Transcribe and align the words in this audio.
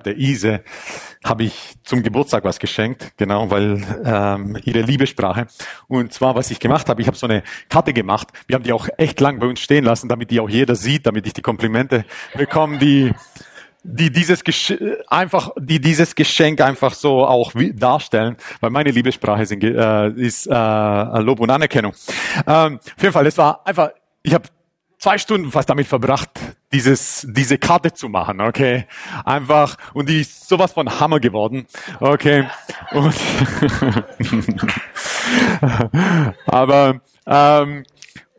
habe, 0.00 0.14
der 0.14 0.18
Ise, 0.18 0.62
habe 1.24 1.44
ich 1.44 1.74
zum 1.84 2.02
Geburtstag 2.02 2.44
was 2.44 2.58
geschenkt, 2.58 3.12
genau, 3.16 3.50
weil 3.50 3.82
ähm, 4.04 4.58
ihre 4.64 4.80
Liebessprache. 4.80 5.46
Und 5.86 6.12
zwar, 6.12 6.34
was 6.34 6.50
ich 6.50 6.60
gemacht 6.60 6.88
habe, 6.88 7.00
ich 7.00 7.06
habe 7.06 7.16
so 7.16 7.26
eine 7.26 7.42
Karte 7.68 7.92
gemacht. 7.92 8.28
Wir 8.46 8.54
haben 8.54 8.62
die 8.62 8.72
auch 8.72 8.88
echt 8.96 9.20
lang 9.20 9.38
bei 9.38 9.46
uns 9.46 9.60
stehen 9.60 9.84
lassen, 9.84 10.08
damit 10.08 10.30
die 10.30 10.40
auch 10.40 10.48
jeder 10.48 10.74
sieht, 10.74 11.06
damit 11.06 11.26
ich 11.26 11.34
die 11.34 11.42
Komplimente 11.42 12.04
bekomme, 12.34 12.78
die 12.78 13.12
die 13.82 14.10
dieses 14.12 14.44
Gesch 14.44 14.74
einfach, 15.08 15.52
die 15.58 15.80
dieses 15.80 16.14
Geschenk 16.14 16.60
einfach 16.60 16.92
so 16.92 17.24
auch 17.24 17.52
darstellen, 17.72 18.36
weil 18.60 18.68
meine 18.68 18.90
Liebessprache 18.90 19.46
sind, 19.46 19.64
äh, 19.64 20.10
ist 20.10 20.46
äh, 20.46 20.52
Lob 20.52 21.40
und 21.40 21.48
Anerkennung. 21.48 21.94
Ähm, 22.46 22.78
auf 22.78 23.02
jeden 23.02 23.14
Fall, 23.14 23.26
es 23.26 23.38
war 23.38 23.66
einfach, 23.66 23.88
ich 24.22 24.34
habe 24.34 24.44
zwei 24.98 25.16
Stunden 25.16 25.50
fast 25.50 25.70
damit 25.70 25.86
verbracht, 25.86 26.30
dieses, 26.72 27.26
diese 27.28 27.58
Karte 27.58 27.92
zu 27.92 28.08
machen, 28.08 28.40
okay? 28.40 28.86
Einfach, 29.24 29.76
und 29.94 30.08
die 30.08 30.20
ist 30.20 30.48
sowas 30.48 30.72
von 30.72 31.00
Hammer 31.00 31.20
geworden, 31.20 31.66
okay? 32.00 32.48
Und 32.92 33.14
aber, 36.46 37.00
ähm, 37.26 37.84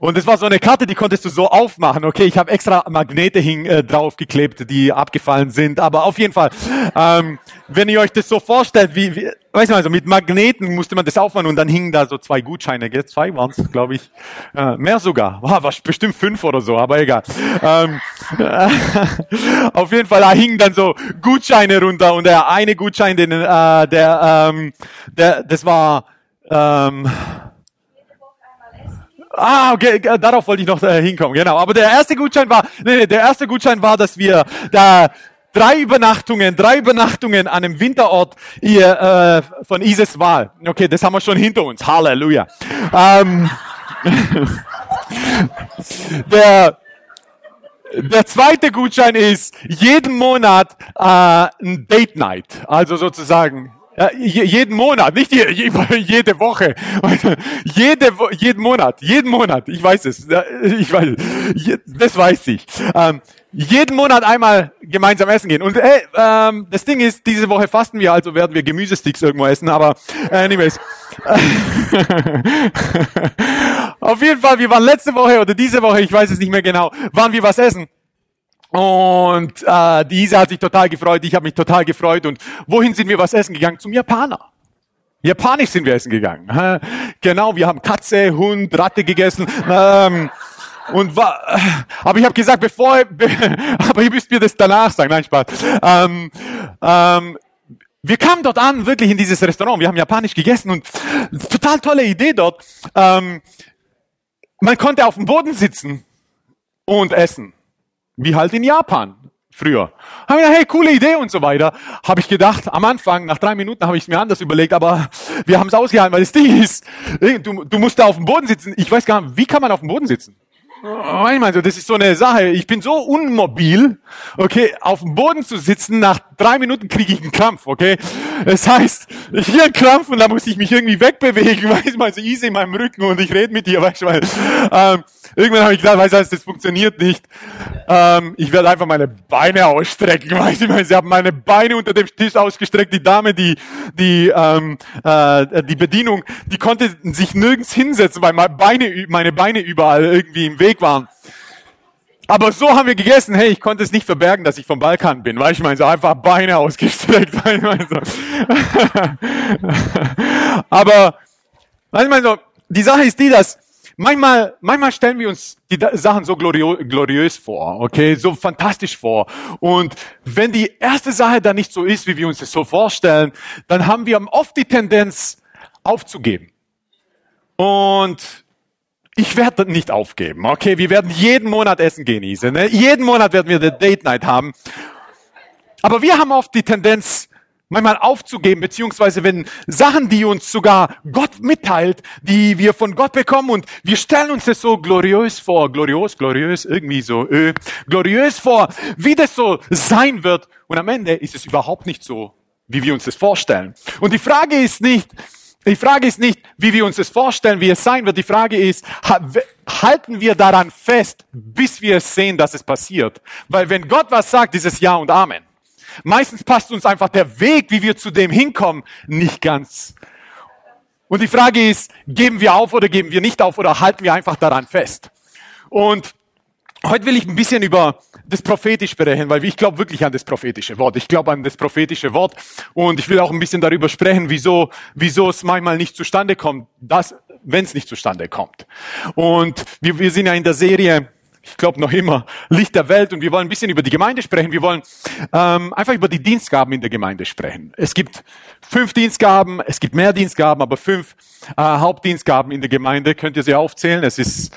und 0.02 0.18
es 0.18 0.26
war 0.26 0.36
so 0.36 0.48
eine 0.48 0.58
Karte, 0.58 0.88
die 0.88 0.96
konntest 0.96 1.26
du 1.26 1.30
so 1.30 1.48
aufmachen. 1.48 2.04
Okay, 2.06 2.24
ich 2.24 2.36
habe 2.36 2.50
extra 2.50 2.84
Magnete 2.90 3.40
hin, 3.40 3.68
äh, 3.68 3.84
draufgeklebt, 3.84 4.68
die 4.68 4.92
abgefallen 4.92 5.52
sind. 5.52 5.80
Aber 5.80 6.06
auf 6.06 6.18
jeden 6.18 6.34
Fall, 6.34 6.50
ähm, 6.96 7.38
wenn 7.68 7.88
ihr 7.88 8.00
euch 8.00 8.12
das 8.12 8.28
so 8.28 8.40
vorstellt, 8.40 8.96
wie, 8.96 9.16
wie 9.16 9.30
weiß 9.54 9.70
nicht, 9.70 9.78
also 9.78 9.92
mit 9.92 10.08
Magneten 10.08 10.74
musste 10.74 10.96
man 10.96 11.06
das 11.06 11.20
aufmachen 11.20 11.46
und 11.46 11.56
dann 11.56 11.68
hingen 11.68 11.92
da 11.92 12.08
so 12.08 12.18
zwei 12.18 12.42
Gutscheine. 12.42 12.90
Gell? 12.90 13.06
Zwei 13.06 13.36
waren 13.36 13.52
es, 13.52 13.72
glaube 13.72 13.94
ich. 13.94 14.10
Äh, 14.56 14.76
mehr 14.78 15.00
sogar. 15.00 15.40
War, 15.44 15.62
war 15.62 15.74
bestimmt 15.84 16.16
fünf 16.16 16.44
oder 16.44 16.62
so, 16.62 16.80
aber 16.80 17.00
egal. 17.00 17.22
Ähm, 17.62 18.02
äh, 18.40 18.70
auf 19.74 19.92
jeden 19.92 20.08
Fall, 20.08 20.22
da 20.22 20.32
hingen 20.32 20.58
dann 20.58 20.74
so 20.74 20.96
Gutscheine 21.22 21.80
runter 21.80 22.16
und 22.16 22.26
der 22.26 22.50
eine 22.50 22.76
Gutschein, 22.76 23.18
den, 23.18 23.32
äh, 23.32 23.88
der, 23.88 24.50
ähm, 24.52 24.74
der, 25.16 25.44
das 25.44 25.64
war 25.64 26.06
ähm, 26.50 27.08
Ah, 29.34 29.74
okay, 29.74 30.00
darauf 30.00 30.48
wollte 30.48 30.62
ich 30.62 30.68
noch 30.68 30.82
äh, 30.84 31.02
hinkommen, 31.02 31.34
genau. 31.34 31.58
Aber 31.58 31.74
der 31.74 31.90
erste 31.90 32.16
Gutschein 32.16 32.50
war, 32.50 32.64
nee, 32.84 32.98
nee, 32.98 33.08
der 33.08 33.22
erste 33.22 33.48
Gutschein 33.48 33.82
war, 33.82 33.96
dass 33.98 34.18
wir 34.18 34.44
da 34.72 35.10
drei 35.54 35.80
Übernachtungen, 35.80 36.56
drei 36.56 36.78
Übernachtungen 36.78 37.48
an 37.48 37.64
einem 37.64 37.80
Winterort 37.80 38.36
hier, 38.62 39.44
äh, 39.62 39.66
von 39.66 39.82
Ises 39.82 40.20
Wahl. 40.20 40.52
Okay, 40.66 40.88
das 40.88 41.04
haben 41.04 41.14
wir 41.14 41.22
schon 41.22 41.38
hinter 41.38 41.64
uns. 41.64 41.86
Halleluja. 41.86 42.48
Ähm, 42.94 43.50
der, 46.32 46.78
der 47.94 48.26
zweite 48.26 48.72
Gutschein 48.72 49.16
ist 49.16 49.56
jeden 49.68 50.18
Monat 50.18 50.76
äh, 50.96 51.04
ein 51.04 51.88
Date 51.88 52.16
Night, 52.16 52.64
also 52.68 52.98
sozusagen 52.98 53.74
ja, 54.18 54.44
jeden 54.44 54.76
Monat, 54.76 55.16
nicht 55.16 55.34
je, 55.34 55.46
jede 55.98 56.40
Woche. 56.40 56.76
Jede, 57.64 58.12
jeden 58.38 58.62
Monat, 58.62 59.02
jeden 59.02 59.30
Monat. 59.30 59.70
Ich 59.70 59.82
weiß 59.82 60.06
es. 60.06 60.28
Ich 60.80 60.92
weiß, 60.92 61.16
das 61.86 62.18
weiß 62.18 62.48
ich. 62.48 62.66
Ähm, 62.96 63.22
jeden 63.54 63.96
Monat 63.96 64.24
einmal 64.24 64.72
gemeinsam 64.82 65.30
essen 65.30 65.50
gehen. 65.50 65.62
Und 65.62 65.76
hey, 65.76 66.02
ähm, 66.16 66.68
das 66.70 66.86
Ding 66.86 67.02
ist, 67.02 67.28
diese 67.28 67.50
Woche 67.50 67.68
fasten 67.68 68.00
wir, 68.00 68.14
also 68.14 68.34
werden 68.34 68.56
wir 68.56 68.64
Gemüsesticks 68.64 69.22
irgendwo 69.22 69.46
essen. 69.46 69.68
Aber 69.70 69.96
anyways. 70.32 70.80
Auf 74.00 74.22
jeden 74.22 74.40
Fall, 74.40 74.58
wir 74.58 74.70
waren 74.70 74.84
letzte 74.84 75.14
Woche 75.14 75.42
oder 75.42 75.54
diese 75.54 75.82
Woche, 75.82 76.00
ich 76.02 76.12
weiß 76.12 76.32
es 76.32 76.40
nicht 76.40 76.52
mehr 76.52 76.62
genau, 76.62 76.92
waren 77.12 77.34
wir 77.34 77.44
was 77.44 77.58
essen. 77.58 77.88
Und 78.72 79.64
äh, 79.64 80.06
die 80.06 80.30
hat 80.30 80.50
sich 80.50 80.60
total 80.60 80.88
gefreut, 80.88 81.24
ich 81.26 81.36
habe 81.36 81.44
mich 81.44 81.54
total 81.54 81.86
gefreut. 81.86 82.26
Und 82.26 82.40
wohin 82.68 82.94
sind 82.94 83.10
wir 83.10 83.18
was 83.18 83.34
essen 83.34 83.54
gegangen? 83.54 83.80
Zum 83.80 83.92
Japaner. 83.92 84.40
Japanisch 85.24 85.70
sind 85.70 85.86
wir 85.86 85.94
essen 85.94 86.10
gegangen. 86.10 86.48
Genau, 87.20 87.56
wir 87.56 87.68
haben 87.68 87.82
Katze, 87.82 88.36
Hund, 88.36 88.76
Ratte 88.78 89.04
gegessen. 89.04 89.46
Ähm, 89.70 90.32
und 90.94 91.16
war, 91.16 91.40
aber 92.04 92.20
ich 92.20 92.26
habe 92.26 92.34
gesagt, 92.34 92.60
bevor, 92.60 93.06
be, 93.06 93.30
aber 93.90 94.02
ihr 94.02 94.10
müsst 94.10 94.32
mir 94.32 94.40
das 94.40 94.56
danach 94.56 94.92
sagen. 94.92 95.10
Nein, 95.10 95.24
Spaß. 95.24 95.46
Ähm, 95.84 96.32
ähm, 96.82 97.38
wir 98.04 98.18
kamen 98.18 98.42
dort 98.42 98.58
an, 98.58 98.86
wirklich 98.86 99.12
in 99.12 99.18
dieses 99.18 99.42
Restaurant. 99.44 99.80
Wir 99.80 99.88
haben 99.88 99.98
Japanisch 99.98 100.34
gegessen 100.34 100.72
und 100.72 100.86
total 101.50 101.80
tolle 101.80 102.04
Idee 102.04 102.34
dort. 102.34 102.66
Ähm, 102.96 103.42
man 104.60 104.78
konnte 104.78 105.06
auf 105.06 105.16
dem 105.16 105.26
Boden 105.26 105.54
sitzen 105.54 106.04
und 106.86 107.14
essen. 107.14 107.54
Wie 108.24 108.36
halt 108.36 108.54
in 108.54 108.64
Japan 108.64 109.16
früher. 109.52 109.92
Haben 110.28 110.38
wir 110.38 110.38
gedacht, 110.38 110.58
hey, 110.58 110.66
coole 110.66 110.92
Idee 110.92 111.16
und 111.16 111.30
so 111.30 111.42
weiter. 111.42 111.74
Habe 112.04 112.22
ich 112.22 112.28
gedacht, 112.28 112.72
am 112.72 112.86
Anfang, 112.86 113.26
nach 113.26 113.38
drei 113.38 113.56
Minuten 113.56 113.86
habe 113.86 113.98
ich 113.98 114.04
es 114.04 114.08
mir 114.08 114.20
anders 114.20 114.42
überlegt, 114.42 114.74
aber 114.74 115.10
wir 115.46 115.60
haben 115.60 115.68
es 115.68 115.74
ausgehalten, 115.74 116.14
weil 116.14 116.22
das 116.22 116.32
Ding 116.32 116.62
ist, 116.62 116.86
du, 117.20 117.64
du 117.64 117.80
musst 117.80 118.00
da 118.00 118.06
auf 118.06 118.16
dem 118.16 118.26
Boden 118.26 118.48
sitzen. 118.48 118.74
Ich 118.78 118.92
weiß 118.92 119.06
gar 119.06 119.22
nicht, 119.22 119.38
wie 119.38 119.46
kann 119.46 119.62
man 119.62 119.72
auf 119.72 119.82
dem 119.82 119.90
Boden 119.90 120.08
sitzen? 120.08 120.36
Ich 120.84 121.40
meine, 121.40 121.62
das 121.62 121.78
ist 121.78 121.86
so 121.86 121.94
eine 121.94 122.16
Sache. 122.16 122.48
Ich 122.50 122.66
bin 122.66 122.82
so 122.82 122.94
unmobil, 122.94 124.00
okay, 124.38 124.74
auf 124.82 125.02
dem 125.02 125.14
Boden 125.14 125.44
zu 125.44 125.58
sitzen, 125.58 126.00
nach 126.00 126.20
drei 126.42 126.60
Minuten 126.60 126.88
kriege 126.88 127.14
ich 127.14 127.22
einen 127.22 127.32
Krampf, 127.32 127.68
okay. 127.68 127.98
Das 128.46 128.68
heißt, 128.68 129.08
hier 129.32 129.64
einen 129.64 129.74
Krampf 129.74 130.10
und 130.10 130.20
da 130.20 130.28
muss 130.28 130.48
ich 130.48 130.58
mich 130.58 130.72
irgendwie 130.72 131.00
wegbewegen, 131.00 131.70
weißt 131.70 131.94
du, 131.94 131.98
mal 131.98 132.14
so 132.14 132.22
easy 132.22 132.48
in 132.48 132.54
meinem 132.54 132.74
Rücken 132.74 133.04
und 133.04 133.20
ich 133.20 133.34
rede 133.34 133.54
mit 133.54 133.68
dir, 133.68 133.82
weißt 133.82 134.02
du, 134.02 134.06
weil, 134.08 134.22
ähm, 134.72 135.04
irgendwann 135.36 135.64
habe 135.64 135.74
ich 135.74 135.82
gedacht, 135.82 135.98
weißt 135.98 136.14
du, 136.14 136.36
das 136.36 136.44
funktioniert 136.44 137.00
nicht. 137.00 137.24
Ähm, 137.88 138.34
ich 138.38 138.52
werde 138.52 138.70
einfach 138.70 138.86
meine 138.86 139.08
Beine 139.08 139.68
ausstrecken, 139.68 140.32
weißt 140.38 140.62
du, 140.62 140.68
meine, 140.68 140.86
sie 140.86 140.96
haben 140.96 141.10
meine 141.10 141.32
Beine 141.32 141.78
unter 141.78 141.94
dem 141.94 142.08
Tisch 142.08 142.36
ausgestreckt, 142.36 142.94
die 142.94 143.04
Dame, 143.04 143.34
die, 143.34 143.56
die, 143.94 144.32
ähm, 144.36 144.78
äh, 145.04 145.64
die 145.64 145.76
Bedienung, 145.76 146.24
die 146.46 146.58
konnte 146.58 146.90
sich 147.04 147.34
nirgends 147.36 147.74
hinsetzen, 147.74 148.22
weil 148.22 148.34
meine 148.34 148.56
Beine, 148.56 149.06
meine 149.08 149.32
Beine 149.32 149.60
überall 149.60 150.04
irgendwie 150.04 150.46
im 150.46 150.60
Weg 150.60 150.82
waren. 150.82 151.08
Aber 152.32 152.52
so 152.54 152.70
haben 152.70 152.88
wir 152.88 152.96
gegessen. 152.96 153.36
Hey, 153.36 153.50
ich 153.50 153.60
konnte 153.60 153.84
es 153.84 153.92
nicht 153.92 154.06
verbergen, 154.06 154.46
dass 154.46 154.58
ich 154.58 154.66
vom 154.66 154.80
Balkan 154.80 155.22
bin, 155.22 155.38
weil 155.38 155.52
ich 155.52 155.60
meine, 155.60 155.76
so 155.76 155.84
einfach 155.84 156.16
Beine 156.16 156.60
ausgestreckt. 156.60 157.36
Weil 157.46 157.58
ich 157.58 157.62
meine, 157.62 157.86
so. 157.90 157.98
Aber, 160.70 161.16
so, 161.92 162.38
die 162.70 162.84
Sache 162.84 163.04
ist 163.04 163.20
die, 163.20 163.30
dass 163.30 163.60
manchmal, 163.98 164.56
manchmal 164.62 164.94
stellen 164.94 165.20
wir 165.20 165.28
uns 165.28 165.58
die 165.70 165.78
Sachen 165.92 166.24
so 166.24 166.38
gloriös 166.38 167.36
vor, 167.36 167.82
okay, 167.82 168.16
so 168.16 168.34
fantastisch 168.34 168.96
vor. 168.96 169.28
Und 169.60 169.96
wenn 170.24 170.54
die 170.54 170.72
erste 170.80 171.12
Sache 171.12 171.42
dann 171.42 171.58
nicht 171.58 171.74
so 171.74 171.84
ist, 171.84 172.08
wie 172.08 172.16
wir 172.16 172.30
uns 172.30 172.38
das 172.38 172.54
so 172.54 172.64
vorstellen, 172.64 173.34
dann 173.68 173.88
haben 173.88 174.06
wir 174.06 174.18
oft 174.32 174.56
die 174.56 174.64
Tendenz 174.64 175.36
aufzugeben. 175.84 176.50
Und 177.58 178.46
ich 179.16 179.36
werde 179.36 179.70
nicht 179.70 179.92
aufgeben. 179.92 180.46
Okay, 180.46 180.78
wir 180.78 180.90
werden 180.90 181.12
jeden 181.12 181.50
Monat 181.50 181.80
essen 181.80 182.06
gehen, 182.06 182.24
Ise. 182.24 182.52
Ne? 182.52 182.68
Jeden 182.68 183.06
Monat 183.06 183.34
werden 183.34 183.50
wir 183.50 183.58
eine 183.58 183.72
Date 183.72 184.04
Night 184.04 184.26
haben. 184.26 184.54
Aber 185.82 186.02
wir 186.02 186.18
haben 186.18 186.32
oft 186.32 186.54
die 186.54 186.64
Tendenz, 186.64 187.28
manchmal 187.72 187.98
aufzugeben, 187.98 188.62
beziehungsweise 188.62 189.24
wenn 189.24 189.46
Sachen, 189.66 190.10
die 190.10 190.26
uns 190.26 190.52
sogar 190.52 190.98
Gott 191.10 191.40
mitteilt, 191.40 192.04
die 192.22 192.58
wir 192.58 192.74
von 192.74 192.96
Gott 192.96 193.14
bekommen 193.14 193.50
und 193.50 193.66
wir 193.84 193.96
stellen 193.96 194.30
uns 194.30 194.46
das 194.46 194.60
so 194.60 194.78
gloriös 194.78 195.40
vor, 195.40 195.72
glorios, 195.72 196.18
gloriös, 196.18 196.66
irgendwie 196.66 197.02
so, 197.02 197.28
äh, 197.30 197.54
gloriös 197.88 198.38
vor, 198.38 198.68
wie 198.98 199.16
das 199.16 199.36
so 199.36 199.60
sein 199.70 200.24
wird. 200.24 200.50
Und 200.68 200.78
am 200.78 200.88
Ende 200.90 201.14
ist 201.14 201.34
es 201.34 201.46
überhaupt 201.46 201.86
nicht 201.86 202.04
so, 202.04 202.34
wie 202.68 202.84
wir 202.84 202.94
uns 202.94 203.06
das 203.06 203.16
vorstellen. 203.16 203.74
Und 204.02 204.12
die 204.12 204.20
Frage 204.20 204.58
ist 204.58 204.82
nicht, 204.82 205.10
die 205.66 205.76
Frage 205.76 206.08
ist 206.08 206.20
nicht, 206.20 206.40
wie 206.58 206.74
wir 206.74 206.86
uns 206.86 206.96
das 206.96 207.10
vorstellen, 207.10 207.60
wie 207.60 207.70
es 207.70 207.84
sein 207.84 208.06
wird. 208.06 208.18
Die 208.18 208.24
Frage 208.24 208.58
ist, 208.58 208.84
halten 209.68 210.20
wir 210.20 210.34
daran 210.34 210.72
fest, 210.72 211.26
bis 211.32 211.82
wir 211.82 211.98
es 211.98 212.16
sehen, 212.16 212.38
dass 212.38 212.54
es 212.54 212.64
passiert? 212.64 213.22
Weil 213.48 213.70
wenn 213.70 213.88
Gott 213.88 214.08
was 214.10 214.32
sagt, 214.32 214.56
ist 214.56 214.66
es 214.66 214.80
Ja 214.80 214.96
und 214.96 215.12
Amen. 215.12 215.44
Meistens 216.04 216.44
passt 216.44 216.72
uns 216.72 216.86
einfach 216.86 217.10
der 217.10 217.40
Weg, 217.40 217.70
wie 217.70 217.82
wir 217.82 217.96
zu 217.96 218.12
dem 218.12 218.32
hinkommen, 218.32 218.84
nicht 219.08 219.42
ganz. 219.42 219.94
Und 221.08 221.22
die 221.22 221.28
Frage 221.28 221.70
ist, 221.70 221.92
geben 222.08 222.40
wir 222.40 222.54
auf 222.54 222.74
oder 222.74 222.88
geben 222.88 223.12
wir 223.12 223.22
nicht 223.22 223.42
auf 223.42 223.58
oder 223.58 223.80
halten 223.82 224.04
wir 224.04 224.14
einfach 224.14 224.38
daran 224.38 224.66
fest? 224.66 225.12
Und 225.70 226.16
Heute 226.84 227.06
will 227.06 227.16
ich 227.16 227.28
ein 227.28 227.36
bisschen 227.36 227.62
über 227.62 228.00
das 228.26 228.42
Prophetische 228.42 228.94
sprechen, 228.94 229.30
weil 229.30 229.44
ich 229.46 229.56
glaube 229.56 229.78
wirklich 229.78 230.04
an 230.04 230.12
das 230.12 230.24
prophetische 230.24 230.80
Wort. 230.80 230.96
Ich 230.96 231.08
glaube 231.08 231.32
an 231.32 231.44
das 231.44 231.56
prophetische 231.56 232.12
Wort 232.14 232.34
und 232.74 233.00
ich 233.00 233.08
will 233.08 233.20
auch 233.20 233.30
ein 233.30 233.40
bisschen 233.40 233.62
darüber 233.62 233.88
sprechen, 233.88 234.32
wieso, 234.32 234.72
wieso 234.96 235.30
es 235.30 235.44
manchmal 235.44 235.78
nicht 235.78 235.96
zustande 235.96 236.36
kommt, 236.36 236.68
wenn 237.44 237.66
es 237.66 237.76
nicht 237.76 237.88
zustande 237.88 238.28
kommt. 238.28 238.66
Und 239.14 239.64
wir, 239.80 240.00
wir 240.00 240.10
sind 240.10 240.26
ja 240.26 240.34
in 240.34 240.44
der 240.44 240.56
Serie, 240.56 241.10
ich 241.44 241.56
glaube 241.56 241.80
noch 241.80 241.92
immer, 241.92 242.26
Licht 242.50 242.74
der 242.74 242.90
Welt 242.90 243.14
und 243.14 243.22
wir 243.22 243.32
wollen 243.32 243.46
ein 243.46 243.50
bisschen 243.50 243.70
über 243.70 243.84
die 243.84 243.92
Gemeinde 243.92 244.24
sprechen. 244.24 244.52
Wir 244.52 244.64
wollen 244.64 244.82
ähm, 245.34 245.74
einfach 245.76 245.94
über 245.94 246.08
die 246.08 246.22
Dienstgaben 246.22 246.74
in 246.74 246.82
der 246.82 246.90
Gemeinde 246.90 247.26
sprechen. 247.26 247.74
Es 247.78 247.94
gibt 247.94 248.24
fünf 248.60 248.94
Dienstgaben, 248.94 249.62
es 249.68 249.80
gibt 249.80 249.94
mehr 249.94 250.14
Dienstgaben, 250.14 250.64
aber 250.64 250.78
fünf 250.78 251.16
äh, 251.58 251.62
Hauptdienstgaben 251.62 252.52
in 252.52 252.62
der 252.62 252.70
Gemeinde. 252.70 253.14
Könnt 253.14 253.38
ihr 253.38 253.44
sie 253.44 253.54
aufzählen? 253.54 254.04
Es 254.04 254.18
ist 254.18 254.52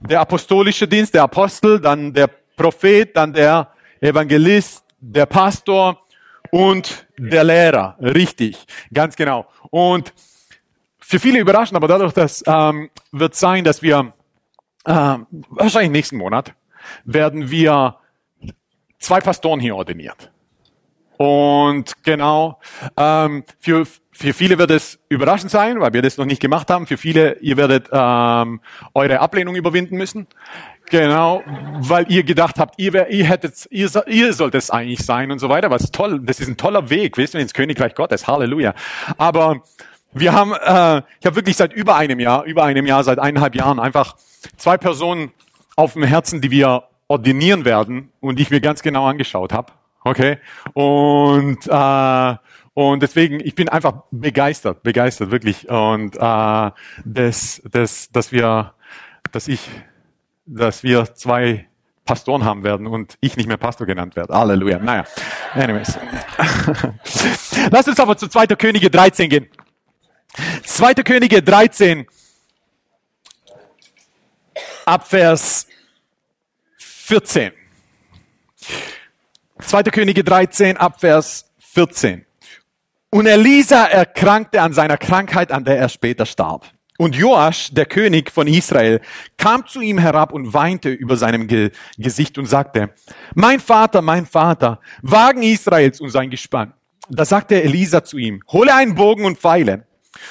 der 0.00 0.20
apostolische 0.20 0.86
Dienst, 0.86 1.14
der 1.14 1.22
Apostel, 1.22 1.80
dann 1.80 2.12
der 2.12 2.28
Prophet, 2.56 3.16
dann 3.16 3.32
der 3.32 3.70
Evangelist, 4.00 4.84
der 5.00 5.26
Pastor 5.26 6.06
und 6.50 7.06
der 7.18 7.44
Lehrer. 7.44 7.96
Richtig, 8.00 8.66
ganz 8.92 9.16
genau. 9.16 9.46
Und 9.70 10.12
für 10.98 11.20
viele 11.20 11.38
überraschend, 11.38 11.76
aber 11.76 11.88
dadurch, 11.88 12.12
dass 12.12 12.42
ähm, 12.46 12.90
wird 13.12 13.34
sein, 13.34 13.64
dass 13.64 13.82
wir 13.82 14.12
äh, 14.84 15.18
wahrscheinlich 15.50 15.90
nächsten 15.90 16.16
Monat 16.16 16.54
werden 17.04 17.50
wir 17.50 17.96
zwei 18.98 19.20
Pastoren 19.20 19.60
hier 19.60 19.76
ordiniert. 19.76 20.30
Und 21.18 22.02
genau, 22.02 22.58
ähm, 22.96 23.44
für, 23.58 23.86
für 24.12 24.32
viele 24.32 24.58
wird 24.58 24.70
es 24.70 24.98
überraschend 25.08 25.50
sein, 25.50 25.80
weil 25.80 25.92
wir 25.92 26.02
das 26.02 26.18
noch 26.18 26.24
nicht 26.24 26.40
gemacht 26.40 26.70
haben. 26.70 26.86
Für 26.86 26.96
viele, 26.96 27.38
ihr 27.40 27.56
werdet 27.56 27.88
ähm, 27.92 28.60
eure 28.94 29.20
Ablehnung 29.20 29.54
überwinden 29.56 29.96
müssen. 29.96 30.26
Genau, 30.88 31.42
weil 31.78 32.10
ihr 32.10 32.22
gedacht 32.22 32.58
habt, 32.58 32.78
ihr, 32.78 33.08
ihr 33.08 33.24
hättet, 33.24 33.66
ihr, 33.70 33.90
ihr 34.06 34.32
sollt 34.32 34.54
es 34.54 34.70
eigentlich 34.70 35.04
sein 35.04 35.32
und 35.32 35.40
so 35.40 35.48
weiter. 35.48 35.70
Was 35.70 35.90
toll, 35.90 36.20
das 36.22 36.38
ist 36.38 36.48
ein 36.48 36.56
toller 36.56 36.90
Weg, 36.90 37.16
wisst 37.16 37.34
ihr, 37.34 37.40
ins 37.40 37.54
Königreich 37.54 37.94
Gottes. 37.94 38.28
Halleluja. 38.28 38.72
Aber 39.18 39.62
wir 40.12 40.32
haben, 40.32 40.52
äh, 40.52 41.02
ich 41.20 41.26
habe 41.26 41.36
wirklich 41.36 41.56
seit 41.56 41.72
über 41.72 41.96
einem 41.96 42.20
Jahr, 42.20 42.44
über 42.44 42.64
einem 42.64 42.86
Jahr, 42.86 43.02
seit 43.02 43.18
eineinhalb 43.18 43.54
Jahren 43.54 43.80
einfach 43.80 44.16
zwei 44.56 44.76
Personen 44.78 45.32
auf 45.74 45.94
dem 45.94 46.04
Herzen, 46.04 46.40
die 46.40 46.50
wir 46.50 46.84
ordinieren 47.08 47.64
werden 47.64 48.10
und 48.20 48.38
die 48.38 48.42
ich 48.42 48.50
mir 48.50 48.60
ganz 48.60 48.82
genau 48.82 49.06
angeschaut 49.06 49.52
habe. 49.52 49.72
Okay? 50.06 50.38
Und, 50.72 51.66
äh, 51.66 52.36
und 52.74 53.02
deswegen, 53.02 53.40
ich 53.40 53.56
bin 53.56 53.68
einfach 53.68 54.04
begeistert, 54.12 54.84
begeistert, 54.84 55.32
wirklich. 55.32 55.68
Und 55.68 56.14
äh, 56.14 56.70
das, 57.04 57.60
das, 57.68 58.08
dass 58.12 58.30
wir, 58.30 58.74
dass 59.32 59.48
ich, 59.48 59.68
dass 60.46 60.84
wir 60.84 61.12
zwei 61.14 61.66
Pastoren 62.04 62.44
haben 62.44 62.62
werden 62.62 62.86
und 62.86 63.18
ich 63.20 63.36
nicht 63.36 63.48
mehr 63.48 63.56
Pastor 63.56 63.84
genannt 63.84 64.14
werde. 64.14 64.32
Halleluja. 64.32 64.78
Naja, 64.78 65.04
anyways. 65.54 65.98
Lass 67.72 67.88
uns 67.88 67.98
aber 67.98 68.16
zu 68.16 68.28
2. 68.28 68.46
Könige 68.46 68.88
13 68.88 69.28
gehen. 69.28 69.48
2. 70.62 70.94
Könige 70.94 71.42
13, 71.42 72.06
Abvers 74.84 75.66
14. 76.78 77.50
2. 79.58 79.84
Könige 79.84 80.22
13, 80.22 80.76
Abvers 80.76 81.50
14. 81.58 82.26
Und 83.10 83.26
Elisa 83.26 83.86
erkrankte 83.86 84.60
an 84.60 84.74
seiner 84.74 84.98
Krankheit, 84.98 85.50
an 85.50 85.64
der 85.64 85.78
er 85.78 85.88
später 85.88 86.26
starb. 86.26 86.66
Und 86.98 87.16
Joasch, 87.16 87.70
der 87.72 87.86
König 87.86 88.30
von 88.30 88.46
Israel, 88.46 89.00
kam 89.38 89.66
zu 89.66 89.80
ihm 89.80 89.98
herab 89.98 90.32
und 90.32 90.52
weinte 90.52 90.90
über 90.90 91.16
seinem 91.16 91.46
Ge 91.46 91.70
Gesicht 91.96 92.36
und 92.36 92.46
sagte, 92.46 92.90
mein 93.34 93.60
Vater, 93.60 94.02
mein 94.02 94.26
Vater, 94.26 94.80
Wagen 95.02 95.42
Israels 95.42 96.00
und 96.00 96.10
sein 96.10 96.28
Gespann. 96.30 96.74
Da 97.08 97.24
sagte 97.24 97.62
Elisa 97.62 98.04
zu 98.04 98.18
ihm, 98.18 98.42
hole 98.48 98.74
einen 98.74 98.94
Bogen 98.94 99.24
und 99.24 99.38
Pfeile. 99.38 99.85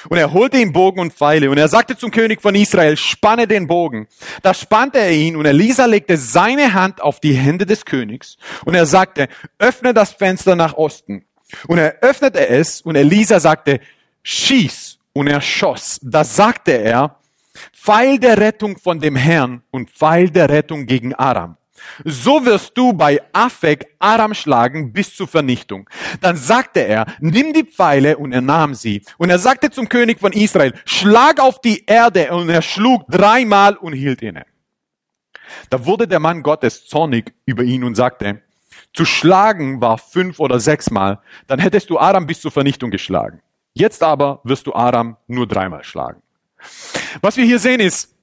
Und 0.08 0.18
er 0.18 0.32
holte 0.32 0.58
ihm 0.58 0.72
Bogen 0.72 1.00
und 1.00 1.12
Pfeile 1.12 1.50
und 1.50 1.58
er 1.58 1.68
sagte 1.68 1.96
zum 1.96 2.10
König 2.10 2.42
von 2.42 2.54
Israel, 2.54 2.96
spanne 2.96 3.46
den 3.46 3.66
Bogen. 3.66 4.08
Da 4.42 4.54
spannte 4.54 4.98
er 4.98 5.12
ihn 5.12 5.36
und 5.36 5.46
Elisa 5.46 5.86
legte 5.86 6.16
seine 6.16 6.74
Hand 6.74 7.00
auf 7.02 7.20
die 7.20 7.34
Hände 7.34 7.66
des 7.66 7.84
Königs 7.84 8.36
und 8.64 8.74
er 8.74 8.86
sagte, 8.86 9.28
öffne 9.58 9.94
das 9.94 10.12
Fenster 10.12 10.56
nach 10.56 10.74
Osten. 10.74 11.24
Und 11.68 11.78
er 11.78 11.98
öffnete 12.02 12.48
es 12.48 12.80
und 12.80 12.96
Elisa 12.96 13.40
sagte, 13.40 13.80
schieß 14.22 14.98
und 15.12 15.28
er 15.28 15.40
schoss. 15.40 15.98
Da 16.02 16.24
sagte 16.24 16.72
er, 16.72 17.18
Pfeil 17.72 18.18
der 18.18 18.38
Rettung 18.38 18.76
von 18.78 19.00
dem 19.00 19.16
Herrn 19.16 19.62
und 19.70 19.90
Pfeil 19.90 20.30
der 20.30 20.48
Rettung 20.48 20.86
gegen 20.86 21.14
Aram. 21.14 21.56
So 22.04 22.44
wirst 22.44 22.76
du 22.76 22.92
bei 22.92 23.20
Afek 23.32 23.86
Aram 23.98 24.34
schlagen 24.34 24.92
bis 24.92 25.14
zur 25.14 25.28
Vernichtung. 25.28 25.88
Dann 26.20 26.36
sagte 26.36 26.80
er, 26.80 27.06
nimm 27.20 27.52
die 27.52 27.64
Pfeile 27.64 28.16
und 28.16 28.32
er 28.32 28.40
nahm 28.40 28.74
sie. 28.74 29.02
Und 29.18 29.30
er 29.30 29.38
sagte 29.38 29.70
zum 29.70 29.88
König 29.88 30.20
von 30.20 30.32
Israel, 30.32 30.74
schlag 30.84 31.40
auf 31.40 31.60
die 31.60 31.84
Erde 31.86 32.30
und 32.32 32.48
er 32.48 32.62
schlug 32.62 33.06
dreimal 33.08 33.76
und 33.76 33.92
hielt 33.92 34.22
inne. 34.22 34.46
Da 35.70 35.84
wurde 35.84 36.08
der 36.08 36.20
Mann 36.20 36.42
Gottes 36.42 36.86
zornig 36.86 37.32
über 37.44 37.62
ihn 37.62 37.84
und 37.84 37.94
sagte, 37.94 38.42
zu 38.92 39.04
schlagen 39.04 39.80
war 39.80 39.98
fünf 39.98 40.40
oder 40.40 40.58
sechsmal, 40.60 41.20
dann 41.46 41.58
hättest 41.58 41.90
du 41.90 41.98
Aram 41.98 42.26
bis 42.26 42.40
zur 42.40 42.50
Vernichtung 42.50 42.90
geschlagen. 42.90 43.40
Jetzt 43.74 44.02
aber 44.02 44.40
wirst 44.44 44.66
du 44.66 44.74
Aram 44.74 45.16
nur 45.26 45.46
dreimal 45.46 45.84
schlagen. 45.84 46.22
Was 47.20 47.36
wir 47.36 47.44
hier 47.44 47.58
sehen 47.58 47.80
ist, 47.80 48.14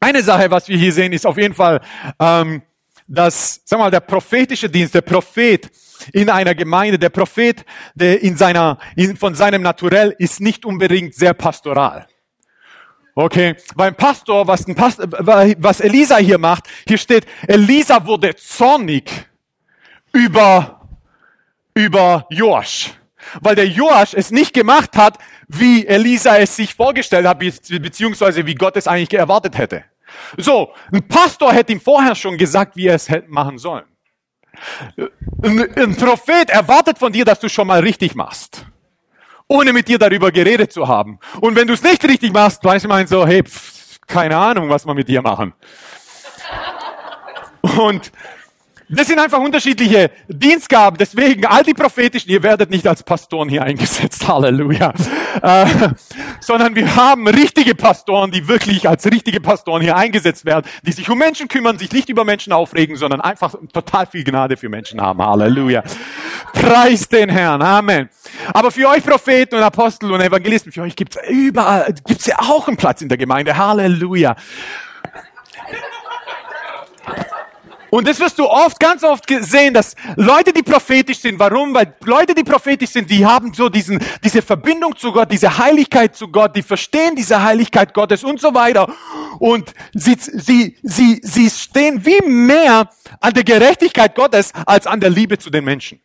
eine 0.00 0.22
Sache, 0.22 0.50
was 0.50 0.68
wir 0.68 0.76
hier 0.76 0.92
sehen, 0.92 1.12
ist 1.12 1.26
auf 1.26 1.38
jeden 1.38 1.54
Fall, 1.54 1.80
ähm, 2.18 2.62
dass, 3.06 3.60
sag 3.64 3.78
mal, 3.78 3.90
der 3.90 4.00
prophetische 4.00 4.68
Dienst, 4.68 4.94
der 4.94 5.02
Prophet 5.02 5.70
in 6.12 6.30
einer 6.30 6.54
Gemeinde, 6.54 6.98
der 6.98 7.10
Prophet, 7.10 7.64
der 7.94 8.22
in 8.22 8.36
seiner, 8.36 8.78
in, 8.96 9.16
von 9.16 9.34
seinem 9.34 9.62
Naturell 9.62 10.14
ist 10.18 10.40
nicht 10.40 10.64
unbedingt 10.64 11.14
sehr 11.14 11.34
pastoral. 11.34 12.06
Okay, 13.14 13.56
beim 13.76 13.94
Pastor, 13.94 14.46
was, 14.46 14.66
ein 14.66 14.74
Pastor, 14.74 15.06
was 15.10 15.80
Elisa 15.80 16.16
hier 16.16 16.38
macht, 16.38 16.66
hier 16.88 16.96
steht, 16.96 17.26
Elisa 17.46 18.06
wurde 18.06 18.34
zornig 18.36 19.10
über, 20.12 20.88
über 21.74 22.26
Joasch. 22.30 22.92
Weil 23.40 23.54
der 23.54 23.68
Joasch 23.68 24.14
es 24.14 24.30
nicht 24.30 24.54
gemacht 24.54 24.96
hat, 24.96 25.18
wie 25.46 25.86
Elisa 25.86 26.38
es 26.38 26.56
sich 26.56 26.74
vorgestellt 26.74 27.26
hat, 27.26 27.38
beziehungsweise 27.38 28.46
wie 28.46 28.54
Gott 28.54 28.76
es 28.76 28.88
eigentlich 28.88 29.12
erwartet 29.12 29.58
hätte. 29.58 29.84
So, 30.36 30.72
ein 30.92 31.06
Pastor 31.06 31.52
hätte 31.52 31.72
ihm 31.72 31.80
vorher 31.80 32.14
schon 32.14 32.36
gesagt, 32.36 32.76
wie 32.76 32.86
er 32.86 32.94
es 32.94 33.08
hätte 33.08 33.30
machen 33.30 33.58
sollen. 33.58 33.84
Ein, 35.42 35.76
ein 35.76 35.96
Prophet 35.96 36.50
erwartet 36.50 36.98
von 36.98 37.12
dir, 37.12 37.24
dass 37.24 37.40
du 37.40 37.48
schon 37.48 37.66
mal 37.66 37.80
richtig 37.80 38.14
machst, 38.14 38.66
ohne 39.48 39.72
mit 39.72 39.88
dir 39.88 39.98
darüber 39.98 40.30
geredet 40.30 40.72
zu 40.72 40.86
haben. 40.86 41.18
Und 41.40 41.56
wenn 41.56 41.66
du 41.66 41.74
es 41.74 41.82
nicht 41.82 42.04
richtig 42.04 42.32
machst, 42.32 42.62
weiß 42.62 42.86
man 42.86 43.06
so, 43.06 43.26
hey, 43.26 43.42
pff, 43.42 43.98
keine 44.06 44.36
Ahnung, 44.36 44.68
was 44.68 44.86
wir 44.86 44.94
mit 44.94 45.08
dir 45.08 45.22
machen. 45.22 45.54
Und 47.78 48.12
das 48.96 49.06
sind 49.06 49.18
einfach 49.18 49.38
unterschiedliche 49.38 50.10
Dienstgaben. 50.28 50.98
Deswegen, 50.98 51.46
all 51.46 51.62
die 51.62 51.72
prophetischen, 51.72 52.30
ihr 52.30 52.42
werdet 52.42 52.70
nicht 52.70 52.86
als 52.86 53.02
Pastoren 53.02 53.48
hier 53.48 53.62
eingesetzt. 53.62 54.28
Halleluja. 54.28 54.92
Äh, 55.40 55.66
sondern 56.40 56.74
wir 56.74 56.94
haben 56.94 57.26
richtige 57.26 57.74
Pastoren, 57.74 58.30
die 58.30 58.46
wirklich 58.48 58.88
als 58.88 59.06
richtige 59.06 59.40
Pastoren 59.40 59.80
hier 59.82 59.96
eingesetzt 59.96 60.44
werden, 60.44 60.66
die 60.82 60.92
sich 60.92 61.08
um 61.08 61.18
Menschen 61.18 61.48
kümmern, 61.48 61.78
sich 61.78 61.90
nicht 61.92 62.08
über 62.10 62.24
Menschen 62.24 62.52
aufregen, 62.52 62.96
sondern 62.96 63.20
einfach 63.20 63.54
total 63.72 64.06
viel 64.06 64.24
Gnade 64.24 64.56
für 64.56 64.68
Menschen 64.68 65.00
haben. 65.00 65.22
Halleluja. 65.22 65.82
Preis 66.52 67.08
den 67.08 67.30
Herrn. 67.30 67.62
Amen. 67.62 68.10
Aber 68.52 68.70
für 68.70 68.88
euch 68.88 69.02
Propheten 69.02 69.54
und 69.54 69.62
Apostel 69.62 70.12
und 70.12 70.20
Evangelisten, 70.20 70.70
für 70.70 70.82
euch 70.82 70.96
gibt's 70.96 71.16
überall, 71.28 71.94
gibt's 72.06 72.26
ja 72.26 72.36
auch 72.38 72.68
einen 72.68 72.76
Platz 72.76 73.00
in 73.00 73.08
der 73.08 73.18
Gemeinde. 73.18 73.56
Halleluja. 73.56 74.36
Und 77.94 78.08
das 78.08 78.18
wirst 78.20 78.38
du 78.38 78.46
oft, 78.48 78.80
ganz 78.80 79.04
oft 79.04 79.24
sehen, 79.28 79.74
dass 79.74 79.94
Leute, 80.16 80.50
die 80.50 80.62
prophetisch 80.62 81.18
sind, 81.18 81.38
warum? 81.38 81.74
Weil 81.74 81.94
Leute, 82.04 82.34
die 82.34 82.42
prophetisch 82.42 82.88
sind, 82.88 83.10
die 83.10 83.26
haben 83.26 83.52
so 83.52 83.68
diesen, 83.68 83.98
diese 84.24 84.40
Verbindung 84.40 84.96
zu 84.96 85.12
Gott, 85.12 85.30
diese 85.30 85.58
Heiligkeit 85.58 86.16
zu 86.16 86.28
Gott, 86.28 86.56
die 86.56 86.62
verstehen 86.62 87.14
diese 87.14 87.42
Heiligkeit 87.42 87.92
Gottes 87.92 88.24
und 88.24 88.40
so 88.40 88.54
weiter. 88.54 88.90
Und 89.38 89.74
sie, 89.92 90.16
sie, 90.18 90.78
sie, 90.82 91.20
sie 91.22 91.50
stehen 91.50 92.02
wie 92.06 92.18
mehr 92.26 92.88
an 93.20 93.34
der 93.34 93.44
Gerechtigkeit 93.44 94.14
Gottes 94.14 94.52
als 94.64 94.86
an 94.86 94.98
der 94.98 95.10
Liebe 95.10 95.36
zu 95.36 95.50
den 95.50 95.64
Menschen. 95.64 96.00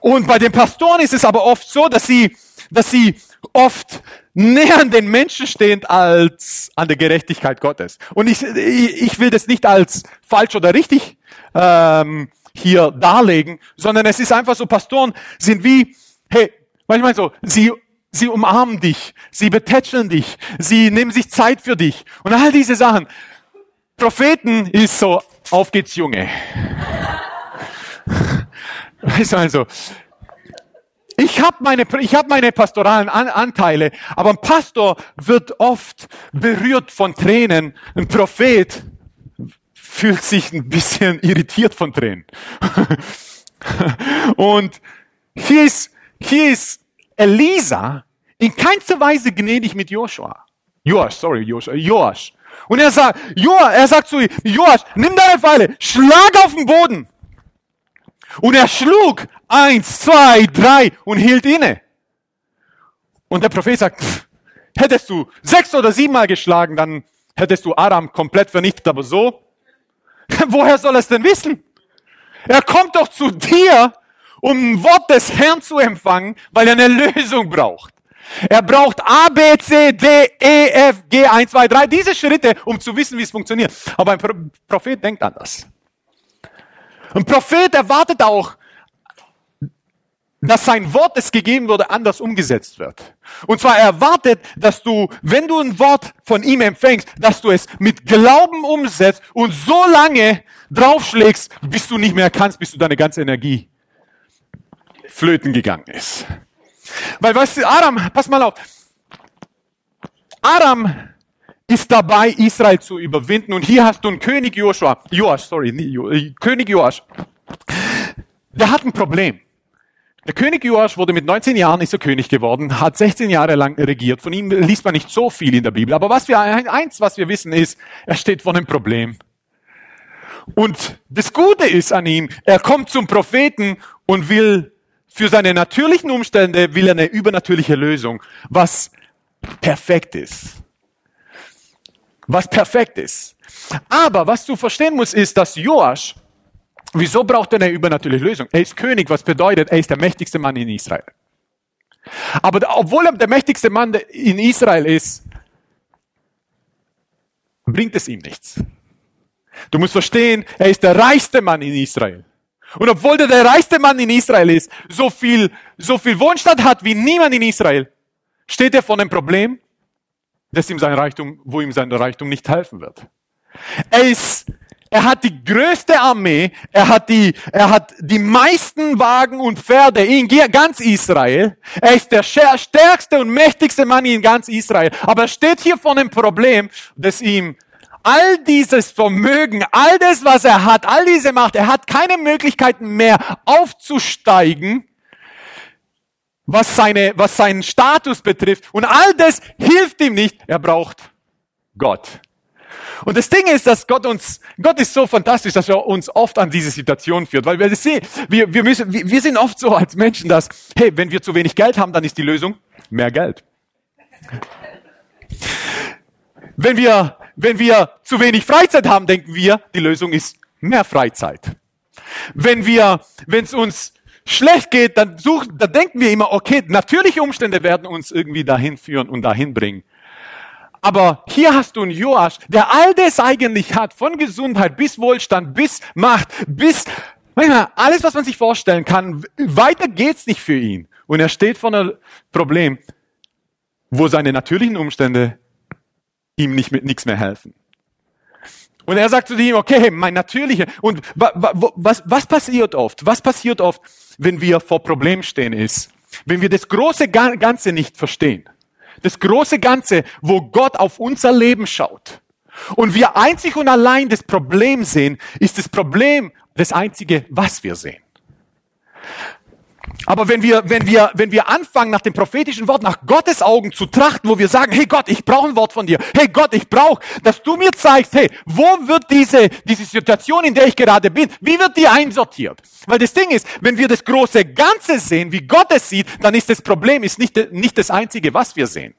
Und 0.00 0.26
bei 0.26 0.40
den 0.40 0.50
Pastoren 0.50 1.02
ist 1.02 1.14
es 1.14 1.24
aber 1.24 1.44
oft 1.44 1.68
so, 1.68 1.88
dass 1.88 2.04
sie, 2.04 2.36
dass 2.68 2.90
sie 2.90 3.14
oft 3.52 4.02
näher 4.38 4.78
an 4.80 4.90
den 4.90 5.08
Menschen 5.08 5.48
stehen 5.48 5.84
als 5.84 6.70
an 6.76 6.86
der 6.86 6.96
Gerechtigkeit 6.96 7.60
Gottes. 7.60 7.98
Und 8.14 8.28
ich, 8.28 8.42
ich 8.42 9.18
will 9.18 9.30
das 9.30 9.48
nicht 9.48 9.66
als 9.66 10.04
falsch 10.26 10.54
oder 10.54 10.72
richtig 10.72 11.18
ähm, 11.54 12.28
hier 12.54 12.92
darlegen, 12.92 13.58
sondern 13.76 14.06
es 14.06 14.20
ist 14.20 14.32
einfach 14.32 14.54
so, 14.54 14.66
Pastoren 14.66 15.12
sind 15.38 15.64
wie, 15.64 15.96
hey, 16.30 16.52
manchmal 16.86 17.16
so, 17.16 17.32
sie, 17.42 17.72
sie 18.12 18.28
umarmen 18.28 18.78
dich, 18.78 19.12
sie 19.32 19.50
betätscheln 19.50 20.08
dich, 20.08 20.38
sie 20.58 20.92
nehmen 20.92 21.10
sich 21.10 21.30
Zeit 21.30 21.60
für 21.60 21.74
dich 21.74 22.04
und 22.22 22.32
all 22.32 22.52
diese 22.52 22.76
Sachen. 22.76 23.08
Propheten 23.96 24.66
ist 24.66 25.00
so, 25.00 25.20
auf 25.50 25.72
geht's 25.72 25.96
Junge. 25.96 26.28
Weißt 29.02 29.32
du 29.32 29.36
also, 29.36 29.66
ich 31.18 31.40
habe 31.40 31.56
meine, 31.60 31.84
ich 31.98 32.14
hab 32.14 32.28
meine 32.28 32.52
pastoralen 32.52 33.08
An 33.08 33.28
Anteile, 33.28 33.90
aber 34.14 34.30
ein 34.30 34.40
Pastor 34.40 34.96
wird 35.16 35.58
oft 35.58 36.06
berührt 36.32 36.92
von 36.92 37.12
Tränen. 37.12 37.74
Ein 37.96 38.06
Prophet 38.06 38.84
fühlt 39.74 40.22
sich 40.22 40.52
ein 40.52 40.68
bisschen 40.68 41.18
irritiert 41.22 41.74
von 41.74 41.92
Tränen. 41.92 42.24
Und 44.36 44.80
hier 45.34 45.64
ist, 45.64 45.90
hier 46.20 46.52
ist 46.52 46.80
Elisa 47.16 48.04
in 48.38 48.54
keinster 48.54 49.00
Weise 49.00 49.32
gnädig 49.32 49.74
mit 49.74 49.90
Joshua. 49.90 50.46
Joasch, 50.84 51.16
sorry, 51.16 51.40
Joshua, 51.40 51.74
Joasch. 51.74 52.32
Und 52.68 52.78
er 52.78 52.92
sagt, 52.92 53.18
Joa, 53.34 53.72
er 53.72 53.88
sagt 53.88 54.06
zu 54.06 54.20
Joasch, 54.44 54.82
nimm 54.94 55.16
deine 55.16 55.40
Pfeile, 55.40 55.74
schlag 55.80 56.44
auf 56.44 56.54
den 56.54 56.64
Boden. 56.64 57.08
Und 58.40 58.54
er 58.54 58.68
schlug 58.68 59.26
eins, 59.48 60.00
zwei, 60.00 60.46
drei 60.46 60.92
und 61.04 61.18
hielt 61.18 61.46
inne. 61.46 61.80
Und 63.28 63.42
der 63.42 63.48
Prophet 63.48 63.78
sagt, 63.78 64.02
pff, 64.02 64.26
hättest 64.76 65.10
du 65.10 65.28
sechs 65.42 65.74
oder 65.74 65.92
siebenmal 65.92 66.26
geschlagen, 66.26 66.76
dann 66.76 67.04
hättest 67.36 67.64
du 67.64 67.74
Aram 67.74 68.12
komplett 68.12 68.50
vernichtet, 68.50 68.88
aber 68.88 69.02
so, 69.02 69.42
woher 70.48 70.78
soll 70.78 70.94
er 70.96 71.00
es 71.00 71.08
denn 71.08 71.24
wissen? 71.24 71.62
Er 72.46 72.62
kommt 72.62 72.96
doch 72.96 73.08
zu 73.08 73.30
dir, 73.30 73.92
um 74.40 74.56
ein 74.56 74.82
Wort 74.82 75.10
des 75.10 75.32
Herrn 75.32 75.60
zu 75.60 75.78
empfangen, 75.78 76.36
weil 76.52 76.68
er 76.68 76.74
eine 76.74 76.88
Lösung 76.88 77.48
braucht. 77.48 77.94
Er 78.48 78.62
braucht 78.62 79.00
A, 79.00 79.28
B, 79.30 79.56
C, 79.58 79.92
D, 79.92 80.06
E, 80.40 80.68
F, 80.68 81.04
G, 81.08 81.24
1, 81.24 81.50
2, 81.50 81.68
3, 81.68 81.86
diese 81.86 82.14
Schritte, 82.14 82.54
um 82.64 82.78
zu 82.78 82.94
wissen, 82.94 83.18
wie 83.18 83.22
es 83.22 83.30
funktioniert. 83.30 83.72
Aber 83.96 84.12
ein 84.12 84.50
Prophet 84.66 85.02
denkt 85.02 85.22
anders. 85.22 85.66
Ein 87.14 87.24
Prophet 87.24 87.74
erwartet 87.74 88.22
auch, 88.22 88.56
dass 90.40 90.64
sein 90.64 90.92
Wort, 90.94 91.16
das 91.16 91.32
gegeben 91.32 91.68
wurde, 91.68 91.90
anders 91.90 92.20
umgesetzt 92.20 92.78
wird. 92.78 93.14
Und 93.46 93.60
zwar 93.60 93.76
erwartet, 93.78 94.40
dass 94.56 94.82
du, 94.82 95.08
wenn 95.20 95.48
du 95.48 95.58
ein 95.58 95.78
Wort 95.78 96.12
von 96.24 96.42
ihm 96.42 96.60
empfängst, 96.60 97.08
dass 97.18 97.40
du 97.40 97.50
es 97.50 97.66
mit 97.78 98.06
Glauben 98.06 98.64
umsetzt 98.64 99.20
und 99.34 99.52
so 99.52 99.84
lange 99.90 100.44
draufschlägst, 100.70 101.50
bis 101.62 101.88
du 101.88 101.98
nicht 101.98 102.14
mehr 102.14 102.30
kannst, 102.30 102.58
bis 102.58 102.70
du 102.70 102.78
deine 102.78 102.96
ganze 102.96 103.22
Energie 103.22 103.68
flöten 105.08 105.52
gegangen 105.52 105.86
ist. 105.88 106.24
Weil, 107.18 107.34
weißt 107.34 107.56
du, 107.56 107.66
Aram, 107.66 108.00
pass 108.12 108.28
mal 108.28 108.42
auf. 108.42 108.54
Aram 110.40 111.08
ist 111.68 111.92
dabei, 111.92 112.30
Israel 112.30 112.80
zu 112.80 112.98
überwinden. 112.98 113.52
Und 113.52 113.64
hier 113.64 113.84
hast 113.84 114.02
du 114.02 114.08
einen 114.08 114.18
König 114.18 114.56
Joshua, 114.56 114.98
Joasch, 115.10 115.42
sorry, 115.42 115.70
jo, 115.70 116.10
äh, 116.10 116.32
König 116.40 116.68
Joasch. 116.68 117.02
Der 118.50 118.70
hat 118.70 118.84
ein 118.84 118.92
Problem. 118.92 119.38
Der 120.26 120.34
König 120.34 120.64
Joasch 120.64 120.96
wurde 120.96 121.12
mit 121.12 121.24
19 121.24 121.56
Jahren 121.56 121.80
ist 121.80 121.92
er 121.92 121.98
König 121.98 122.28
geworden, 122.28 122.80
hat 122.80 122.96
16 122.96 123.30
Jahre 123.30 123.54
lang 123.54 123.78
regiert. 123.78 124.20
Von 124.20 124.32
ihm 124.32 124.50
liest 124.50 124.84
man 124.84 124.92
nicht 124.94 125.10
so 125.10 125.30
viel 125.30 125.54
in 125.54 125.62
der 125.62 125.70
Bibel. 125.70 125.94
Aber 125.94 126.10
was 126.10 126.26
wir, 126.26 126.40
eins, 126.40 127.00
was 127.00 127.16
wir 127.16 127.28
wissen, 127.28 127.52
ist, 127.52 127.78
er 128.04 128.14
steht 128.14 128.42
vor 128.42 128.54
einem 128.54 128.66
Problem. 128.66 129.16
Und 130.54 130.98
das 131.08 131.32
Gute 131.32 131.66
ist 131.66 131.92
an 131.92 132.06
ihm, 132.06 132.28
er 132.44 132.58
kommt 132.58 132.88
zum 132.90 133.06
Propheten 133.06 133.76
und 134.06 134.28
will 134.28 134.72
für 135.06 135.28
seine 135.28 135.52
natürlichen 135.54 136.10
Umstände 136.10 136.74
will 136.74 136.86
er 136.86 136.92
eine 136.92 137.06
übernatürliche 137.06 137.74
Lösung, 137.74 138.22
was 138.48 138.90
perfekt 139.60 140.14
ist. 140.14 140.57
Was 142.28 142.46
perfekt 142.46 142.98
ist. 142.98 143.34
Aber 143.88 144.26
was 144.26 144.44
du 144.44 144.54
verstehen 144.54 144.94
musst, 144.94 145.14
ist, 145.14 145.36
dass 145.36 145.56
Joasch, 145.56 146.14
wieso 146.92 147.24
braucht 147.24 147.54
er 147.54 147.60
eine 147.60 147.70
übernatürliche 147.70 148.24
Lösung? 148.24 148.46
Er 148.52 148.60
ist 148.60 148.76
König, 148.76 149.08
was 149.08 149.22
bedeutet, 149.22 149.70
er 149.70 149.78
ist 149.78 149.88
der 149.88 149.98
mächtigste 149.98 150.38
Mann 150.38 150.54
in 150.54 150.68
Israel. 150.68 151.04
Aber 152.42 152.60
obwohl 152.76 153.06
er 153.06 153.12
der 153.12 153.28
mächtigste 153.28 153.70
Mann 153.70 153.94
in 153.94 154.38
Israel 154.38 154.84
ist, 154.84 155.24
bringt 157.64 157.94
es 157.96 158.08
ihm 158.08 158.20
nichts. 158.20 158.62
Du 159.70 159.78
musst 159.78 159.92
verstehen, 159.92 160.44
er 160.58 160.68
ist 160.68 160.82
der 160.82 160.96
reichste 160.96 161.40
Mann 161.40 161.62
in 161.62 161.74
Israel. 161.74 162.24
Und 162.76 162.90
obwohl 162.90 163.16
der 163.16 163.26
der 163.26 163.44
reichste 163.44 163.78
Mann 163.78 163.98
in 163.98 164.10
Israel 164.10 164.50
ist, 164.50 164.70
so 164.90 165.08
viel, 165.08 165.50
so 165.78 165.96
viel 165.96 166.20
Wohnstand 166.20 166.62
hat 166.62 166.84
wie 166.84 166.94
niemand 166.94 167.34
in 167.34 167.42
Israel, 167.42 167.90
steht 168.46 168.74
er 168.74 168.82
vor 168.82 168.98
einem 168.98 169.08
Problem, 169.08 169.58
das 170.50 170.70
ihm 170.70 170.78
sein 170.78 170.94
Reichtum, 170.94 171.40
wo 171.44 171.60
ihm 171.60 171.72
sein 171.72 171.90
Reichtum 171.92 172.28
nicht 172.28 172.48
helfen 172.48 172.80
wird. 172.80 173.06
Er 173.90 174.02
ist, 174.02 174.46
er 174.90 175.04
hat 175.04 175.24
die 175.24 175.44
größte 175.44 176.00
Armee, 176.00 176.50
er 176.72 176.88
hat 176.88 177.08
die, 177.08 177.34
er 177.52 177.70
hat 177.70 177.94
die 177.98 178.18
meisten 178.18 178.98
Wagen 178.98 179.40
und 179.40 179.58
Pferde 179.58 180.04
in 180.04 180.28
ganz 180.28 180.80
Israel. 180.80 181.58
Er 181.80 181.94
ist 181.94 182.10
der 182.10 182.22
stärkste 182.22 183.20
und 183.20 183.30
mächtigste 183.30 183.84
Mann 183.84 184.04
in 184.06 184.22
ganz 184.22 184.48
Israel. 184.48 184.90
Aber 185.02 185.22
er 185.22 185.28
steht 185.28 185.60
hier 185.60 185.76
vor 185.76 185.92
einem 185.92 186.08
Problem, 186.08 186.70
das 186.96 187.20
ihm 187.20 187.56
all 188.02 188.38
dieses 188.38 188.90
Vermögen, 188.90 189.64
all 189.70 189.98
das, 189.98 190.24
was 190.24 190.44
er 190.44 190.64
hat, 190.64 190.86
all 190.86 191.04
diese 191.04 191.32
Macht, 191.32 191.56
er 191.56 191.66
hat 191.66 191.86
keine 191.86 192.16
Möglichkeiten 192.16 192.96
mehr 192.96 193.18
aufzusteigen, 193.44 194.88
was, 196.48 196.74
seine, 196.74 197.12
was 197.14 197.36
seinen 197.36 197.62
Status 197.62 198.22
betrifft. 198.22 198.64
Und 198.72 198.84
all 198.84 199.14
das 199.14 199.40
hilft 199.58 200.00
ihm 200.00 200.14
nicht. 200.14 200.40
Er 200.46 200.58
braucht 200.58 201.10
Gott. 201.76 202.20
Und 203.04 203.16
das 203.16 203.28
Ding 203.28 203.46
ist, 203.46 203.66
dass 203.66 203.86
Gott 203.86 204.06
uns, 204.06 204.40
Gott 204.60 204.80
ist 204.80 204.92
so 204.92 205.06
fantastisch, 205.06 205.52
dass 205.52 205.68
er 205.68 205.86
uns 205.86 206.08
oft 206.14 206.38
an 206.38 206.50
diese 206.50 206.70
Situation 206.70 207.26
führt, 207.26 207.46
weil 207.46 207.58
wir 207.58 207.74
sehen, 207.76 208.00
wir, 208.28 208.52
wir 208.52 208.64
müssen, 208.64 208.92
wir, 208.92 209.08
wir 209.08 209.20
sind 209.20 209.36
oft 209.36 209.58
so 209.58 209.74
als 209.74 209.94
Menschen, 209.94 210.28
dass, 210.28 210.48
hey, 210.76 210.90
wenn 210.96 211.10
wir 211.10 211.22
zu 211.22 211.34
wenig 211.34 211.54
Geld 211.54 211.78
haben, 211.78 211.92
dann 211.92 212.02
ist 212.02 212.18
die 212.18 212.22
Lösung 212.22 212.56
mehr 212.90 213.12
Geld. 213.12 213.44
Wenn 216.56 216.76
wir 216.76 217.18
wenn 217.40 217.60
wir 217.60 217.90
zu 218.02 218.18
wenig 218.18 218.44
Freizeit 218.44 218.86
haben, 218.88 219.06
denken 219.06 219.32
wir, 219.32 219.60
die 219.72 219.78
Lösung 219.78 220.12
ist 220.12 220.36
mehr 220.58 220.82
Freizeit. 220.82 221.52
Wenn 222.34 222.66
wir, 222.66 223.00
wenn 223.28 223.44
es 223.44 223.54
uns 223.54 223.94
schlecht 224.28 224.70
geht, 224.70 224.98
dann 224.98 225.18
suchen, 225.18 225.56
dann 225.56 225.72
denken 225.72 226.00
wir 226.00 226.10
immer, 226.10 226.32
okay, 226.32 226.62
natürliche 226.66 227.22
Umstände 227.22 227.62
werden 227.62 227.86
uns 227.86 228.10
irgendwie 228.10 228.44
dahin 228.44 228.76
führen 228.76 229.08
und 229.08 229.22
dahin 229.22 229.54
bringen. 229.54 229.82
Aber 230.80 231.24
hier 231.28 231.54
hast 231.54 231.76
du 231.76 231.82
einen 231.82 231.90
Joasch, 231.90 232.38
der 232.48 232.70
all 232.72 232.94
das 232.94 233.18
eigentlich 233.18 233.74
hat, 233.74 233.92
von 233.94 234.16
Gesundheit 234.16 234.76
bis 234.76 234.98
Wohlstand, 234.98 235.54
bis 235.54 235.80
Macht, 235.94 236.28
bis, 236.46 236.84
manchmal 237.34 237.68
alles, 237.74 238.04
was 238.04 238.14
man 238.14 238.24
sich 238.24 238.36
vorstellen 238.36 238.84
kann. 238.84 239.24
Weiter 239.38 239.88
geht's 239.88 240.26
nicht 240.26 240.40
für 240.40 240.58
ihn. 240.58 240.86
Und 241.06 241.20
er 241.20 241.28
steht 241.28 241.58
vor 241.58 241.72
einem 241.72 241.94
Problem, 242.30 242.78
wo 243.90 244.08
seine 244.08 244.32
natürlichen 244.32 244.76
Umstände 244.76 245.38
ihm 246.36 246.54
nicht 246.54 246.70
mit 246.70 246.84
nichts 246.84 247.06
mehr 247.06 247.16
helfen. 247.16 247.54
Und 248.88 248.96
er 248.96 249.10
sagt 249.10 249.28
zu 249.28 249.36
ihm, 249.36 249.54
okay, 249.54 249.90
mein 249.90 250.14
natürlicher. 250.14 250.64
Und 250.80 251.02
was, 251.14 252.02
was 252.06 252.24
passiert 252.24 252.74
oft? 252.74 253.04
Was 253.04 253.20
passiert 253.20 253.60
oft, 253.60 253.82
wenn 254.16 254.40
wir 254.40 254.60
vor 254.60 254.82
Problemen 254.82 255.22
stehen 255.22 255.52
ist? 255.52 255.90
Wenn 256.24 256.40
wir 256.40 256.48
das 256.48 256.66
große 256.66 257.08
Ganze 257.08 257.72
nicht 257.72 257.98
verstehen. 257.98 258.48
Das 259.02 259.18
große 259.18 259.58
Ganze, 259.58 260.04
wo 260.22 260.40
Gott 260.40 260.76
auf 260.76 261.00
unser 261.00 261.32
Leben 261.32 261.66
schaut. 261.66 262.22
Und 262.76 262.94
wir 262.94 263.14
einzig 263.14 263.56
und 263.56 263.68
allein 263.68 264.08
das 264.08 264.22
Problem 264.22 264.84
sehen, 264.84 265.18
ist 265.38 265.58
das 265.58 265.68
Problem 265.68 266.32
das 266.54 266.72
einzige, 266.72 267.26
was 267.28 267.62
wir 267.62 267.76
sehen. 267.76 268.02
Aber 270.08 270.26
wenn 270.26 270.40
wir, 270.40 270.62
wenn 270.64 270.86
wir, 270.86 271.10
wenn 271.12 271.32
wir 271.32 271.50
anfangen, 271.50 271.90
nach 271.90 272.00
dem 272.00 272.14
prophetischen 272.14 272.66
Wort, 272.66 272.82
nach 272.82 273.02
Gottes 273.04 273.42
Augen 273.42 273.72
zu 273.72 273.84
trachten, 273.84 274.30
wo 274.30 274.38
wir 274.38 274.48
sagen, 274.48 274.72
hey 274.72 274.86
Gott, 274.86 275.06
ich 275.10 275.22
brauche 275.22 275.48
ein 275.48 275.54
Wort 275.54 275.74
von 275.74 275.86
dir. 275.86 275.98
Hey 276.16 276.28
Gott, 276.28 276.54
ich 276.54 276.66
brauche, 276.66 277.02
dass 277.22 277.42
du 277.42 277.56
mir 277.56 277.72
zeigst, 277.72 278.14
hey, 278.14 278.30
wo 278.46 278.62
wird 278.88 279.04
diese, 279.10 279.50
diese 279.66 279.84
Situation, 279.84 280.44
in 280.44 280.54
der 280.54 280.66
ich 280.66 280.74
gerade 280.74 281.10
bin, 281.10 281.28
wie 281.42 281.58
wird 281.58 281.76
die 281.76 281.86
einsortiert? 281.86 282.62
Weil 282.86 282.98
das 282.98 283.12
Ding 283.12 283.30
ist, 283.30 283.46
wenn 283.60 283.76
wir 283.76 283.86
das 283.86 284.02
große 284.02 284.46
Ganze 284.46 284.98
sehen, 284.98 285.30
wie 285.30 285.42
Gott 285.42 285.70
es 285.74 285.90
sieht, 285.90 286.06
dann 286.22 286.34
ist 286.34 286.48
das 286.48 286.62
Problem 286.62 287.02
ist 287.02 287.18
nicht, 287.18 287.52
nicht 287.52 287.76
das 287.76 287.90
einzige, 287.90 288.32
was 288.32 288.56
wir 288.56 288.66
sehen 288.66 288.94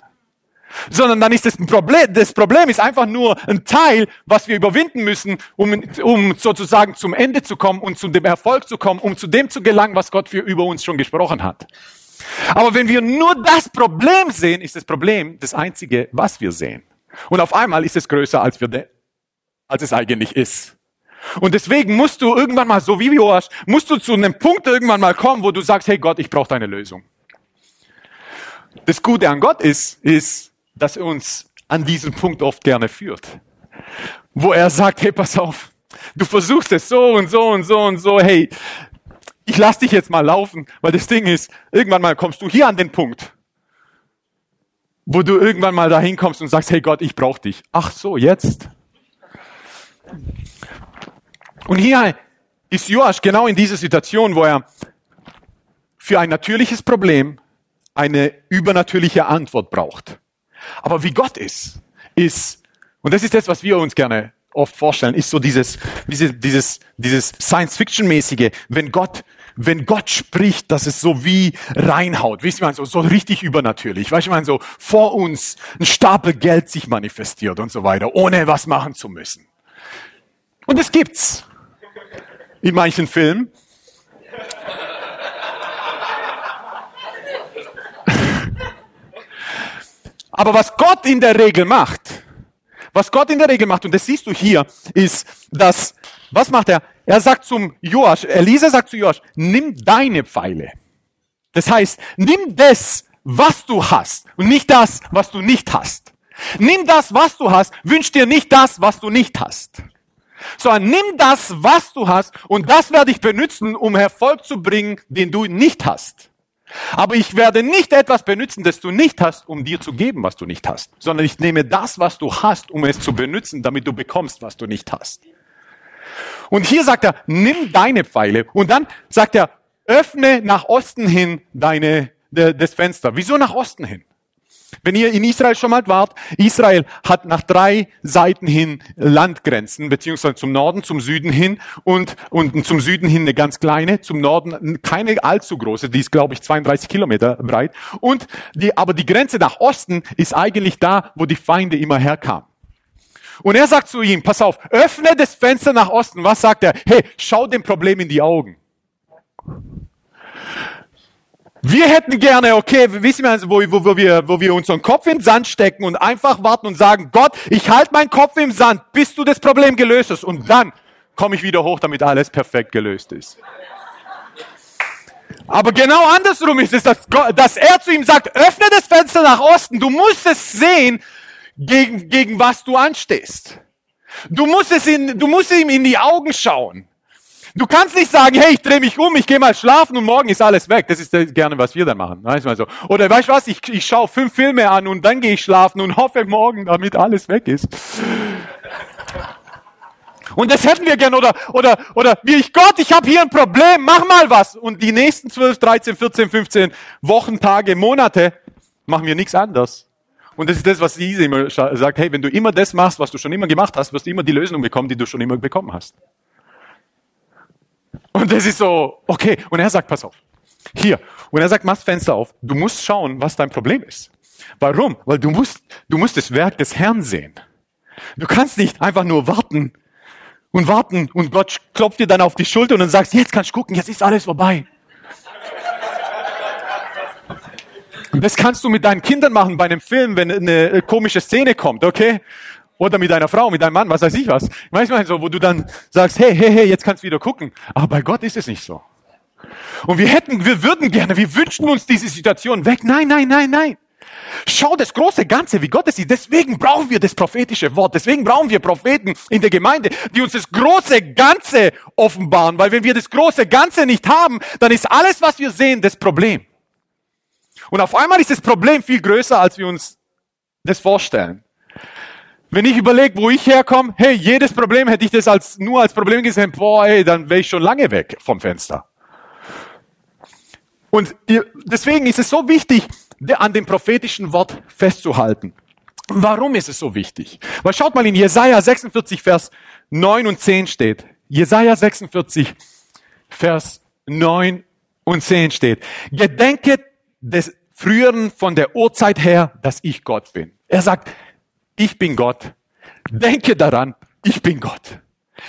sondern 0.90 1.20
dann 1.20 1.32
ist 1.32 1.46
das 1.46 1.58
Problem, 1.58 2.14
das 2.14 2.34
Problem 2.34 2.70
ist 2.70 2.80
einfach 2.80 3.06
nur 3.06 3.38
ein 3.48 3.64
Teil, 3.66 4.08
was 4.26 4.48
wir 4.48 4.56
überwinden 4.56 5.04
müssen, 5.04 5.38
um, 5.56 5.84
um 6.04 6.36
sozusagen 6.38 6.96
zum 6.96 7.14
Ende 7.14 7.42
zu 7.42 7.56
kommen 7.56 7.80
und 7.80 7.98
zu 7.98 8.08
dem 8.08 8.26
Erfolg 8.26 8.68
zu 8.68 8.78
kommen, 8.78 9.00
um 9.00 9.18
zu 9.18 9.28
dem 9.28 9.50
zu 9.50 9.62
gelangen, 9.62 9.96
was 9.96 10.12
Gott 10.12 10.30
für 10.30 10.40
über 10.40 10.66
uns 10.66 10.84
schon 10.84 10.98
gesprochen 10.98 11.44
hat. 11.44 11.68
Aber 12.54 12.74
wenn 12.74 12.88
wir 12.88 13.02
nur 13.02 13.36
das 13.44 13.70
Problem 13.70 14.30
sehen, 14.30 14.62
ist 14.62 14.76
das 14.76 14.86
Problem 14.86 15.40
das 15.40 15.54
einzige, 15.54 16.10
was 16.12 16.42
wir 16.42 16.52
sehen. 16.52 16.84
Und 17.30 17.40
auf 17.40 17.54
einmal 17.54 17.86
ist 17.86 17.96
es 17.96 18.08
größer, 18.08 18.42
als, 18.42 18.60
wir 18.62 18.90
als 19.68 19.84
es 19.84 19.94
eigentlich 19.94 20.36
ist. 20.36 20.76
Und 21.42 21.54
deswegen 21.54 21.96
musst 21.96 22.22
du 22.22 22.36
irgendwann 22.36 22.68
mal, 22.68 22.82
so 22.82 23.00
wie 23.00 23.14
Joas, 23.14 23.50
musst 23.66 23.90
du 23.90 23.98
zu 23.98 24.14
einem 24.14 24.38
Punkt 24.38 24.68
irgendwann 24.68 25.02
mal 25.02 25.14
kommen, 25.14 25.44
wo 25.44 25.52
du 25.52 25.62
sagst, 25.62 25.88
hey 25.88 25.98
Gott, 25.98 26.20
ich 26.20 26.30
brauche 26.30 26.48
deine 26.48 26.66
Lösung. 26.66 27.04
Das 28.86 29.02
Gute 29.02 29.30
an 29.30 29.40
Gott 29.40 29.62
ist, 29.62 30.04
ist, 30.04 30.49
dass 30.80 30.98
er 30.98 31.06
uns 31.06 31.50
an 31.68 31.86
diesem 31.86 32.14
Punkt 32.14 32.42
oft 32.42 32.64
gerne 32.64 32.90
führt. 32.90 33.40
Wo 34.34 34.54
er 34.54 34.70
sagt, 34.70 35.02
hey, 35.02 35.12
pass 35.12 35.38
auf, 35.38 35.72
du 36.16 36.26
versuchst 36.26 36.72
es 36.72 36.90
so 36.90 37.14
und 37.14 37.30
so 37.30 37.50
und 37.50 37.64
so 37.64 37.80
und 37.80 37.98
so, 37.98 38.20
hey, 38.20 38.50
ich 39.46 39.58
lass 39.58 39.80
dich 39.80 39.92
jetzt 39.92 40.10
mal 40.10 40.26
laufen, 40.26 40.68
weil 40.82 40.92
das 40.92 41.08
Ding 41.08 41.26
ist, 41.26 41.52
irgendwann 41.72 42.02
mal 42.02 42.16
kommst 42.16 42.42
du 42.42 42.50
hier 42.50 42.68
an 42.68 42.78
den 42.78 42.92
Punkt, 42.92 43.34
wo 45.06 45.24
du 45.24 45.38
irgendwann 45.40 45.74
mal 45.74 45.90
dahin 45.90 46.16
kommst 46.16 46.42
und 46.42 46.48
sagst, 46.50 46.72
hey 46.72 46.82
Gott, 46.82 47.02
ich 47.02 47.16
brauche 47.16 47.42
dich. 47.42 47.64
Ach 47.72 47.92
so, 47.92 48.18
jetzt? 48.18 48.70
Und 51.68 51.78
hier 51.78 52.16
ist 52.70 52.90
Joasch 52.90 53.22
genau 53.22 53.48
in 53.48 53.56
dieser 53.56 53.78
Situation, 53.78 54.36
wo 54.36 54.44
er 54.44 54.66
für 55.98 56.20
ein 56.20 56.30
natürliches 56.30 56.84
Problem 56.84 57.40
eine 57.94 58.34
übernatürliche 58.50 59.26
Antwort 59.26 59.70
braucht. 59.72 60.20
Aber 60.82 61.04
wie 61.04 61.12
Gott 61.12 61.38
ist, 61.38 61.80
ist, 62.16 62.64
und 63.02 63.14
das 63.14 63.24
ist 63.24 63.34
das, 63.34 63.48
was 63.48 63.64
wir 63.64 63.78
uns 63.78 63.96
gerne 63.96 64.34
oft 64.54 64.76
vorstellen, 64.76 65.16
ist 65.16 65.30
so 65.30 65.40
dieses, 65.40 65.78
diese, 66.08 66.34
dieses, 66.34 66.80
dieses 66.98 67.30
Science-Fiction-mäßige, 67.40 68.52
wenn 68.68 68.92
Gott, 68.92 69.24
wenn 69.56 69.86
Gott 69.86 70.10
spricht, 70.10 70.72
dass 70.72 70.86
es 70.86 71.02
so 71.02 71.24
wie 71.24 71.54
reinhaut, 71.76 72.44
wisst 72.44 72.62
ihr, 72.62 72.74
so, 72.74 72.86
so 72.86 73.00
richtig 73.00 73.44
übernatürlich, 73.44 74.12
weißt 74.12 74.28
du, 74.28 74.32
man 74.32 74.46
so 74.46 74.60
vor 74.78 75.16
uns 75.16 75.56
ein 75.80 75.86
Stapel 75.86 76.34
Geld 76.34 76.70
sich 76.70 76.88
manifestiert 76.88 77.60
und 77.60 77.72
so 77.72 77.84
weiter, 77.84 78.16
ohne 78.16 78.48
was 78.48 78.68
machen 78.68 78.96
zu 78.96 79.10
müssen. 79.10 79.46
Und 80.66 80.80
es 80.80 80.92
gibt's. 80.92 81.46
In 82.62 82.76
manchen 82.76 83.08
Filmen. 83.08 83.52
Aber 90.40 90.54
was 90.54 90.74
Gott 90.78 91.06
in 91.06 91.20
der 91.20 91.38
Regel 91.38 91.66
macht, 91.66 92.24
was 92.94 93.12
Gott 93.12 93.30
in 93.30 93.40
der 93.40 93.50
Regel 93.50 93.68
macht, 93.68 93.84
und 93.84 93.94
das 93.94 94.06
siehst 94.06 94.26
du 94.26 94.32
hier, 94.32 94.66
ist, 94.94 95.28
dass, 95.52 95.94
was 96.32 96.50
macht 96.50 96.70
er? 96.70 96.82
Er 97.06 97.20
sagt 97.20 97.44
zum 97.44 97.76
Joasch, 97.82 98.24
Elisa 98.24 98.70
sagt 98.70 98.88
zu 98.88 98.96
Joasch, 98.96 99.22
nimm 99.36 99.76
deine 99.76 100.24
Pfeile. 100.24 100.72
Das 101.52 101.70
heißt, 101.70 102.00
nimm 102.16 102.56
das, 102.56 103.04
was 103.26 103.66
du 103.66 103.84
hast 103.84 104.28
und 104.38 104.48
nicht 104.48 104.70
das, 104.70 105.02
was 105.12 105.30
du 105.30 105.42
nicht 105.42 105.74
hast. 105.74 106.14
Nimm 106.58 106.86
das, 106.86 107.14
was 107.14 107.36
du 107.36 107.52
hast, 107.52 107.74
wünsch 107.84 108.14
dir 108.14 108.26
nicht 108.26 108.50
das, 108.50 108.80
was 108.80 109.02
du 109.02 109.10
nicht 109.10 109.42
hast. 109.42 109.84
Sondern 110.58 110.86
nimm 110.86 111.18
das, 111.18 111.54
was 111.58 111.92
du 111.92 112.08
hast 112.08 112.32
und 112.48 112.70
das 112.70 112.94
werde 112.94 113.12
ich 113.12 113.20
benutzen, 113.20 113.76
um 113.76 113.94
Erfolg 113.98 114.46
zu 114.46 114.62
bringen, 114.62 115.02
den 115.10 115.32
du 115.32 115.48
nicht 115.48 115.86
hast. 115.86 116.30
Aber 116.92 117.16
ich 117.16 117.36
werde 117.36 117.64
nicht 117.64 117.94
etwas 117.94 118.24
benutzen, 118.24 118.64
das 118.64 118.80
du 118.80 118.92
nicht 118.92 119.22
hast, 119.22 119.48
um 119.48 119.64
dir 119.64 119.80
zu 119.80 119.94
geben, 119.94 120.24
was 120.24 120.36
du 120.36 120.46
nicht 120.46 120.68
hast, 120.68 120.92
sondern 121.00 121.26
ich 121.26 121.40
nehme 121.40 121.66
das, 121.66 122.00
was 122.00 122.18
du 122.18 122.34
hast, 122.34 122.72
um 122.72 122.86
es 122.86 123.00
zu 123.00 123.14
benutzen, 123.14 123.64
damit 123.64 123.88
du 123.88 123.94
bekommst, 123.94 124.42
was 124.42 124.58
du 124.58 124.66
nicht 124.68 124.92
hast. 124.92 125.24
Und 126.50 126.66
hier 126.66 126.84
sagt 126.84 127.04
er, 127.04 127.16
nimm 127.28 127.72
deine 127.72 128.04
Pfeile. 128.04 128.46
Und 128.54 128.70
dann 128.70 128.88
sagt 129.10 129.36
er, 129.36 129.52
öffne 129.86 130.42
nach 130.42 130.66
Osten 130.66 131.08
hin 131.08 131.42
deine, 131.54 132.12
das 132.32 132.74
Fenster. 132.74 133.16
Wieso 133.16 133.38
nach 133.38 133.54
Osten 133.54 133.86
hin? 133.86 134.04
Wenn 134.84 134.96
ihr 134.96 135.12
in 135.12 135.24
Israel 135.24 135.56
schon 135.56 135.72
mal 135.72 135.86
wart, 135.88 136.14
Israel 136.38 136.86
hat 137.04 137.26
nach 137.26 137.42
drei 137.42 137.88
Seiten 138.04 138.48
hin 138.48 138.84
Landgrenzen, 138.96 139.90
beziehungsweise 139.90 140.36
zum 140.36 140.52
Norden, 140.52 140.84
zum 140.84 141.02
Süden 141.02 141.32
hin 141.32 141.60
und, 141.84 142.16
und 142.30 142.66
zum 142.66 142.80
Süden 142.80 143.10
hin 143.10 143.24
eine 143.24 143.34
ganz 143.34 143.60
kleine, 143.60 144.02
zum 144.02 144.22
Norden 144.22 144.82
keine 144.82 145.24
allzu 145.24 145.58
große, 145.58 145.90
die 145.90 146.00
ist 146.00 146.12
glaube 146.12 146.34
ich 146.34 146.42
32 146.42 146.90
Kilometer 146.90 147.36
breit. 147.36 147.74
Und 148.00 148.28
die, 148.56 148.76
aber 148.78 148.94
die 148.94 149.06
Grenze 149.06 149.38
nach 149.38 149.60
Osten 149.60 150.04
ist 150.18 150.36
eigentlich 150.36 150.80
da, 150.80 151.12
wo 151.16 151.26
die 151.26 151.36
Feinde 151.36 151.78
immer 151.78 151.98
herkamen. 151.98 152.50
Und 153.42 153.56
er 153.56 153.68
sagt 153.68 153.88
zu 153.88 154.02
ihm, 154.02 154.22
pass 154.22 154.42
auf, 154.42 154.60
öffne 154.70 155.16
das 155.18 155.36
Fenster 155.36 155.74
nach 155.74 155.90
Osten. 155.90 156.24
Was 156.24 156.42
sagt 156.42 156.64
er? 156.64 156.74
Hey, 156.86 157.04
schau 157.18 157.48
dem 157.48 157.64
Problem 157.64 158.00
in 158.00 158.10
die 158.10 158.22
Augen. 158.22 158.58
Wir 161.62 161.88
hätten 161.88 162.20
gerne, 162.20 162.56
okay, 162.56 162.88
wissen 162.90 163.24
wir, 163.24 163.42
wo, 163.50 163.62
wo, 163.72 163.84
wo, 163.84 163.98
wir, 163.98 164.28
wo 164.28 164.40
wir 164.40 164.54
unseren 164.54 164.82
Kopf 164.82 165.08
in 165.08 165.18
den 165.18 165.24
Sand 165.24 165.48
stecken 165.48 165.84
und 165.84 165.96
einfach 165.98 166.42
warten 166.42 166.68
und 166.68 166.78
sagen, 166.78 167.10
Gott, 167.12 167.34
ich 167.50 167.70
halte 167.70 167.92
meinen 167.92 168.10
Kopf 168.10 168.38
im 168.38 168.52
Sand, 168.52 168.82
bis 168.94 169.14
du 169.14 169.24
das 169.24 169.40
Problem 169.40 169.76
gelöst 169.76 170.10
hast. 170.10 170.24
Und 170.24 170.50
dann 170.50 170.72
komme 171.16 171.36
ich 171.36 171.44
wieder 171.44 171.64
hoch, 171.64 171.80
damit 171.80 172.02
alles 172.02 172.30
perfekt 172.30 172.72
gelöst 172.72 173.12
ist. 173.12 173.38
Aber 175.48 175.72
genau 175.72 176.08
andersrum 176.08 176.60
ist 176.60 176.74
es, 176.74 176.84
dass, 176.84 177.10
Gott, 177.10 177.38
dass 177.38 177.58
er 177.58 177.82
zu 177.82 177.92
ihm 177.92 178.04
sagt, 178.04 178.36
öffne 178.36 178.68
das 178.72 178.88
Fenster 178.88 179.24
nach 179.24 179.40
Osten. 179.40 179.80
Du 179.80 179.90
musst 179.90 180.26
es 180.26 180.52
sehen, 180.52 181.02
gegen, 181.60 182.10
gegen 182.10 182.40
was 182.40 182.64
du 182.64 182.78
anstehst. 182.78 183.60
Du 184.30 184.46
musst, 184.46 184.72
es 184.72 184.88
in, 184.88 185.20
du 185.20 185.28
musst 185.28 185.52
ihm 185.52 185.70
in 185.70 185.84
die 185.84 185.98
Augen 185.98 186.34
schauen. 186.34 186.89
Du 187.60 187.68
kannst 187.68 187.94
nicht 187.94 188.10
sagen, 188.10 188.40
hey, 188.40 188.54
ich 188.54 188.62
drehe 188.62 188.80
mich 188.80 188.98
um, 188.98 189.14
ich 189.18 189.28
gehe 189.28 189.38
mal 189.38 189.54
schlafen 189.54 189.98
und 189.98 190.06
morgen 190.06 190.30
ist 190.30 190.42
alles 190.42 190.70
weg. 190.70 190.88
Das 190.88 190.98
ist 190.98 191.12
gerne, 191.36 191.58
was 191.58 191.76
wir 191.76 191.84
dann 191.84 191.98
machen. 191.98 192.24
Weißt 192.24 192.46
du, 192.46 192.56
so. 192.56 192.66
Oder 192.88 193.10
weißt 193.10 193.28
du 193.28 193.34
was, 193.34 193.48
ich, 193.48 193.60
ich 193.68 193.86
schaue 193.86 194.08
fünf 194.08 194.34
Filme 194.34 194.70
an 194.70 194.88
und 194.88 195.04
dann 195.04 195.20
gehe 195.20 195.34
ich 195.34 195.42
schlafen 195.42 195.82
und 195.82 195.98
hoffe 195.98 196.24
morgen, 196.24 196.68
damit 196.68 196.96
alles 196.96 197.28
weg 197.28 197.50
ist. 197.50 197.68
Und 200.36 200.50
das 200.50 200.66
hätten 200.66 200.86
wir 200.86 200.96
gern. 200.96 201.14
Oder, 201.14 201.34
oder, 201.52 201.78
oder 201.96 202.18
wie 202.24 202.36
ich, 202.36 202.54
Gott, 202.54 202.76
ich 202.78 202.94
habe 202.94 203.10
hier 203.10 203.24
ein 203.24 203.30
Problem, 203.30 203.82
mach 203.82 204.08
mal 204.08 204.30
was. 204.30 204.56
Und 204.56 204.82
die 204.82 204.94
nächsten 204.94 205.30
12, 205.30 205.60
13, 205.60 205.98
14, 205.98 206.30
15 206.30 206.72
Wochen, 207.02 207.42
Tage, 207.42 207.76
Monate 207.76 208.32
machen 208.86 209.06
wir 209.06 209.16
nichts 209.16 209.36
anderes. 209.36 209.86
Und 210.38 210.50
das 210.50 210.56
ist 210.56 210.66
das, 210.66 210.80
was 210.80 210.98
Ise 210.98 211.26
immer 211.26 211.50
sagt, 211.50 211.98
hey, 211.98 212.10
wenn 212.10 212.22
du 212.22 212.30
immer 212.30 212.54
das 212.54 212.74
machst, 212.74 213.02
was 213.02 213.12
du 213.12 213.18
schon 213.18 213.34
immer 213.34 213.48
gemacht 213.48 213.76
hast, 213.76 213.92
wirst 213.92 214.06
du 214.06 214.12
immer 214.12 214.24
die 214.24 214.32
Lösung 214.32 214.62
bekommen, 214.62 214.88
die 214.88 214.96
du 214.96 215.06
schon 215.06 215.20
immer 215.20 215.36
bekommen 215.36 215.74
hast. 215.74 215.94
Und 218.14 218.32
das 218.32 218.46
ist 218.46 218.58
so, 218.58 219.02
okay. 219.08 219.38
Und 219.50 219.60
er 219.60 219.70
sagt, 219.70 219.88
pass 219.88 220.04
auf. 220.04 220.16
Hier. 220.76 221.00
Und 221.32 221.42
er 221.42 221.50
sagt, 221.50 221.64
mach 221.64 221.78
Fenster 221.78 222.16
auf. 222.16 222.34
Du 222.42 222.56
musst 222.56 222.84
schauen, 222.84 223.22
was 223.22 223.36
dein 223.36 223.50
Problem 223.50 223.84
ist. 223.84 224.12
Warum? 224.60 224.98
Weil 225.06 225.20
du 225.20 225.30
musst, 225.30 225.64
du 225.88 225.98
musst 225.98 226.18
das 226.18 226.32
Werk 226.32 226.58
des 226.58 226.76
Herrn 226.76 227.02
sehen. 227.02 227.34
Du 228.18 228.26
kannst 228.28 228.58
nicht 228.58 228.82
einfach 228.82 229.04
nur 229.04 229.28
warten 229.28 229.74
und 230.52 230.68
warten 230.68 231.10
und 231.14 231.32
Gott 231.32 231.58
klopft 231.74 232.00
dir 232.00 232.08
dann 232.08 232.22
auf 232.22 232.36
die 232.36 232.46
Schulter 232.46 232.76
und 232.76 232.80
dann 232.80 232.90
sagst, 232.90 233.14
jetzt 233.14 233.32
kannst 233.32 233.50
du 233.52 233.54
gucken, 233.54 233.76
jetzt 233.76 233.90
ist 233.90 234.02
alles 234.02 234.24
vorbei. 234.24 234.66
Das 238.14 238.36
kannst 238.36 238.64
du 238.64 238.70
mit 238.70 238.84
deinen 238.84 239.02
Kindern 239.02 239.34
machen 239.34 239.56
bei 239.58 239.66
einem 239.66 239.82
Film, 239.82 240.16
wenn 240.18 240.32
eine 240.32 240.82
komische 240.82 241.22
Szene 241.22 241.54
kommt, 241.54 241.84
okay? 241.84 242.22
Oder 242.80 242.98
mit 242.98 243.12
deiner 243.12 243.28
Frau, 243.28 243.52
mit 243.52 243.62
deinem 243.62 243.74
Mann, 243.74 243.90
was 243.90 244.02
weiß 244.02 244.14
ich 244.14 244.28
was. 244.28 244.50
Manchmal 244.72 245.06
so, 245.06 245.22
wo 245.22 245.28
du 245.28 245.38
dann 245.38 245.70
sagst, 245.90 246.18
hey, 246.18 246.34
hey, 246.34 246.50
hey, 246.52 246.66
jetzt 246.66 246.86
kannst 246.86 247.04
du 247.04 247.08
wieder 247.08 247.20
gucken. 247.20 247.52
Aber 247.76 247.88
bei 247.88 248.02
Gott 248.02 248.24
ist 248.24 248.38
es 248.38 248.48
nicht 248.48 248.64
so. 248.64 248.82
Und 249.86 249.98
wir 249.98 250.08
hätten, 250.08 250.46
wir 250.46 250.64
würden 250.64 250.90
gerne, 250.90 251.18
wir 251.18 251.36
wünschen 251.36 251.70
uns 251.70 251.86
diese 251.86 252.08
Situation 252.08 252.66
weg. 252.66 252.86
Nein, 252.86 253.10
nein, 253.10 253.28
nein, 253.28 253.50
nein. 253.50 253.78
Schau 254.48 254.78
das 254.78 254.94
große 254.94 255.26
Ganze, 255.26 255.62
wie 255.62 255.68
Gott 255.68 255.90
es 255.90 256.00
ist. 256.00 256.10
Deswegen 256.10 256.58
brauchen 256.58 256.90
wir 256.90 257.02
das 257.02 257.14
prophetische 257.14 257.76
Wort. 257.76 257.96
Deswegen 257.96 258.24
brauchen 258.24 258.50
wir 258.50 258.60
Propheten 258.60 259.14
in 259.30 259.42
der 259.42 259.50
Gemeinde, 259.50 259.90
die 260.16 260.22
uns 260.22 260.32
das 260.32 260.50
große 260.50 261.14
Ganze 261.14 261.74
offenbaren. 261.98 262.58
Weil 262.58 262.72
wenn 262.72 262.86
wir 262.86 262.94
das 262.94 263.10
große 263.10 263.46
Ganze 263.46 263.86
nicht 263.86 264.08
haben, 264.08 264.40
dann 264.60 264.72
ist 264.72 264.90
alles, 264.90 265.22
was 265.22 265.38
wir 265.38 265.52
sehen, 265.52 265.82
das 265.82 265.98
Problem. 265.98 266.46
Und 267.72 267.82
auf 267.82 267.94
einmal 267.94 268.22
ist 268.22 268.30
das 268.30 268.40
Problem 268.40 268.82
viel 268.82 269.02
größer, 269.02 269.38
als 269.38 269.58
wir 269.58 269.68
uns 269.68 269.98
das 270.64 270.80
vorstellen. 270.80 271.44
Wenn 272.52 272.66
ich 272.66 272.78
überlege, 272.78 273.18
wo 273.18 273.30
ich 273.30 273.46
herkomme, 273.46 273.94
hey, 273.98 274.14
jedes 274.14 274.52
Problem 274.54 274.88
hätte 274.88 275.06
ich 275.06 275.12
das 275.12 275.28
als, 275.28 275.60
nur 275.60 275.82
als 275.82 275.94
Problem 275.94 276.24
gesehen, 276.24 276.52
boah, 276.52 276.88
ey, 276.88 277.04
dann 277.04 277.30
wäre 277.30 277.42
ich 277.42 277.50
schon 277.50 277.62
lange 277.62 277.92
weg 277.92 278.18
vom 278.20 278.40
Fenster. 278.40 278.86
Und 280.90 281.16
deswegen 281.66 282.08
ist 282.08 282.18
es 282.18 282.30
so 282.30 282.48
wichtig, 282.48 282.88
an 283.36 283.54
dem 283.54 283.66
prophetischen 283.66 284.34
Wort 284.34 284.62
festzuhalten. 284.68 285.54
Warum 286.08 286.56
ist 286.56 286.70
es 286.70 286.80
so 286.80 286.96
wichtig? 286.96 287.40
Weil 287.62 287.74
schaut 287.74 287.94
mal 287.94 288.06
in 288.06 288.16
Jesaja 288.16 288.60
46, 288.60 289.22
Vers 289.22 289.52
9 289.92 290.26
und 290.26 290.40
10 290.40 290.66
steht. 290.66 291.06
Jesaja 291.28 291.76
46, 291.76 292.56
Vers 293.30 293.82
9 294.08 294.64
und 295.04 295.22
10 295.22 295.52
steht. 295.52 295.86
Gedenket 296.12 296.82
des 297.22 297.56
früheren 297.76 298.32
von 298.32 298.56
der 298.56 298.76
Urzeit 298.76 299.24
her, 299.24 299.54
dass 299.62 299.80
ich 299.84 300.04
Gott 300.04 300.34
bin. 300.34 300.54
Er 300.68 300.82
sagt, 300.82 301.12
ich 301.80 301.98
bin 301.98 302.16
Gott. 302.16 302.54
Denke 303.10 303.56
daran, 303.56 303.96
ich 304.24 304.42
bin 304.42 304.60
Gott. 304.60 305.00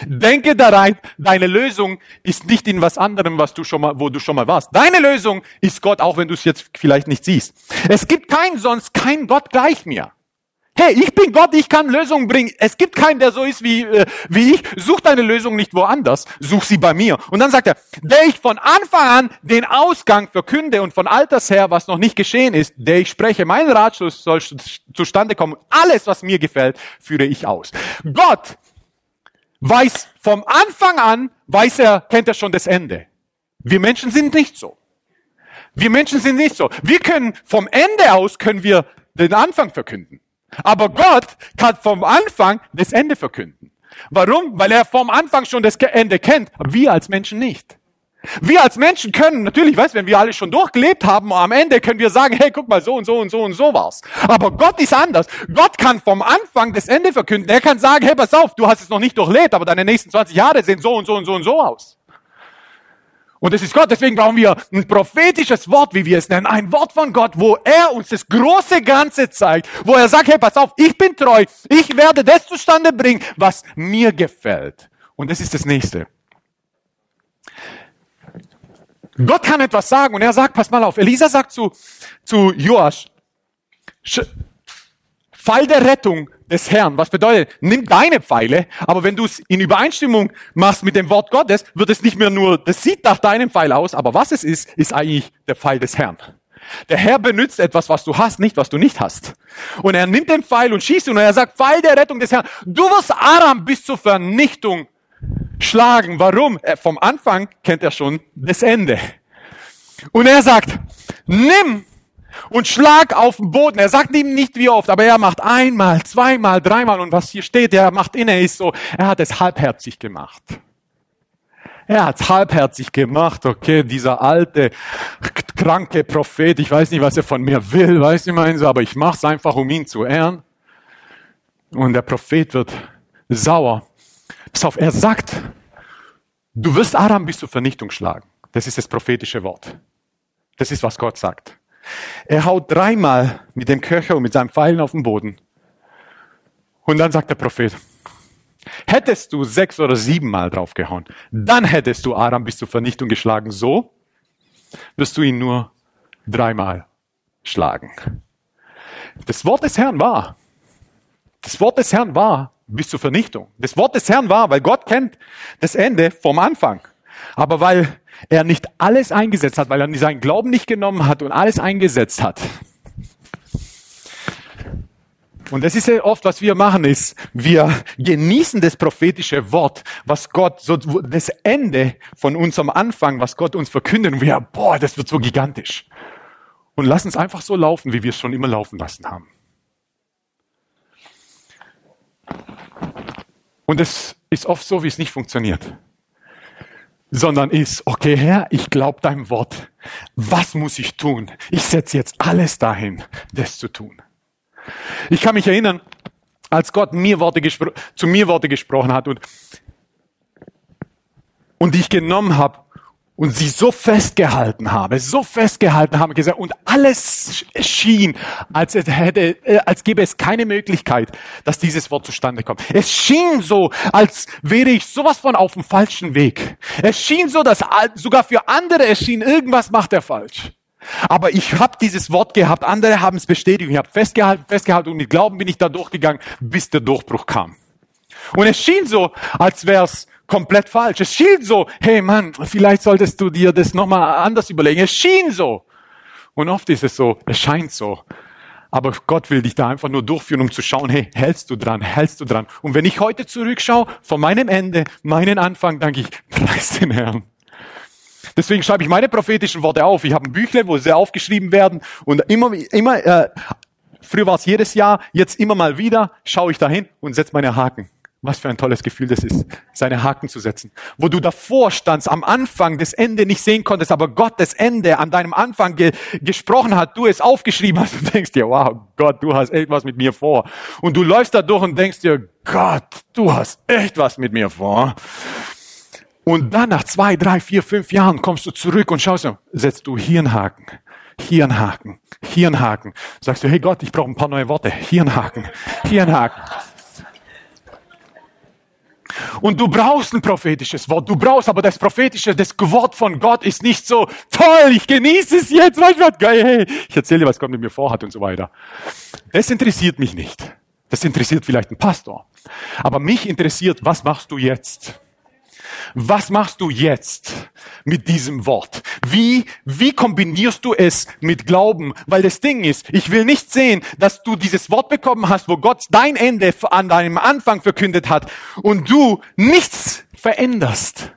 Denke 0.07 0.55
daran, 0.55 0.97
deine 1.19 1.49
Lösung 1.49 1.99
ist 2.23 2.47
nicht 2.47 2.69
in 2.69 2.81
was 2.81 2.97
anderem, 2.97 3.37
was 3.37 3.53
du 3.53 3.65
schon 3.65 3.81
mal, 3.81 3.99
wo 3.99 4.09
du 4.09 4.21
schon 4.21 4.37
mal 4.37 4.47
warst. 4.47 4.71
Deine 4.73 5.01
Lösung 5.01 5.43
ist 5.61 5.83
Gott, 5.83 6.01
auch 6.01 6.17
wenn 6.17 6.29
du 6.29 6.35
es 6.35 6.45
jetzt 6.45 6.71
vielleicht 6.77 7.09
nicht 7.09 7.25
siehst. 7.25 7.55
Es 7.89 8.07
gibt 8.07 8.29
keinen 8.29 8.59
sonst, 8.59 8.95
kein 8.95 9.27
Gott 9.27 9.51
gleich 9.51 9.85
mir. 9.87 10.13
Hey, 10.83 10.95
ich 10.95 11.15
bin 11.15 11.31
Gott, 11.31 11.53
ich 11.53 11.69
kann 11.69 11.91
Lösungen 11.91 12.27
bringen. 12.27 12.53
Es 12.57 12.79
gibt 12.79 12.97
keinen, 12.97 13.21
der 13.21 13.33
so 13.33 13.45
ist 13.45 13.63
wie, 13.63 13.83
äh, 13.83 14.07
wie 14.31 14.55
ich. 14.55 14.63
Such 14.79 15.01
deine 15.01 15.21
Lösung 15.21 15.55
nicht 15.55 15.75
woanders, 15.75 16.25
such 16.39 16.63
sie 16.63 16.79
bei 16.79 16.95
mir. 16.95 17.19
Und 17.31 17.41
dann 17.41 17.51
sagt 17.51 17.67
er, 17.67 17.77
der 18.01 18.25
ich 18.27 18.39
von 18.39 18.57
Anfang 18.57 19.07
an 19.07 19.31
den 19.43 19.67
Ausgang 19.67 20.29
verkünde 20.29 20.81
und 20.81 20.95
von 20.95 21.07
Alters 21.07 21.51
her, 21.51 21.71
was 21.71 21.87
noch 21.87 21.99
nicht 21.99 22.17
geschehen 22.17 22.55
ist, 22.55 22.73
der 22.79 23.01
ich 23.01 23.11
spreche, 23.11 23.45
mein 23.45 23.71
Ratschluss 23.71 24.25
soll 24.25 24.41
zustande 24.95 25.35
kommen. 25.35 25.55
Alles, 25.69 26.07
was 26.07 26.23
mir 26.23 26.39
gefällt, 26.39 26.79
führe 26.99 27.27
ich 27.27 27.47
aus. 27.47 27.73
Gott 28.15 28.57
weiß 29.61 30.09
vom 30.19 30.43
Anfang 30.47 30.99
an, 30.99 31.31
weiß 31.49 31.81
er, 31.81 32.01
kennt 32.09 32.27
er 32.27 32.33
schon 32.33 32.53
das 32.53 32.67
Ende. 32.67 33.07
Wir 33.59 33.81
Menschen 33.81 34.11
sind 34.11 34.33
nicht 34.33 34.57
so. 34.57 34.79
Wir 35.75 35.91
Menschen 35.91 36.21
sind 36.21 36.37
nicht 36.37 36.57
so. 36.57 36.71
Wir 36.83 37.01
können 37.01 37.35
vom 37.45 37.69
Ende 37.71 38.15
aus, 38.15 38.39
können 38.39 38.63
wir 38.63 38.87
den 39.13 39.35
Anfang 39.35 39.75
verkünden. 39.75 40.23
Aber 40.65 40.89
Gott 40.89 41.27
kann 41.57 41.77
vom 41.77 42.05
Anfang 42.05 42.61
das 42.73 42.93
Ende 42.93 43.17
verkünden. 43.17 43.71
Warum? 44.11 44.59
Weil 44.59 44.73
er 44.73 44.85
vom 44.85 45.11
Anfang 45.11 45.45
schon 45.45 45.63
das 45.63 45.77
Ende 45.77 46.19
kennt, 46.19 46.51
aber 46.59 46.73
wir 46.73 46.93
als 46.93 47.09
Menschen 47.09 47.39
nicht. 47.39 47.77
Wir 48.43 48.63
als 48.63 48.77
Menschen 48.77 49.13
können, 49.13 49.45
natürlich, 49.45 49.77
weißt, 49.77 49.95
wenn 49.95 50.07
wir 50.07 50.19
alle 50.19 50.35
schon 50.35 50.51
durchgelebt 50.51 51.05
haben, 51.05 51.33
am 51.33 51.53
Ende 51.53 51.81
können 51.81 51.99
wir 51.99 52.11
sagen, 52.11 52.37
hey, 52.39 52.51
guck 52.51 52.69
mal, 52.69 52.83
so 52.83 52.97
und 52.97 53.07
so 53.07 53.19
und 53.19 53.31
so 53.31 53.43
und 53.43 53.55
so 53.55 53.73
war's. 53.73 54.03
Aber 54.29 54.51
Gott 54.51 54.79
ist 54.81 54.93
anders. 54.93 55.27
Gott 55.53 55.79
kann 55.79 56.01
vom 56.01 56.21
Anfang 56.21 56.75
das 56.75 56.89
Ende 56.89 57.15
verkünden. 57.15 57.49
Er 57.49 57.63
kann 57.63 57.79
sagen, 57.79 58.05
hey, 58.05 58.15
pass 58.15 58.35
auf, 58.35 58.55
du 58.55 58.67
hast 58.67 58.83
es 58.83 58.91
noch 58.91 58.99
nicht 58.99 59.17
durchlebt, 59.17 59.55
aber 59.55 59.65
deine 59.65 59.87
nächsten 59.87 60.11
20 60.11 60.37
Jahre 60.37 60.63
sehen 60.63 60.81
so 60.83 60.95
und 60.97 61.07
so 61.07 61.15
und 61.15 61.25
so 61.25 61.35
und 61.35 61.45
so 61.45 61.61
aus. 61.63 61.97
Und 63.41 63.55
es 63.55 63.63
ist 63.63 63.73
Gott, 63.73 63.91
deswegen 63.91 64.17
brauchen 64.17 64.37
wir 64.37 64.55
ein 64.71 64.87
prophetisches 64.87 65.69
Wort, 65.71 65.95
wie 65.95 66.05
wir 66.05 66.19
es 66.19 66.29
nennen, 66.29 66.47
ein 66.47 66.71
Wort 66.73 66.93
von 66.93 67.11
Gott, 67.13 67.33
wo 67.37 67.57
er 67.65 67.93
uns 67.95 68.09
das 68.09 68.27
große 68.27 68.83
Ganze 68.83 69.31
zeigt, 69.31 69.67
wo 69.85 69.95
er 69.95 70.09
sagt, 70.09 70.29
hey, 70.29 70.39
pass 70.39 70.57
auf, 70.59 70.73
ich 70.77 70.97
bin 70.97 71.17
treu, 71.17 71.45
ich 71.71 71.97
werde 71.97 72.23
das 72.23 72.47
zustande 72.47 72.93
bringen, 72.93 73.23
was 73.37 73.63
mir 73.75 74.13
gefällt. 74.13 74.91
Und 75.17 75.31
das 75.31 75.41
ist 75.41 75.55
das 75.55 75.65
nächste. 75.65 76.07
Gott 79.27 79.43
kann 79.43 79.61
etwas 79.61 79.89
sagen 79.89 80.15
und 80.15 80.23
er 80.23 80.33
sagt, 80.35 80.55
pass 80.55 80.71
mal 80.71 80.85
auf, 80.85 80.99
Elisa 80.99 81.29
sagt 81.29 81.53
zu, 81.53 81.73
zu 82.25 82.53
Joasch, 82.53 83.07
Pfeil 85.41 85.67
der 85.67 85.85
Rettung 85.85 86.29
des 86.51 86.71
Herrn. 86.71 86.99
Was 86.99 87.09
bedeutet, 87.09 87.57
nimm 87.61 87.85
deine 87.85 88.21
Pfeile, 88.21 88.67
aber 88.81 89.03
wenn 89.03 89.17
du 89.17 89.25
es 89.25 89.41
in 89.49 89.61
Übereinstimmung 89.61 90.33
machst 90.55 90.83
mit 90.83 90.97
dem 90.97 91.09
Wort 91.09 91.31
Gottes, 91.31 91.65
wird 91.75 91.91
es 91.91 92.03
nicht 92.03 92.19
mehr 92.19 92.31
nur, 92.31 92.59
das 92.59 92.83
sieht 92.83 93.05
nach 93.05 93.19
deinem 93.19 93.51
Pfeil 93.51 93.73
aus, 93.73 93.95
aber 93.95 94.13
was 94.13 94.33
es 94.33 94.45
ist, 94.45 94.71
ist 94.77 94.93
eigentlich 94.93 95.33
der 95.49 95.57
Pfeil 95.57 95.79
des 95.79 95.97
Herrn. 95.97 96.19
Der 96.91 96.99
Herr 96.99 97.19
benutzt 97.19 97.59
etwas, 97.59 97.89
was 97.89 98.05
du 98.05 98.19
hast, 98.19 98.39
nicht 98.39 98.59
was 98.59 98.69
du 98.69 98.77
nicht 98.77 99.01
hast. 99.01 99.33
Und 99.83 99.95
er 99.95 100.07
nimmt 100.07 100.29
den 100.29 100.43
Pfeil 100.43 100.73
und 100.75 100.83
schießt 100.83 101.09
ihn 101.09 101.13
und 101.13 101.23
er 101.23 101.33
sagt, 101.33 101.57
Pfeil 101.57 101.81
der 101.81 101.97
Rettung 101.97 102.21
des 102.21 102.31
Herrn. 102.31 102.47
Du 102.67 102.83
wirst 102.83 103.11
Aram 103.13 103.65
bis 103.65 103.83
zur 103.83 103.97
Vernichtung 103.97 104.87
schlagen. 105.59 106.19
Warum? 106.19 106.59
Er, 106.63 106.77
vom 106.77 106.99
Anfang 106.99 107.49
kennt 107.65 107.83
er 107.83 107.91
schon 107.91 108.21
das 108.35 108.63
Ende. 108.63 108.99
Und 110.13 110.27
er 110.27 110.43
sagt, 110.43 110.79
nimm 111.27 111.85
und 112.51 112.67
schlag 112.67 113.17
auf 113.17 113.37
den 113.37 113.51
Boden. 113.51 113.79
Er 113.79 113.89
sagt 113.89 114.15
ihm 114.15 114.35
nicht 114.35 114.57
wie 114.57 114.69
oft, 114.69 114.91
aber 114.91 115.05
er 115.05 115.19
macht 115.19 115.43
einmal, 115.43 116.03
zweimal, 116.03 116.61
dreimal 116.61 117.01
und 117.01 117.13
was 117.13 117.31
hier 117.31 117.43
steht, 117.43 117.75
er 117.75 117.91
macht 117.91 118.17
inne 118.17 118.41
ist 118.41 118.59
so, 118.59 118.73
er 118.97 119.09
hat 119.09 119.21
es 119.21 119.41
halbherzig 119.41 119.99
gemacht. 119.99 120.43
Er 121.87 122.07
hat 122.07 122.21
es 122.21 122.29
halbherzig 122.29 122.93
gemacht, 122.93 123.45
okay, 123.47 123.83
dieser 123.83 124.23
alte, 124.23 124.71
kranke 125.57 126.05
Prophet, 126.05 126.59
ich 126.61 126.71
weiß 126.71 126.91
nicht, 126.93 127.01
was 127.01 127.17
er 127.17 127.23
von 127.23 127.43
mir 127.43 127.73
will, 127.73 128.01
weiß 128.01 128.29
ich 128.29 128.33
meinen 128.33 128.59
so, 128.59 128.69
aber 128.69 128.81
ich 128.81 128.95
mache 128.95 129.17
es 129.17 129.25
einfach, 129.25 129.57
um 129.57 129.69
ihn 129.69 129.87
zu 129.87 130.05
ehren. 130.05 130.43
Und 131.73 131.93
der 131.93 132.03
Prophet 132.03 132.55
wird 132.55 132.73
sauer. 133.29 133.87
Pass 134.53 134.65
auf, 134.65 134.77
er 134.77 134.91
sagt, 134.91 135.43
du 136.55 136.75
wirst 136.75 136.97
Aram 136.97 137.27
bis 137.27 137.39
zur 137.39 137.49
Vernichtung 137.49 137.91
schlagen. 137.91 138.29
Das 138.53 138.67
ist 138.67 138.79
das 138.79 138.89
prophetische 138.89 139.43
Wort. 139.43 139.77
Das 140.57 140.71
ist, 140.71 140.83
was 140.83 140.99
Gott 140.99 141.17
sagt. 141.17 141.59
Er 142.27 142.45
haut 142.45 142.71
dreimal 142.71 143.41
mit 143.55 143.69
dem 143.69 143.81
Köcher 143.81 144.17
und 144.17 144.23
mit 144.23 144.33
seinem 144.33 144.49
Pfeilen 144.49 144.81
auf 144.81 144.93
den 144.93 145.03
Boden. 145.03 145.37
Und 146.83 146.99
dann 146.99 147.13
sagt 147.13 147.31
der 147.31 147.35
Prophet, 147.35 147.77
hättest 148.87 149.33
du 149.33 149.45
sechs 149.45 149.79
oder 149.81 149.97
siebenmal 149.97 150.51
draufgehauen, 150.51 151.05
dann 151.31 151.65
hättest 151.65 152.07
du 152.07 152.15
Aram 152.15 152.45
bis 152.45 152.59
zur 152.59 152.69
Vernichtung 152.69 153.09
geschlagen. 153.09 153.51
So 153.51 153.95
wirst 154.97 155.17
du 155.17 155.23
ihn 155.23 155.39
nur 155.39 155.73
dreimal 156.27 156.87
schlagen. 157.43 158.23
Das 159.27 159.45
Wort 159.45 159.63
des 159.63 159.79
Herrn 159.79 160.01
war, 160.01 160.37
das 161.43 161.61
Wort 161.61 161.79
des 161.79 161.93
Herrn 161.93 162.15
war 162.15 162.53
bis 162.67 162.89
zur 162.89 163.01
Vernichtung. 163.01 163.49
Das 163.59 163.77
Wort 163.77 163.95
des 163.95 164.09
Herrn 164.09 164.29
war, 164.29 164.51
weil 164.51 164.61
Gott 164.61 164.87
kennt 164.87 165.19
das 165.61 165.75
Ende 165.75 166.11
vom 166.11 166.39
Anfang. 166.39 166.81
Aber 167.37 167.61
weil 167.61 168.01
er 168.29 168.45
nicht 168.45 168.67
alles 168.79 169.13
eingesetzt 169.13 169.59
hat, 169.59 169.69
weil 169.69 169.81
er 169.81 169.99
seinen 169.99 170.21
Glauben 170.21 170.51
nicht 170.51 170.67
genommen 170.67 171.07
hat 171.07 171.23
und 171.23 171.33
alles 171.33 171.59
eingesetzt 171.59 172.23
hat. 172.23 172.41
Und 175.51 175.65
das 175.65 175.75
ist 175.75 175.89
ja 175.89 176.05
oft, 176.05 176.25
was 176.25 176.41
wir 176.41 176.55
machen, 176.55 176.85
ist, 176.85 177.17
wir 177.33 177.75
genießen 177.99 178.61
das 178.61 178.77
prophetische 178.77 179.51
Wort, 179.51 179.83
was 180.05 180.31
Gott, 180.31 180.61
so 180.61 180.77
das 180.77 181.29
Ende 181.43 181.97
von 182.17 182.37
unserem 182.37 182.71
Anfang, 182.71 183.21
was 183.21 183.37
Gott 183.37 183.57
uns 183.57 183.69
verkündet, 183.69 184.13
und 184.13 184.21
wir, 184.21 184.41
boah, 184.41 184.79
das 184.79 184.97
wird 184.97 185.09
so 185.09 185.19
gigantisch. 185.19 185.87
Und 186.77 186.87
lassen 186.87 187.09
es 187.09 187.17
einfach 187.17 187.43
so 187.43 187.57
laufen, 187.57 187.93
wie 187.93 188.03
wir 188.03 188.11
es 188.11 188.19
schon 188.19 188.33
immer 188.33 188.49
laufen 188.49 188.79
lassen 188.79 189.07
haben. 189.07 189.29
Und 193.67 193.81
es 193.81 194.17
ist 194.31 194.47
oft 194.47 194.67
so, 194.67 194.83
wie 194.83 194.89
es 194.89 194.99
nicht 194.99 195.11
funktioniert. 195.11 195.77
Sondern 197.11 197.51
ist, 197.51 197.87
okay 197.87 198.17
Herr, 198.17 198.47
ich 198.51 198.71
glaube 198.71 199.01
deinem 199.01 199.31
Wort. 199.31 199.71
Was 200.15 200.55
muss 200.55 200.79
ich 200.79 200.97
tun? 200.97 201.31
Ich 201.51 201.63
setze 201.63 201.97
jetzt 201.97 202.15
alles 202.19 202.59
dahin, 202.59 203.03
das 203.33 203.59
zu 203.59 203.69
tun. 203.69 204.01
Ich 205.09 205.21
kann 205.21 205.35
mich 205.35 205.47
erinnern, 205.47 205.81
als 206.51 206.73
Gott 206.73 206.93
mir 206.93 207.21
Worte 207.21 207.41
zu 207.95 208.07
mir 208.07 208.29
Worte 208.29 208.49
gesprochen 208.49 208.93
hat 208.93 209.09
und, 209.09 209.21
und 211.59 211.75
ich 211.75 211.89
genommen 211.89 212.37
habe 212.37 212.59
und 213.21 213.37
sie 213.37 213.51
so 213.51 213.71
festgehalten 213.71 214.73
habe, 214.73 214.99
so 214.99 215.23
festgehalten 215.23 215.99
habe, 215.99 216.15
gesagt, 216.15 216.39
und 216.39 216.55
alles 216.65 217.45
schien, 217.61 218.17
als, 218.51 218.75
hätte, 218.75 219.37
äh, 219.45 219.59
als 219.67 219.85
gäbe 219.85 220.01
es 220.01 220.17
keine 220.17 220.47
Möglichkeit, 220.47 221.11
dass 221.45 221.59
dieses 221.59 221.91
Wort 221.91 222.07
zustande 222.07 222.43
kommt. 222.43 222.63
Es 222.73 222.91
schien 222.91 223.43
so, 223.43 223.73
als 223.93 224.25
wäre 224.41 224.71
ich 224.71 224.87
sowas 224.87 225.19
von 225.19 225.37
auf 225.37 225.53
dem 225.53 225.65
falschen 225.65 226.15
Weg. 226.15 226.57
Es 226.83 226.99
schien 226.99 227.29
so, 227.29 227.43
dass 227.43 227.63
sogar 227.95 228.25
für 228.25 228.49
andere 228.49 228.87
es 228.87 229.01
schien, 229.01 229.21
irgendwas 229.21 229.71
macht 229.71 229.93
er 229.93 230.01
falsch. 230.01 230.53
Aber 231.07 231.31
ich 231.31 231.59
habe 231.59 231.77
dieses 231.79 232.11
Wort 232.11 232.33
gehabt, 232.33 232.65
andere 232.65 233.03
haben 233.03 233.19
es 233.19 233.27
bestätigt, 233.27 233.71
ich 233.71 233.77
habe 233.77 233.91
festgehalten, 233.91 234.47
festgehalten 234.49 234.89
und 234.89 234.97
mit 234.97 235.11
Glauben 235.11 235.37
bin 235.37 235.47
ich 235.47 235.59
da 235.59 235.69
durchgegangen, 235.69 236.23
bis 236.41 236.71
der 236.71 236.81
Durchbruch 236.81 237.27
kam. 237.27 237.55
Und 238.35 238.47
es 238.47 238.57
schien 238.57 238.87
so, 238.87 239.11
als 239.39 239.67
wäre 239.67 239.85
es 239.85 240.07
komplett 240.31 240.69
falsch. 240.69 241.01
Es 241.01 241.13
schien 241.13 241.43
so, 241.43 241.67
hey 241.83 242.01
Mann, 242.01 242.33
vielleicht 242.33 242.83
solltest 242.83 243.21
du 243.21 243.29
dir 243.29 243.53
das 243.53 243.75
nochmal 243.75 244.25
anders 244.25 244.49
überlegen. 244.49 244.81
Es 244.81 244.93
schien 244.93 245.31
so. 245.31 245.67
Und 246.35 246.49
oft 246.49 246.71
ist 246.71 246.85
es 246.85 246.97
so, 246.97 247.19
es 247.27 247.39
scheint 247.39 247.73
so. 247.73 247.99
Aber 248.71 248.93
Gott 249.09 249.29
will 249.31 249.43
dich 249.43 249.57
da 249.57 249.69
einfach 249.69 249.89
nur 249.89 250.03
durchführen, 250.03 250.43
um 250.43 250.51
zu 250.51 250.63
schauen, 250.63 250.89
hey, 250.89 251.11
hältst 251.13 251.51
du 251.51 251.57
dran, 251.57 251.81
hältst 251.83 252.21
du 252.21 252.25
dran. 252.25 252.47
Und 252.63 252.75
wenn 252.75 252.85
ich 252.85 253.01
heute 253.01 253.27
zurückschaue, 253.27 253.87
von 254.01 254.21
meinem 254.21 254.49
Ende, 254.49 254.85
meinen 255.03 255.39
Anfang, 255.39 255.81
danke 255.81 256.01
ich, 256.03 256.09
preis 256.31 256.79
den 256.79 256.93
Herrn. 256.93 257.25
Deswegen 258.37 258.63
schreibe 258.63 258.85
ich 258.85 258.89
meine 258.89 259.09
prophetischen 259.09 259.65
Worte 259.65 259.85
auf. 259.85 260.05
Ich 260.05 260.13
habe 260.13 260.31
ein 260.31 260.33
Büchle, 260.33 260.69
wo 260.69 260.79
sie 260.79 260.95
aufgeschrieben 260.95 261.51
werden. 261.51 261.81
Und 262.05 262.23
immer, 262.29 262.53
immer, 262.71 263.05
äh, 263.05 263.29
früher 264.01 264.27
war 264.27 264.37
es 264.37 264.47
jedes 264.47 264.75
Jahr, 264.75 265.01
jetzt 265.13 265.41
immer 265.41 265.57
mal 265.57 265.77
wieder, 265.77 266.13
schaue 266.25 266.53
ich 266.53 266.59
dahin 266.59 266.89
und 267.01 267.15
setze 267.15 267.33
meine 267.33 267.57
Haken. 267.57 267.91
Was 268.23 268.39
für 268.39 268.51
ein 268.51 268.59
tolles 268.59 268.83
Gefühl 268.83 269.07
das 269.07 269.25
ist, 269.25 269.47
seine 269.73 270.03
Haken 270.03 270.29
zu 270.29 270.41
setzen. 270.41 270.73
Wo 270.99 271.09
du 271.09 271.21
davor 271.21 271.71
standst, 271.71 272.11
am 272.11 272.23
Anfang 272.23 272.77
das 272.77 272.93
Ende 272.93 273.25
nicht 273.25 273.41
sehen 273.41 273.65
konntest, 273.65 273.91
aber 273.91 274.09
Gott 274.09 274.35
das 274.39 274.53
Ende 274.53 274.99
an 274.99 275.11
deinem 275.11 275.33
Anfang 275.33 275.75
ge 275.75 275.93
gesprochen 276.21 276.77
hat, 276.77 276.99
du 276.99 277.07
es 277.07 277.23
aufgeschrieben 277.23 277.81
hast 277.81 277.95
und 277.95 278.13
denkst 278.13 278.33
dir, 278.33 278.47
wow, 278.47 278.77
Gott, 278.97 279.23
du 279.23 279.33
hast 279.33 279.55
echt 279.55 279.71
was 279.71 279.85
mit 279.85 279.97
mir 279.97 280.13
vor. 280.13 280.45
Und 280.83 280.99
du 280.99 281.03
läufst 281.03 281.35
da 281.35 281.41
durch 281.41 281.63
und 281.63 281.79
denkst 281.79 282.01
dir, 282.01 282.29
Gott, 282.45 283.01
du 283.15 283.33
hast 283.33 283.59
echt 283.67 283.97
was 283.97 284.19
mit 284.19 284.35
mir 284.35 284.51
vor. 284.51 284.95
Und 286.25 286.53
dann 286.53 286.69
nach 286.69 286.85
zwei, 286.85 287.17
drei, 287.17 287.41
vier, 287.41 287.63
fünf 287.63 287.91
Jahren 287.91 288.21
kommst 288.21 288.45
du 288.45 288.51
zurück 288.51 288.91
und 288.91 289.01
schaust, 289.01 289.27
setzt 289.53 289.87
du 289.87 289.97
hier 289.97 290.19
einen 290.19 290.33
Haken, 290.35 290.67
hier 291.19 291.45
einen 291.45 291.59
Haken, 291.59 292.01
hier 292.23 292.49
einen 292.49 292.61
Haken. 292.61 292.93
Sagst 293.23 293.43
du, 293.43 293.49
hey 293.49 293.61
Gott, 293.61 293.83
ich 293.83 293.91
brauche 293.91 294.11
ein 294.11 294.15
paar 294.15 294.29
neue 294.29 294.49
Worte, 294.49 294.71
hier 294.71 295.01
einen 295.01 295.17
Haken, 295.17 295.49
hier 295.87 296.03
einen 296.03 296.15
Haken. 296.15 296.43
Und 299.41 299.61
du 299.61 299.69
brauchst 299.69 300.13
ein 300.15 300.23
prophetisches 300.23 300.89
Wort. 300.89 301.09
Du 301.09 301.17
brauchst 301.17 301.49
aber 301.49 301.63
das 301.63 301.79
prophetische, 301.79 302.35
das 302.35 302.55
Wort 302.59 302.95
von 302.95 303.19
Gott 303.19 303.45
ist 303.45 303.63
nicht 303.63 303.87
so 303.87 304.07
toll, 304.31 304.71
ich 304.71 304.87
genieße 304.87 305.39
es 305.39 305.51
jetzt, 305.51 305.79
manchmal 305.79 306.13
geil, 306.13 306.45
hey, 306.45 306.67
ich 306.89 306.97
erzähle 306.97 307.21
dir, 307.21 307.27
was 307.27 307.39
Gott 307.39 307.51
mit 307.51 307.61
mir 307.61 307.71
vorhat 307.71 308.05
und 308.05 308.13
so 308.13 308.21
weiter. 308.21 308.51
Das 309.33 309.51
interessiert 309.51 309.99
mich 309.99 310.15
nicht. 310.15 310.57
Das 310.89 311.05
interessiert 311.05 311.47
vielleicht 311.47 311.71
einen 311.71 311.79
Pastor. 311.79 312.27
Aber 312.83 312.99
mich 312.99 313.29
interessiert, 313.29 313.79
was 313.83 314.05
machst 314.05 314.31
du 314.31 314.39
jetzt? 314.39 315.01
Was 315.95 316.31
machst 316.31 316.61
du 316.61 316.71
jetzt 316.71 317.51
mit 317.85 318.09
diesem 318.09 318.47
Wort? 318.47 318.83
Wie, 319.07 319.45
wie 319.65 319.93
kombinierst 319.93 320.65
du 320.65 320.75
es 320.75 321.07
mit 321.21 321.47
Glauben? 321.47 321.95
Weil 322.07 322.23
das 322.23 322.41
Ding 322.41 322.65
ist, 322.65 322.89
ich 322.91 323.11
will 323.11 323.25
nicht 323.25 323.53
sehen, 323.53 323.83
dass 323.99 324.23
du 324.23 324.37
dieses 324.37 324.71
Wort 324.71 324.89
bekommen 324.89 325.29
hast, 325.29 325.49
wo 325.49 325.57
Gott 325.57 325.85
dein 325.91 326.17
Ende 326.17 326.55
an 326.71 326.89
deinem 326.89 327.19
Anfang 327.19 327.63
verkündet 327.63 328.09
hat 328.09 328.31
und 328.63 328.91
du 328.91 329.21
nichts 329.37 330.05
veränderst 330.15 331.13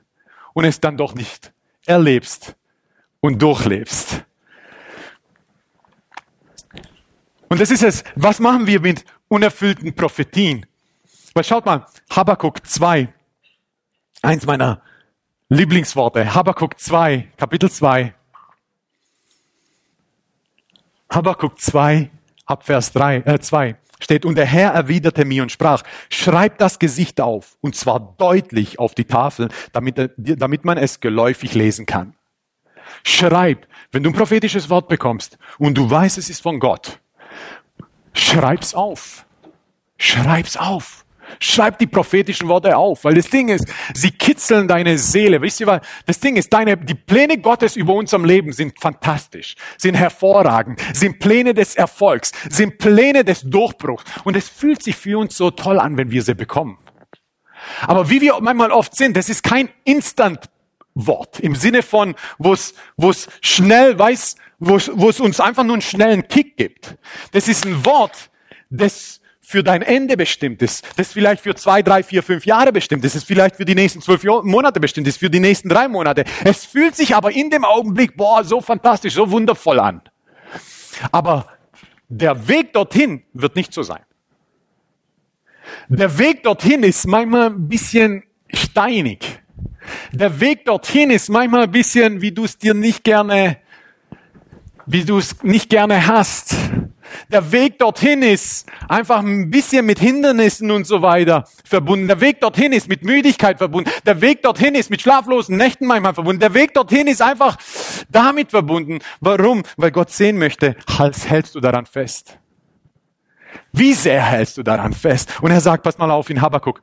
und 0.54 0.66
es 0.66 0.80
dann 0.80 0.98
doch 0.98 1.16
nicht 1.16 1.52
erlebst 1.86 2.56
und 3.20 3.42
durchlebst. 3.42 4.24
Und 7.50 7.62
das 7.62 7.70
ist 7.70 7.84
es. 7.84 8.04
Was 8.16 8.40
machen 8.40 8.66
wir 8.66 8.80
mit 8.80 9.06
unerfüllten 9.28 9.94
Prophetien? 9.94 10.66
Weil 11.34 11.44
schaut 11.44 11.66
mal, 11.66 11.86
Habakkuk 12.10 12.66
2, 12.66 13.14
eins 14.24 14.46
meiner 14.46 14.82
Lieblingsworte. 15.50 16.34
Habakkuk 16.34 16.80
2, 16.80 17.28
Kapitel 17.38 17.70
2. 17.70 18.14
Habakkuk 21.10 21.60
2, 21.60 22.10
Abvers 22.46 22.92
3, 22.94 23.18
äh, 23.18 23.40
2 23.40 23.76
steht, 24.00 24.26
und 24.26 24.36
der 24.36 24.46
Herr 24.46 24.72
erwiderte 24.72 25.26
mir 25.26 25.44
und 25.44 25.52
sprach, 25.52 25.84
schreib 26.10 26.58
das 26.58 26.80
Gesicht 26.80 27.22
auf, 27.22 27.58
und 27.62 27.76
zwar 27.76 28.16
deutlich 28.18 28.80
auf 28.80 28.96
die 28.96 29.06
Tafel, 29.06 29.50
damit, 29.72 30.12
damit 30.18 30.66
man 30.66 30.78
es 30.78 31.00
geläufig 31.00 31.54
lesen 31.54 31.86
kann. 31.86 32.16
Schreib, 33.04 33.68
wenn 33.92 34.04
du 34.04 34.10
ein 34.10 34.16
prophetisches 34.16 34.70
Wort 34.70 34.88
bekommst 34.88 35.38
und 35.58 35.78
du 35.78 35.90
weißt, 35.90 36.18
es 36.18 36.30
ist 36.30 36.42
von 36.42 36.60
Gott, 36.60 37.00
schreib's 38.14 38.74
auf. 38.74 39.26
Schreib's 39.98 40.58
auf. 40.58 41.03
Schreib 41.40 41.80
die 41.80 41.88
prophetischen 41.88 42.48
Worte 42.48 42.76
auf, 42.78 43.04
weil 43.04 43.16
das 43.16 43.30
Ding 43.30 43.50
ist, 43.50 43.66
sie 43.94 44.12
kitzeln 44.12 44.68
deine 44.68 44.98
Seele. 44.98 45.42
Wisst 45.42 45.60
ihr 45.60 45.68
was? 45.68 45.82
Das 46.06 46.20
Ding 46.20 46.36
ist, 46.36 46.52
deine, 46.54 46.78
die 46.78 46.96
Pläne 46.96 47.38
Gottes 47.38 47.76
über 47.76 47.94
unserem 47.94 48.26
Leben 48.26 48.52
sind 48.54 48.80
fantastisch, 48.80 49.56
sind 49.78 49.96
hervorragend, 49.96 50.82
sind 50.94 51.20
Pläne 51.20 51.54
des 51.54 51.76
Erfolgs, 51.76 52.32
sind 52.50 52.78
Pläne 52.78 53.24
des 53.24 53.42
Durchbruchs. 53.42 54.04
Und 54.24 54.36
es 54.36 54.50
fühlt 54.50 54.84
sich 54.84 54.96
für 54.96 55.18
uns 55.18 55.38
so 55.38 55.52
toll 55.52 55.80
an, 55.80 55.98
wenn 55.98 56.12
wir 56.12 56.24
sie 56.24 56.36
bekommen. 56.36 56.78
Aber 57.82 58.10
wie 58.10 58.22
wir 58.22 58.40
manchmal 58.42 58.72
oft 58.72 58.96
sind, 58.96 59.16
das 59.16 59.30
ist 59.30 59.44
kein 59.44 59.70
Instant 59.86 60.50
Wort 60.96 61.40
im 61.40 61.56
Sinne 61.56 61.82
von, 61.82 62.16
wo 62.38 62.54
es, 62.54 62.74
schnell 63.42 63.98
weiß, 63.98 64.36
wo 64.60 64.76
es 64.76 65.20
uns 65.20 65.40
einfach 65.40 65.64
nur 65.64 65.74
einen 65.74 65.82
schnellen 65.82 66.28
Kick 66.28 66.58
gibt. 66.58 66.98
Das 67.32 67.48
ist 67.48 67.66
ein 67.66 67.86
Wort, 67.86 68.30
das 68.70 69.20
für 69.54 69.64
dein 69.64 69.84
Ende 69.84 70.18
bestimmt 70.18 70.64
ist, 70.64 70.84
das 70.96 71.14
vielleicht 71.14 71.44
für 71.44 71.54
zwei, 71.54 71.84
drei, 71.84 72.02
vier, 72.02 72.24
fünf 72.24 72.44
Jahre 72.44 72.72
bestimmt 72.74 73.06
ist, 73.06 73.16
das 73.16 73.24
vielleicht 73.24 73.58
für 73.58 73.66
die 73.66 73.76
nächsten 73.76 74.02
zwölf 74.02 74.24
Monate 74.24 74.80
bestimmt 74.80 75.08
ist, 75.08 75.20
für 75.20 75.30
die 75.30 75.40
nächsten 75.40 75.70
drei 75.70 75.88
Monate. 75.88 76.24
Es 76.44 76.66
fühlt 76.66 76.96
sich 76.96 77.16
aber 77.16 77.32
in 77.32 77.52
dem 77.52 77.64
Augenblick, 77.64 78.18
boah, 78.18 78.44
so 78.44 78.62
fantastisch, 78.62 79.14
so 79.14 79.30
wundervoll 79.30 79.80
an. 79.80 80.02
Aber 81.12 81.50
der 82.10 82.48
Weg 82.48 82.74
dorthin 82.74 83.22
wird 83.34 83.56
nicht 83.56 83.76
so 83.76 83.84
sein. 83.84 84.02
Der 85.88 86.18
Weg 86.18 86.42
dorthin 86.42 86.82
ist 86.82 87.06
manchmal 87.06 87.52
ein 87.52 87.70
bisschen 87.70 88.24
steinig. 88.52 89.40
Der 90.12 90.40
Weg 90.40 90.66
dorthin 90.66 91.12
ist 91.12 91.30
manchmal 91.30 91.66
ein 91.66 91.72
bisschen, 91.72 92.22
wie 92.22 92.32
du 92.32 92.46
es 92.46 92.58
dir 92.58 92.74
nicht 92.74 93.04
gerne, 93.04 93.58
wie 94.86 95.06
du 95.06 95.18
es 95.18 95.44
nicht 95.44 95.70
gerne 95.70 96.08
hast. 96.08 96.56
Der 97.32 97.52
Weg 97.52 97.80
dorthin 97.80 98.22
ist 98.22 98.68
einfach 98.88 99.20
ein 99.20 99.50
bisschen 99.50 99.86
mit 99.86 100.00
Hindernissen 100.00 100.72
und 100.72 100.88
so 100.88 101.02
weiter 101.02 101.48
verbunden. 101.64 102.08
Der 102.08 102.22
Weg 102.22 102.42
dorthin 102.42 102.74
ist 102.74 102.88
mit 102.88 103.04
Müdigkeit 103.04 103.58
verbunden. 103.58 103.90
Der 104.06 104.22
Weg 104.22 104.42
dorthin 104.42 104.76
ist 104.76 104.90
mit 104.90 105.02
schlaflosen 105.02 105.58
Nächten 105.58 105.86
manchmal 105.86 106.14
verbunden. 106.14 106.40
Der 106.40 106.54
Weg 106.54 106.74
dorthin 106.74 107.08
ist 107.08 107.22
einfach 107.22 107.58
damit 108.10 108.52
verbunden. 108.52 109.00
Warum? 109.20 109.64
Weil 109.78 109.92
Gott 109.92 110.12
sehen 110.12 110.38
möchte, 110.38 110.76
hältst 111.28 111.56
du 111.56 111.60
daran 111.60 111.86
fest. 111.86 112.40
Wie 113.72 113.94
sehr 113.94 114.22
hältst 114.22 114.58
du 114.58 114.64
daran 114.64 114.94
fest? 114.94 115.30
Und 115.42 115.52
er 115.52 115.62
sagt, 115.62 115.84
pass 115.84 115.98
mal 115.98 116.12
auf 116.12 116.30
in 116.30 116.42
Habakkuk. 116.42 116.82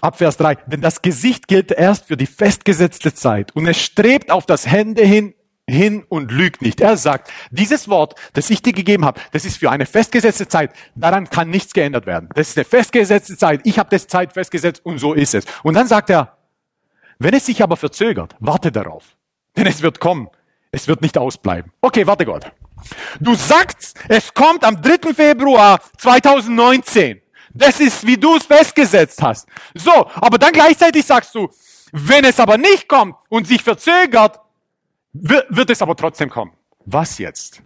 Ab 0.00 0.18
Vers 0.18 0.36
3. 0.36 0.56
Denn 0.66 0.80
das 0.80 1.02
Gesicht 1.02 1.48
gilt 1.48 1.72
erst 1.72 2.06
für 2.06 2.16
die 2.16 2.26
festgesetzte 2.26 3.14
Zeit 3.14 3.54
und 3.54 3.66
es 3.66 3.80
strebt 3.80 4.30
auf 4.30 4.46
das 4.46 4.66
Hände 4.66 5.02
hin 5.02 5.34
hin 5.70 6.04
und 6.08 6.30
lügt 6.30 6.62
nicht. 6.62 6.80
Er 6.80 6.96
sagt, 6.96 7.30
dieses 7.50 7.88
Wort, 7.88 8.14
das 8.32 8.50
ich 8.50 8.60
dir 8.60 8.72
gegeben 8.72 9.04
habe, 9.04 9.20
das 9.32 9.44
ist 9.44 9.58
für 9.58 9.70
eine 9.70 9.86
festgesetzte 9.86 10.48
Zeit. 10.48 10.72
Daran 10.94 11.30
kann 11.30 11.48
nichts 11.48 11.72
geändert 11.72 12.06
werden. 12.06 12.28
Das 12.34 12.48
ist 12.48 12.58
eine 12.58 12.64
festgesetzte 12.64 13.36
Zeit. 13.36 13.60
Ich 13.64 13.78
habe 13.78 13.88
das 13.90 14.06
Zeit 14.06 14.32
festgesetzt 14.32 14.84
und 14.84 14.98
so 14.98 15.14
ist 15.14 15.34
es. 15.34 15.44
Und 15.62 15.74
dann 15.74 15.86
sagt 15.86 16.10
er, 16.10 16.36
wenn 17.18 17.34
es 17.34 17.46
sich 17.46 17.62
aber 17.62 17.76
verzögert, 17.76 18.34
warte 18.40 18.72
darauf. 18.72 19.16
Denn 19.56 19.66
es 19.66 19.82
wird 19.82 20.00
kommen. 20.00 20.28
Es 20.72 20.88
wird 20.88 21.02
nicht 21.02 21.18
ausbleiben. 21.18 21.72
Okay, 21.80 22.06
warte 22.06 22.24
Gott. 22.24 22.50
Du 23.18 23.34
sagst, 23.34 23.98
es 24.08 24.32
kommt 24.32 24.64
am 24.64 24.80
3. 24.80 25.12
Februar 25.14 25.80
2019. 25.98 27.19
Das 27.52 27.80
ist, 27.80 28.06
wie 28.06 28.16
du 28.16 28.36
es 28.36 28.44
festgesetzt 28.44 29.22
hast. 29.22 29.48
So, 29.74 30.08
aber 30.14 30.38
dann 30.38 30.52
gleichzeitig 30.52 31.04
sagst 31.04 31.34
du, 31.34 31.48
wenn 31.92 32.24
es 32.24 32.38
aber 32.38 32.56
nicht 32.56 32.88
kommt 32.88 33.16
und 33.28 33.46
sich 33.46 33.62
verzögert, 33.62 34.38
wird 35.12 35.70
es 35.70 35.82
aber 35.82 35.96
trotzdem 35.96 36.30
kommen. 36.30 36.52
Was 36.86 37.18
jetzt? 37.18 37.62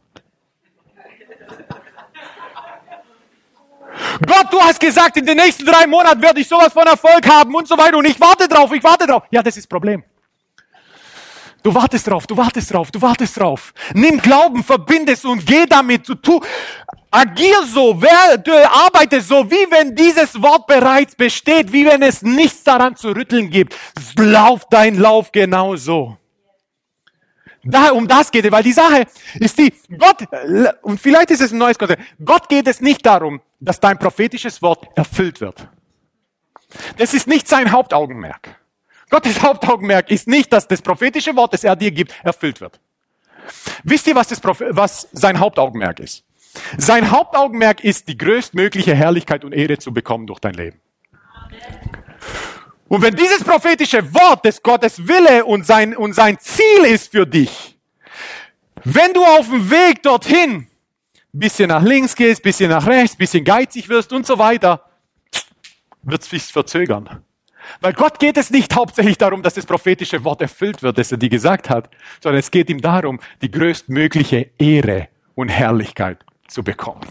Gott, 4.27 4.47
du 4.51 4.61
hast 4.61 4.81
gesagt, 4.81 5.17
in 5.17 5.27
den 5.27 5.37
nächsten 5.37 5.65
drei 5.65 5.87
Monaten 5.87 6.21
werde 6.21 6.41
ich 6.41 6.49
sowas 6.49 6.73
von 6.73 6.87
Erfolg 6.87 7.29
haben 7.29 7.55
und 7.55 7.69
so 7.69 7.77
weiter 7.77 7.97
und 7.97 8.07
ich 8.07 8.21
warte 8.21 8.49
drauf, 8.49 8.73
ich 8.73 8.83
warte 8.83 9.07
drauf. 9.07 9.25
Ja, 9.31 9.43
das 9.43 9.57
ist 9.57 9.65
das 9.65 9.69
Problem. 9.69 10.03
Du 11.63 11.75
wartest 11.75 12.07
drauf, 12.07 12.27
du 12.27 12.37
wartest 12.37 12.73
drauf, 12.75 12.91
du 12.91 13.01
wartest 13.01 13.41
drauf. 13.41 13.73
Nimm 13.95 14.21
Glauben, 14.21 14.63
verbinde 14.63 15.13
es 15.13 15.25
und 15.25 15.47
geh 15.47 15.65
damit. 15.65 16.07
Du, 16.07 16.15
tu, 16.15 16.41
agier 17.15 17.65
so, 17.67 18.01
wer, 18.01 18.39
du 18.39 18.53
arbeite 18.53 19.21
so, 19.21 19.51
wie 19.51 19.71
wenn 19.71 19.95
dieses 19.95 20.41
Wort 20.43 20.67
bereits 20.67 21.15
besteht, 21.15 21.73
wie 21.73 21.87
wenn 21.87 22.03
es 22.03 22.23
nichts 22.23 22.65
daran 22.65 22.97
zu 22.97 23.09
rütteln 23.11 23.51
gibt. 23.51 23.77
Lauf 24.19 24.67
dein 24.69 24.97
Lauf 24.97 25.31
genauso. 25.31 26.17
Da, 27.63 27.93
um 27.93 28.07
das 28.07 28.31
geht 28.31 28.45
es, 28.45 28.53
weil 28.53 28.63
die 28.63 28.73
Sache 28.73 29.07
ist 29.41 29.57
die, 29.59 29.73
Gott, 29.97 30.27
und 30.83 31.01
vielleicht 31.01 31.31
ist 31.31 31.41
es 31.41 31.53
ein 31.53 31.59
neues 31.59 31.79
Konzept, 31.79 32.03
Gott 32.23 32.49
geht 32.49 32.69
es 32.69 32.81
nicht 32.81 33.07
darum, 33.07 33.41
dass 33.59 33.81
dein 33.81 33.99
prophetisches 33.99 34.61
Wort 34.61 34.87
erfüllt 34.95 35.41
wird. 35.41 35.67
Das 36.99 37.15
ist 37.15 37.27
nicht 37.27 37.49
sein 37.49 37.71
Hauptaugenmerk. 37.73 38.61
Gottes 39.09 39.41
Hauptaugenmerk 39.41 40.11
ist 40.11 40.27
nicht, 40.27 40.53
dass 40.53 40.67
das 40.69 40.83
prophetische 40.83 41.35
Wort, 41.37 41.55
das 41.55 41.65
er 41.65 41.77
dir 41.77 41.91
gibt, 41.91 42.13
erfüllt 42.23 42.61
wird. 42.61 42.81
Wisst 43.83 44.07
ihr, 44.07 44.15
was, 44.15 44.29
das 44.29 44.43
was 44.43 45.09
sein 45.13 45.39
Hauptaugenmerk 45.39 46.01
ist? 46.01 46.25
Sein 46.79 47.11
Hauptaugenmerk 47.11 47.83
ist, 47.83 48.09
die 48.09 48.17
größtmögliche 48.17 48.95
Herrlichkeit 48.95 49.45
und 49.45 49.53
Ehre 49.53 49.79
zu 49.79 49.93
bekommen 49.93 50.27
durch 50.27 50.41
dein 50.41 50.55
Leben. 50.55 50.81
Und 52.89 53.03
wenn 53.03 53.17
dieses 53.17 53.43
prophetische 53.43 54.15
Wort 54.15 54.45
des 54.45 54.63
Gottes 54.63 55.09
Wille 55.09 55.45
und 55.45 55.67
sein, 55.67 55.97
und 55.97 56.13
sein 56.15 56.39
Ziel 56.39 56.85
ist 56.85 57.13
für 57.13 57.27
dich, 57.27 57.79
wenn 58.85 59.13
du 59.13 59.25
auf 59.25 59.49
dem 59.49 59.71
Weg 59.71 60.03
dorthin 60.03 60.67
bisschen 61.33 61.69
nach 61.69 61.83
links 61.83 62.15
gehst, 62.15 62.43
bisschen 62.43 62.71
nach 62.71 62.87
rechts, 62.87 63.17
bisschen 63.17 63.45
geizig 63.45 63.89
wirst 63.89 64.13
und 64.13 64.27
so 64.27 64.39
weiter, 64.39 64.85
wird 66.03 66.23
es 66.23 66.31
sich 66.31 66.45
verzögern. 66.45 67.25
Weil 67.81 67.95
Gott 67.95 68.19
geht 68.19 68.37
es 68.37 68.51
nicht 68.51 68.75
hauptsächlich 68.77 69.17
darum, 69.17 69.43
dass 69.43 69.55
das 69.55 69.67
prophetische 69.67 70.23
Wort 70.23 70.43
erfüllt 70.43 70.83
wird, 70.83 70.99
das 70.99 71.11
er 71.11 71.19
dir 71.19 71.31
gesagt 71.31 71.71
hat, 71.71 71.89
sondern 72.23 72.39
es 72.41 72.51
geht 72.51 72.69
ihm 72.69 72.81
darum, 72.81 73.21
die 73.41 73.51
größtmögliche 73.51 74.51
Ehre 74.59 75.09
und 75.35 75.49
Herrlichkeit 75.49 76.25
zu 76.49 76.63
bekommen. 76.63 77.07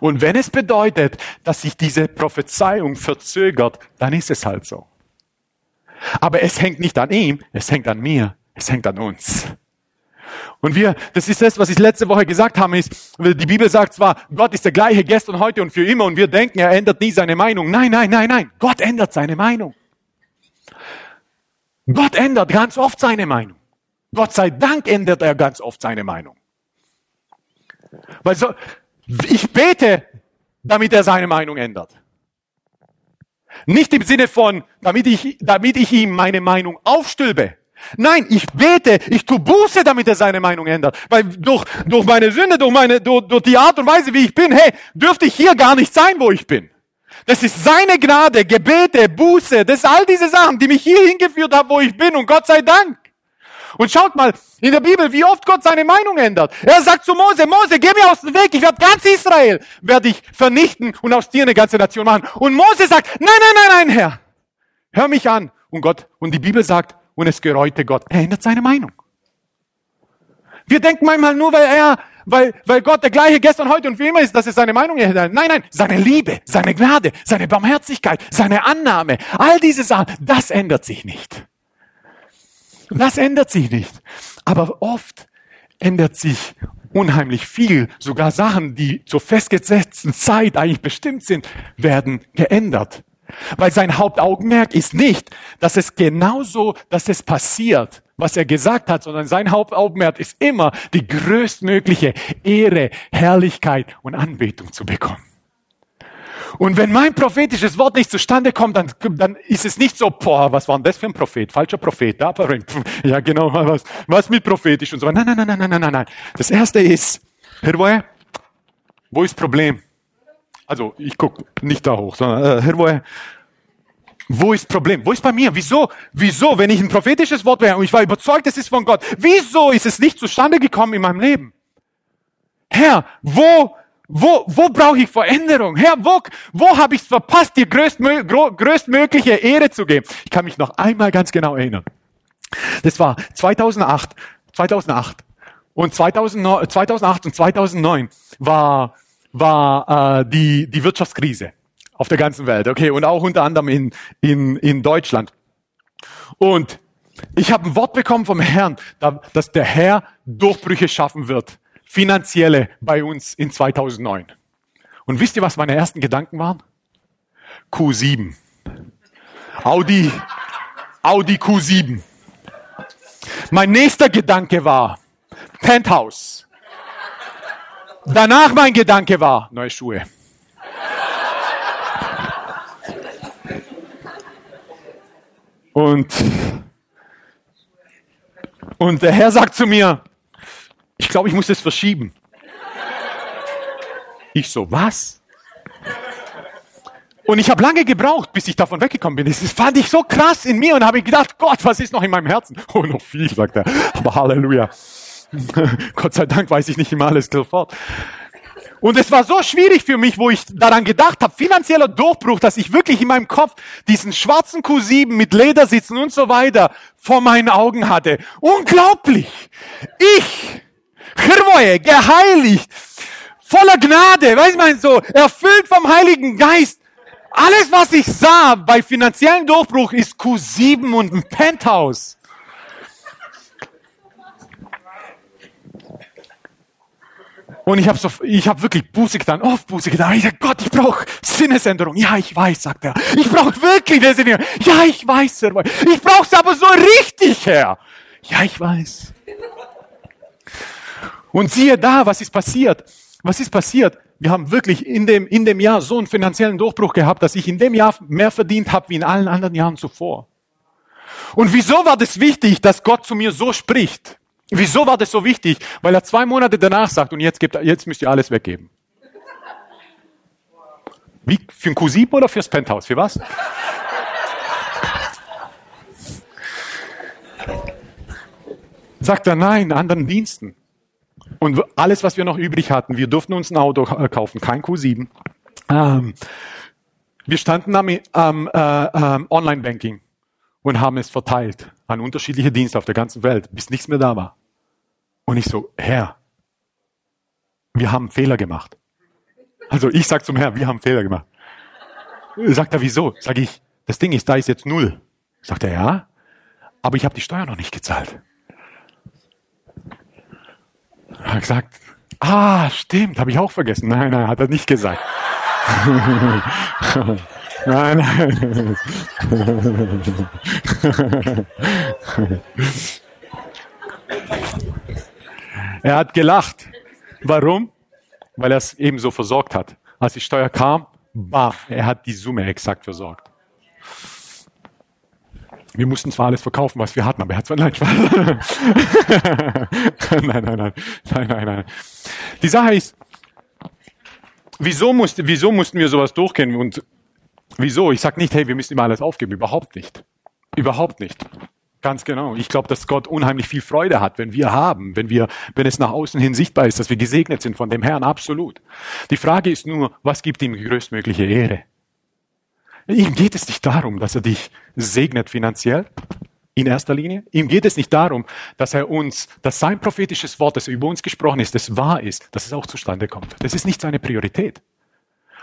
Und 0.00 0.20
wenn 0.20 0.36
es 0.36 0.50
bedeutet, 0.50 1.18
dass 1.42 1.62
sich 1.62 1.76
diese 1.76 2.08
Prophezeiung 2.08 2.96
verzögert, 2.96 3.78
dann 3.98 4.12
ist 4.12 4.30
es 4.30 4.46
halt 4.46 4.64
so. 4.64 4.86
Aber 6.20 6.42
es 6.42 6.60
hängt 6.60 6.80
nicht 6.80 6.98
an 6.98 7.10
ihm, 7.10 7.40
es 7.52 7.70
hängt 7.70 7.88
an 7.88 8.00
mir, 8.00 8.36
es 8.54 8.70
hängt 8.70 8.86
an 8.86 8.98
uns. 8.98 9.46
Und 10.60 10.74
wir, 10.74 10.94
das 11.12 11.28
ist 11.28 11.42
das, 11.42 11.58
was 11.58 11.68
ich 11.68 11.78
letzte 11.78 12.08
Woche 12.08 12.24
gesagt 12.24 12.58
habe, 12.58 12.78
ist, 12.78 13.14
die 13.18 13.46
Bibel 13.46 13.68
sagt 13.68 13.94
zwar, 13.94 14.16
Gott 14.34 14.54
ist 14.54 14.64
der 14.64 14.72
gleiche 14.72 15.04
gestern, 15.04 15.38
heute 15.38 15.62
und 15.62 15.70
für 15.70 15.86
immer 15.86 16.04
und 16.04 16.16
wir 16.16 16.26
denken, 16.26 16.58
er 16.58 16.70
ändert 16.70 17.00
nie 17.00 17.10
seine 17.10 17.36
Meinung. 17.36 17.70
Nein, 17.70 17.90
nein, 17.90 18.10
nein, 18.10 18.28
nein. 18.28 18.50
Gott 18.58 18.80
ändert 18.80 19.12
seine 19.12 19.36
Meinung. 19.36 19.74
Gott 21.92 22.14
ändert 22.14 22.50
ganz 22.50 22.78
oft 22.78 22.98
seine 22.98 23.26
Meinung. 23.26 23.58
Gott 24.14 24.32
sei 24.32 24.48
Dank 24.50 24.88
ändert 24.88 25.22
er 25.22 25.34
ganz 25.34 25.60
oft 25.60 25.82
seine 25.82 26.02
Meinung. 26.02 26.36
Weil 28.22 28.34
so, 28.36 28.54
ich 29.28 29.50
bete, 29.50 30.04
damit 30.62 30.92
er 30.92 31.04
seine 31.04 31.26
Meinung 31.26 31.56
ändert. 31.56 31.94
Nicht 33.66 33.92
im 33.94 34.02
Sinne 34.02 34.28
von, 34.28 34.64
damit 34.80 35.06
ich, 35.06 35.38
damit 35.40 35.76
ich 35.76 35.92
ihm 35.92 36.10
meine 36.10 36.40
Meinung 36.40 36.78
aufstülpe. 36.84 37.56
Nein, 37.96 38.26
ich 38.30 38.46
bete, 38.52 38.98
ich 39.10 39.24
tue 39.24 39.38
Buße, 39.38 39.84
damit 39.84 40.08
er 40.08 40.14
seine 40.14 40.40
Meinung 40.40 40.66
ändert. 40.66 40.96
Weil 41.08 41.24
durch, 41.24 41.64
durch 41.86 42.04
meine 42.04 42.32
Sünde, 42.32 42.56
durch 42.58 42.72
meine, 42.72 43.00
durch, 43.00 43.26
durch 43.28 43.42
die 43.42 43.56
Art 43.56 43.78
und 43.78 43.86
Weise, 43.86 44.12
wie 44.12 44.24
ich 44.24 44.34
bin, 44.34 44.52
hey, 44.52 44.72
dürfte 44.94 45.26
ich 45.26 45.34
hier 45.34 45.54
gar 45.54 45.74
nicht 45.74 45.92
sein, 45.92 46.14
wo 46.18 46.30
ich 46.30 46.46
bin. 46.46 46.70
Das 47.26 47.42
ist 47.42 47.62
seine 47.62 47.98
Gnade, 47.98 48.44
Gebete, 48.44 49.08
Buße, 49.08 49.64
das 49.64 49.80
sind 49.80 49.90
all 49.90 50.04
diese 50.04 50.28
Sachen, 50.28 50.58
die 50.58 50.68
mich 50.68 50.82
hier 50.82 51.06
hingeführt 51.06 51.54
haben, 51.54 51.68
wo 51.68 51.80
ich 51.80 51.96
bin 51.96 52.14
und 52.16 52.26
Gott 52.26 52.46
sei 52.46 52.60
Dank. 52.60 52.98
Und 53.78 53.90
schaut 53.90 54.14
mal 54.14 54.32
in 54.60 54.72
der 54.72 54.80
Bibel, 54.80 55.12
wie 55.12 55.24
oft 55.24 55.44
Gott 55.44 55.62
seine 55.62 55.84
Meinung 55.84 56.16
ändert. 56.18 56.52
Er 56.62 56.82
sagt 56.82 57.04
zu 57.04 57.14
Mose, 57.14 57.46
Mose, 57.46 57.78
geh 57.78 57.92
mir 57.94 58.10
aus 58.10 58.20
dem 58.20 58.34
Weg, 58.34 58.54
ich 58.54 58.62
werde 58.62 58.78
ganz 58.78 59.04
Israel, 59.04 59.60
werde 59.82 60.08
ich 60.08 60.22
vernichten 60.32 60.94
und 61.02 61.12
aus 61.12 61.28
dir 61.28 61.42
eine 61.42 61.54
ganze 61.54 61.76
Nation 61.76 62.04
machen. 62.04 62.28
Und 62.36 62.54
Mose 62.54 62.86
sagt, 62.88 63.20
nein, 63.20 63.28
nein, 63.40 63.54
nein, 63.54 63.86
nein, 63.86 63.96
Herr, 63.96 64.20
hör 64.92 65.08
mich 65.08 65.28
an. 65.28 65.50
Und 65.70 65.80
Gott, 65.80 66.06
und 66.18 66.32
die 66.32 66.38
Bibel 66.38 66.62
sagt, 66.62 66.94
und 67.14 67.26
es 67.26 67.40
gereute 67.40 67.84
Gott. 67.84 68.04
Er 68.08 68.20
ändert 68.20 68.42
seine 68.42 68.62
Meinung. 68.62 68.92
Wir 70.66 70.80
denken 70.80 71.04
manchmal 71.04 71.34
nur, 71.34 71.52
weil 71.52 71.66
er 71.66 71.98
weil, 72.26 72.54
weil 72.64 72.80
Gott 72.80 73.02
der 73.02 73.10
gleiche 73.10 73.40
gestern, 73.40 73.68
heute 73.68 73.88
und 73.88 73.98
wie 73.98 74.08
immer 74.08 74.20
ist, 74.20 74.34
dass 74.34 74.46
es 74.46 74.54
seine 74.54 74.72
Meinung 74.72 74.96
ist. 74.96 75.14
Nein, 75.14 75.32
nein, 75.32 75.64
seine 75.70 75.98
Liebe, 75.98 76.40
seine 76.44 76.74
Gnade, 76.74 77.12
seine 77.24 77.46
Barmherzigkeit, 77.46 78.24
seine 78.30 78.64
Annahme, 78.64 79.18
all 79.38 79.60
diese 79.60 79.84
Sachen, 79.84 80.06
das 80.20 80.50
ändert 80.50 80.84
sich 80.84 81.04
nicht. 81.04 81.46
Das 82.90 83.18
ändert 83.18 83.50
sich 83.50 83.70
nicht. 83.70 84.02
Aber 84.44 84.82
oft 84.82 85.28
ändert 85.78 86.16
sich 86.16 86.54
unheimlich 86.92 87.46
viel. 87.46 87.88
Sogar 87.98 88.30
Sachen, 88.30 88.74
die 88.74 89.04
zur 89.04 89.20
festgesetzten 89.20 90.12
Zeit 90.12 90.56
eigentlich 90.56 90.80
bestimmt 90.80 91.24
sind, 91.24 91.48
werden 91.76 92.20
geändert. 92.34 93.04
Weil 93.56 93.72
sein 93.72 93.98
Hauptaugenmerk 93.98 94.74
ist 94.74 94.94
nicht, 94.94 95.30
dass 95.58 95.76
es 95.76 95.94
genauso, 95.94 96.74
dass 96.90 97.08
es 97.08 97.22
passiert, 97.22 98.02
was 98.16 98.36
er 98.36 98.44
gesagt 98.44 98.88
hat, 98.90 99.02
sondern 99.02 99.26
sein 99.26 99.50
Hauptaugenmerk 99.50 100.20
ist 100.20 100.36
immer, 100.40 100.72
die 100.92 101.06
größtmögliche 101.06 102.14
Ehre, 102.44 102.90
Herrlichkeit 103.10 103.96
und 104.02 104.14
Anbetung 104.14 104.72
zu 104.72 104.84
bekommen. 104.84 105.22
Und 106.58 106.76
wenn 106.76 106.92
mein 106.92 107.14
prophetisches 107.14 107.76
Wort 107.78 107.96
nicht 107.96 108.10
zustande 108.10 108.52
kommt, 108.52 108.76
dann, 108.76 108.92
dann 109.10 109.36
ist 109.48 109.64
es 109.64 109.78
nicht 109.78 109.96
so, 109.96 110.10
boah, 110.10 110.52
was 110.52 110.68
war 110.68 110.76
denn 110.78 110.84
das 110.84 110.96
für 110.96 111.06
ein 111.06 111.12
Prophet? 111.12 111.50
Falscher 111.52 111.78
Prophet, 111.78 112.20
da, 112.20 112.32
ja 113.04 113.20
genau, 113.20 113.52
was, 113.52 113.84
was 114.06 114.30
mit 114.30 114.44
prophetisch 114.44 114.92
und 114.92 115.00
so. 115.00 115.10
Nein, 115.10 115.26
nein, 115.26 115.36
nein, 115.36 115.58
nein, 115.58 115.70
nein, 115.70 115.80
nein, 115.80 115.92
nein. 115.92 116.06
Das 116.36 116.50
erste 116.50 116.80
ist, 116.80 117.20
Herr 117.60 117.78
Woe, 117.78 118.04
wo 119.10 119.22
ist 119.22 119.32
das 119.32 119.40
Problem? 119.40 119.80
Also, 120.66 120.94
ich 120.98 121.16
gucke 121.18 121.44
nicht 121.62 121.86
da 121.86 121.96
hoch, 121.96 122.16
sondern, 122.16 122.58
äh, 122.58 122.78
Woe, 122.78 123.02
wo 124.28 124.52
ist 124.52 124.64
das 124.64 124.68
Problem? 124.68 125.04
Wo 125.04 125.12
ist 125.12 125.22
bei 125.22 125.32
mir? 125.32 125.54
Wieso? 125.54 125.88
Wieso, 126.12 126.56
wenn 126.56 126.70
ich 126.70 126.80
ein 126.80 126.88
prophetisches 126.88 127.44
Wort 127.44 127.60
wäre 127.60 127.76
und 127.76 127.84
ich 127.84 127.92
war 127.92 128.02
überzeugt, 128.02 128.46
es 128.46 128.56
ist 128.56 128.68
von 128.68 128.84
Gott, 128.84 129.04
wieso 129.18 129.70
ist 129.70 129.86
es 129.86 129.98
nicht 129.98 130.18
zustande 130.18 130.58
gekommen 130.58 130.94
in 130.94 131.02
meinem 131.02 131.20
Leben? 131.20 131.52
Herr, 132.70 133.04
wo, 133.22 133.76
wo, 134.08 134.44
wo 134.46 134.68
brauche 134.68 134.98
ich 134.98 135.10
Veränderung? 135.10 135.76
Herr, 135.76 135.94
wo, 135.98 136.20
wo 136.52 136.76
habe 136.76 136.94
ich 136.94 137.02
es 137.02 137.06
verpasst, 137.06 137.56
dir 137.56 137.66
größtmö 137.66 138.24
größtmögliche 138.24 139.34
Ehre 139.34 139.70
zu 139.70 139.86
geben? 139.86 140.06
Ich 140.24 140.30
kann 140.30 140.44
mich 140.44 140.58
noch 140.58 140.70
einmal 140.76 141.10
ganz 141.10 141.32
genau 141.32 141.56
erinnern. 141.56 141.84
Das 142.82 143.00
war 143.00 143.16
2008, 143.34 144.10
2008 144.52 145.24
und 145.72 145.94
2009, 145.94 146.68
2008 146.68 147.26
und 147.26 147.34
2009 147.34 148.08
war 148.38 148.94
war 149.32 150.20
äh, 150.20 150.24
die 150.28 150.70
die 150.70 150.84
Wirtschaftskrise 150.84 151.52
auf 151.94 152.08
der 152.08 152.18
ganzen 152.18 152.46
Welt, 152.46 152.68
okay, 152.68 152.90
und 152.90 153.04
auch 153.04 153.22
unter 153.22 153.42
anderem 153.42 153.68
in, 153.68 153.90
in, 154.20 154.56
in 154.56 154.82
Deutschland. 154.82 155.32
Und 156.38 156.80
ich 157.36 157.52
habe 157.52 157.66
ein 157.66 157.76
Wort 157.76 157.92
bekommen 157.92 158.26
vom 158.26 158.40
Herrn, 158.40 158.76
dass 159.32 159.52
der 159.52 159.64
Herr 159.64 160.02
Durchbrüche 160.26 160.88
schaffen 160.88 161.28
wird, 161.28 161.58
finanzielle 161.94 162.70
bei 162.80 163.04
uns 163.04 163.34
in 163.34 163.52
2009. 163.52 164.26
Und 165.04 165.20
wisst 165.20 165.36
ihr, 165.36 165.42
was 165.42 165.56
meine 165.56 165.76
ersten 165.76 166.00
Gedanken 166.00 166.40
waren? 166.40 166.60
Q7. 167.70 168.34
Audi, 169.62 170.10
Audi 171.02 171.36
Q7. 171.36 172.02
Mein 173.52 173.70
nächster 173.70 174.08
Gedanke 174.08 174.64
war 174.64 174.98
Penthouse. 175.60 176.48
Danach 178.06 178.52
mein 178.52 178.72
Gedanke 178.72 179.20
war 179.20 179.48
neue 179.52 179.70
Schuhe. 179.70 180.02
Und, 185.72 186.12
und 188.78 189.00
der 189.00 189.12
Herr 189.12 189.30
sagt 189.30 189.54
zu 189.54 189.66
mir, 189.66 190.02
ich 190.96 191.08
glaube, 191.08 191.28
ich 191.28 191.34
muss 191.34 191.46
das 191.46 191.60
verschieben. 191.60 192.12
Ich 194.32 194.48
so, 194.48 194.70
was? 194.70 195.20
Und 197.26 197.38
ich 197.38 197.48
habe 197.48 197.62
lange 197.62 197.84
gebraucht, 197.84 198.32
bis 198.32 198.48
ich 198.48 198.56
davon 198.56 198.80
weggekommen 198.80 199.16
bin. 199.16 199.26
Das 199.26 199.38
fand 199.52 199.78
ich 199.78 199.88
so 199.88 200.02
krass 200.02 200.44
in 200.44 200.58
mir 200.58 200.74
und 200.74 200.84
habe 200.84 201.02
gedacht, 201.02 201.38
Gott, 201.38 201.64
was 201.64 201.80
ist 201.80 201.92
noch 201.92 202.02
in 202.02 202.10
meinem 202.10 202.26
Herzen? 202.26 202.56
Oh, 202.74 202.82
noch 202.82 203.00
viel, 203.00 203.32
sagt 203.32 203.56
er. 203.56 203.64
Aber 203.94 204.14
Halleluja. 204.14 204.68
Gott 205.94 206.14
sei 206.14 206.26
Dank 206.26 206.50
weiß 206.50 206.68
ich 206.68 206.76
nicht 206.76 206.92
immer 206.92 207.06
alles 207.06 207.28
sofort. 207.32 207.74
Und 208.80 208.98
es 208.98 209.10
war 209.10 209.24
so 209.24 209.42
schwierig 209.42 209.82
für 209.82 209.96
mich, 209.96 210.18
wo 210.18 210.28
ich 210.28 210.44
daran 210.46 210.84
gedacht 210.84 211.22
habe, 211.22 211.32
finanzieller 211.34 211.88
Durchbruch, 211.88 212.38
dass 212.38 212.58
ich 212.58 212.72
wirklich 212.72 213.00
in 213.00 213.08
meinem 213.08 213.26
Kopf 213.26 213.54
diesen 213.88 214.12
schwarzen 214.12 214.60
Q7 214.60 215.06
mit 215.06 215.32
Ledersitzen 215.32 215.96
und 215.96 216.12
so 216.12 216.28
weiter 216.28 216.70
vor 216.96 217.22
meinen 217.22 217.48
Augen 217.48 217.88
hatte. 217.88 218.18
Unglaublich! 218.40 219.48
Ich, 220.18 220.60
Chirvoje, 221.16 221.78
geheiligt, 221.78 222.70
voller 223.40 223.78
Gnade, 223.78 224.36
weiß 224.36 224.56
man 224.56 224.78
so, 224.80 225.00
erfüllt 225.12 225.68
vom 225.68 225.86
Heiligen 225.86 226.36
Geist. 226.36 226.80
Alles, 227.30 227.70
was 227.70 227.92
ich 227.92 228.06
sah 228.06 228.54
bei 228.54 228.82
finanziellen 228.82 229.46
Durchbruch, 229.46 229.92
ist 229.92 230.14
Q7 230.14 230.94
und 230.94 231.12
ein 231.12 231.22
Penthouse. 231.24 232.16
Und 237.64 237.78
ich 237.78 237.88
habe 237.88 237.98
so, 237.98 238.10
ich 238.22 238.46
habe 238.46 238.62
wirklich 238.62 238.90
Buße 238.92 239.18
getan, 239.18 239.40
oft 239.40 239.66
Buße 239.66 239.90
getan. 239.90 240.12
Ich 240.14 240.22
sage, 240.22 240.36
Gott, 240.38 240.60
ich 240.60 240.70
brauche 240.70 241.06
Sinnesänderung. 241.22 241.96
Ja, 241.96 242.16
ich 242.18 242.36
weiß, 242.36 242.62
sagt 242.62 242.84
er. 242.84 242.94
Ich 243.16 243.30
brauche 243.30 243.60
wirklich 243.62 244.04
eine 244.04 244.14
Sinnesänderung. 244.14 244.46
Ja, 244.62 244.84
ich 244.84 245.06
weiß, 245.06 245.42
Herr. 245.42 245.64
Ich 245.64 246.02
brauche 246.02 246.22
es 246.22 246.34
aber 246.34 246.54
so 246.54 246.66
richtig, 246.66 247.46
Herr. 247.46 247.78
Ja, 248.22 248.42
ich 248.42 248.60
weiß. 248.60 249.12
Und 251.34 251.50
siehe 251.50 251.76
da, 251.76 252.06
was 252.06 252.20
ist 252.20 252.30
passiert? 252.30 252.84
Was 253.24 253.40
ist 253.40 253.50
passiert? 253.50 253.98
Wir 254.20 254.30
haben 254.30 254.52
wirklich 254.52 254.86
in 254.86 255.04
dem, 255.04 255.26
in 255.26 255.44
dem 255.44 255.58
Jahr 255.58 255.80
so 255.80 255.98
einen 255.98 256.06
finanziellen 256.06 256.58
Durchbruch 256.58 256.92
gehabt, 256.92 257.24
dass 257.24 257.34
ich 257.34 257.48
in 257.48 257.58
dem 257.58 257.74
Jahr 257.74 257.92
mehr 258.06 258.30
verdient 258.30 258.70
habe 258.70 258.88
wie 258.88 258.94
in 258.94 259.02
allen 259.02 259.26
anderen 259.26 259.56
Jahren 259.56 259.76
zuvor. 259.76 260.28
Und 261.34 261.52
wieso 261.52 261.84
war 261.84 261.96
das 261.96 262.20
wichtig, 262.20 262.60
dass 262.60 262.84
Gott 262.84 263.04
zu 263.04 263.16
mir 263.16 263.32
so 263.32 263.52
spricht? 263.52 264.16
Wieso 264.50 264.86
war 264.86 264.96
das 264.96 265.10
so 265.10 265.24
wichtig? 265.24 265.58
Weil 265.82 265.96
er 265.96 266.04
zwei 266.04 266.24
Monate 266.24 266.56
danach 266.56 266.88
sagt, 266.88 267.12
und 267.12 267.18
jetzt, 267.18 267.40
gebt, 267.40 267.56
jetzt 267.64 267.88
müsst 267.88 268.02
ihr 268.02 268.10
alles 268.10 268.30
weggeben. 268.30 268.70
Wie, 271.24 271.40
für 271.50 271.70
ein 271.70 271.74
Q7 271.74 272.12
oder 272.12 272.28
fürs 272.28 272.48
Penthouse? 272.48 272.86
Für 272.86 272.96
was? 272.96 273.18
Sagt 279.00 279.26
er, 279.26 279.34
nein, 279.34 279.72
anderen 279.72 280.06
Diensten. 280.06 280.54
Und 281.44 281.62
alles, 281.76 282.02
was 282.02 282.16
wir 282.16 282.24
noch 282.24 282.38
übrig 282.38 282.70
hatten, 282.70 282.96
wir 282.96 283.06
durften 283.06 283.34
uns 283.34 283.50
ein 283.50 283.58
Auto 283.58 283.82
äh, 283.82 284.08
kaufen, 284.08 284.40
kein 284.40 284.62
Q7. 284.62 285.08
Ähm, 285.68 286.14
wir 287.26 287.36
standen 287.36 287.76
am, 287.76 287.90
am 288.12 288.48
äh, 288.48 288.86
ähm, 288.86 289.26
Online-Banking 289.28 290.00
und 290.62 290.80
haben 290.80 290.96
es 290.96 291.10
verteilt 291.10 291.70
an 291.86 292.00
unterschiedliche 292.00 292.50
Dienste 292.50 292.78
auf 292.78 292.86
der 292.86 292.94
ganzen 292.94 293.22
Welt, 293.22 293.50
bis 293.52 293.68
nichts 293.68 293.88
mehr 293.88 293.98
da 293.98 294.16
war. 294.16 294.38
Und 295.26 295.36
ich 295.36 295.44
so, 295.44 295.70
Herr, 295.76 296.16
wir 297.74 297.92
haben 297.92 298.10
Fehler 298.10 298.38
gemacht. 298.38 298.78
Also 299.68 299.90
ich 299.90 300.06
sag 300.06 300.24
zum 300.24 300.36
Herrn, 300.36 300.56
wir 300.56 300.66
haben 300.66 300.80
Fehler 300.80 301.02
gemacht. 301.02 301.26
Sagt 302.36 302.72
er, 302.72 302.80
wieso? 302.80 303.12
Sag 303.20 303.36
ich, 303.36 303.60
das 303.84 303.98
Ding 303.98 304.12
ist, 304.12 304.26
da 304.30 304.36
ist 304.36 304.48
jetzt 304.48 304.64
null. 304.64 304.98
Sagt 305.42 305.64
er, 305.64 305.72
ja, 305.72 306.08
aber 306.80 306.96
ich 306.96 307.04
habe 307.04 307.14
die 307.14 307.20
Steuer 307.20 307.44
noch 307.44 307.58
nicht 307.58 307.70
gezahlt. 307.70 308.18
Er 311.24 311.32
hat 311.34 311.40
gesagt, 311.40 311.80
ah, 312.20 312.70
stimmt, 312.70 313.18
habe 313.18 313.30
ich 313.30 313.38
auch 313.38 313.50
vergessen. 313.50 313.88
Nein, 313.88 314.10
nein, 314.10 314.28
hat 314.28 314.40
er 314.40 314.48
nicht 314.48 314.66
gesagt. 314.66 315.00
nein, 317.66 317.98
nein. 317.98 318.76
Er 325.82 325.96
hat 325.96 326.14
gelacht. 326.14 326.70
Warum? 327.22 327.70
Weil 328.36 328.52
er 328.52 328.56
es 328.56 328.72
eben 328.74 328.98
so 328.98 329.10
versorgt 329.10 329.54
hat. 329.54 329.76
Als 329.98 330.14
die 330.14 330.20
Steuer 330.20 330.48
kam, 330.48 330.86
bam, 331.12 331.52
er 331.68 331.84
hat 331.84 332.06
die 332.06 332.14
Summe 332.14 332.46
exakt 332.46 332.84
versorgt. 332.84 333.30
Wir 335.76 335.86
mussten 335.86 336.12
zwar 336.12 336.26
alles 336.26 336.40
verkaufen, 336.42 336.78
was 336.78 336.94
wir 336.94 337.04
hatten, 337.04 337.20
aber 337.22 337.34
er 337.34 337.38
hat 337.38 337.46
zwar 337.46 337.56
nein, 337.56 337.72
nein, 340.10 340.44
nein, 340.44 340.44
nein, 340.44 340.72
nein, 341.10 341.26
nein, 341.28 341.44
nein. 341.44 341.64
Die 342.42 342.48
Sache 342.48 342.74
ist, 342.74 342.96
wieso, 344.60 344.92
musste, 344.92 345.26
wieso 345.26 345.50
mussten 345.50 345.78
wir 345.78 345.88
sowas 345.88 346.14
durchgehen 346.14 346.54
und 346.54 346.82
wieso? 347.58 347.90
Ich 347.90 348.00
sage 348.00 348.20
nicht, 348.20 348.32
hey, 348.34 348.46
wir 348.46 348.54
müssen 348.54 348.74
immer 348.74 348.84
alles 348.84 349.02
aufgeben, 349.02 349.32
überhaupt 349.32 349.74
nicht, 349.74 350.04
überhaupt 350.56 351.00
nicht. 351.00 351.24
Ganz 351.82 352.04
genau. 352.04 352.34
Ich 352.34 352.48
glaube, 352.48 352.68
dass 352.68 352.86
Gott 352.86 353.06
unheimlich 353.08 353.46
viel 353.46 353.60
Freude 353.60 354.00
hat, 354.00 354.16
wenn 354.16 354.32
wir 354.32 354.52
haben, 354.52 354.96
wenn 354.96 355.10
wir, 355.10 355.28
wenn 355.54 355.66
es 355.66 355.78
nach 355.78 355.90
außen 355.90 356.18
hin 356.18 356.32
sichtbar 356.32 356.66
ist, 356.66 356.80
dass 356.80 356.88
wir 356.88 356.96
gesegnet 356.96 357.42
sind 357.42 357.56
von 357.56 357.68
dem 357.68 357.82
Herrn, 357.82 358.04
absolut. 358.04 358.62
Die 359.10 359.18
Frage 359.18 359.50
ist 359.50 359.66
nur, 359.66 359.94
was 360.02 360.22
gibt 360.22 360.40
ihm 360.40 360.54
größtmögliche 360.54 361.26
Ehre? 361.26 361.64
Ihm 362.88 363.14
geht 363.14 363.34
es 363.34 363.48
nicht 363.48 363.64
darum, 363.64 363.98
dass 363.98 364.14
er 364.14 364.20
dich 364.20 364.50
segnet 364.76 365.30
finanziell. 365.30 365.86
in 366.54 366.66
erster 366.66 366.94
Linie. 366.94 367.24
Ihm 367.32 367.48
geht 367.48 367.64
es 367.64 367.76
nicht 367.76 367.92
darum, 367.92 368.24
dass 368.56 368.74
er 368.74 368.88
uns, 368.88 369.28
dass 369.42 369.58
sein 369.58 369.80
prophetisches 369.80 370.38
Wort, 370.38 370.56
das 370.56 370.68
über 370.68 370.86
uns 370.86 371.02
gesprochen 371.02 371.40
ist, 371.40 371.54
das 371.54 371.76
wahr 371.76 372.00
ist, 372.00 372.28
dass 372.30 372.46
es 372.46 372.52
auch 372.52 372.66
zustande 372.66 373.08
kommt. 373.08 373.34
Das 373.40 373.54
ist 373.54 373.66
nicht 373.66 373.80
seine 373.80 373.98
Priorität. 373.98 374.62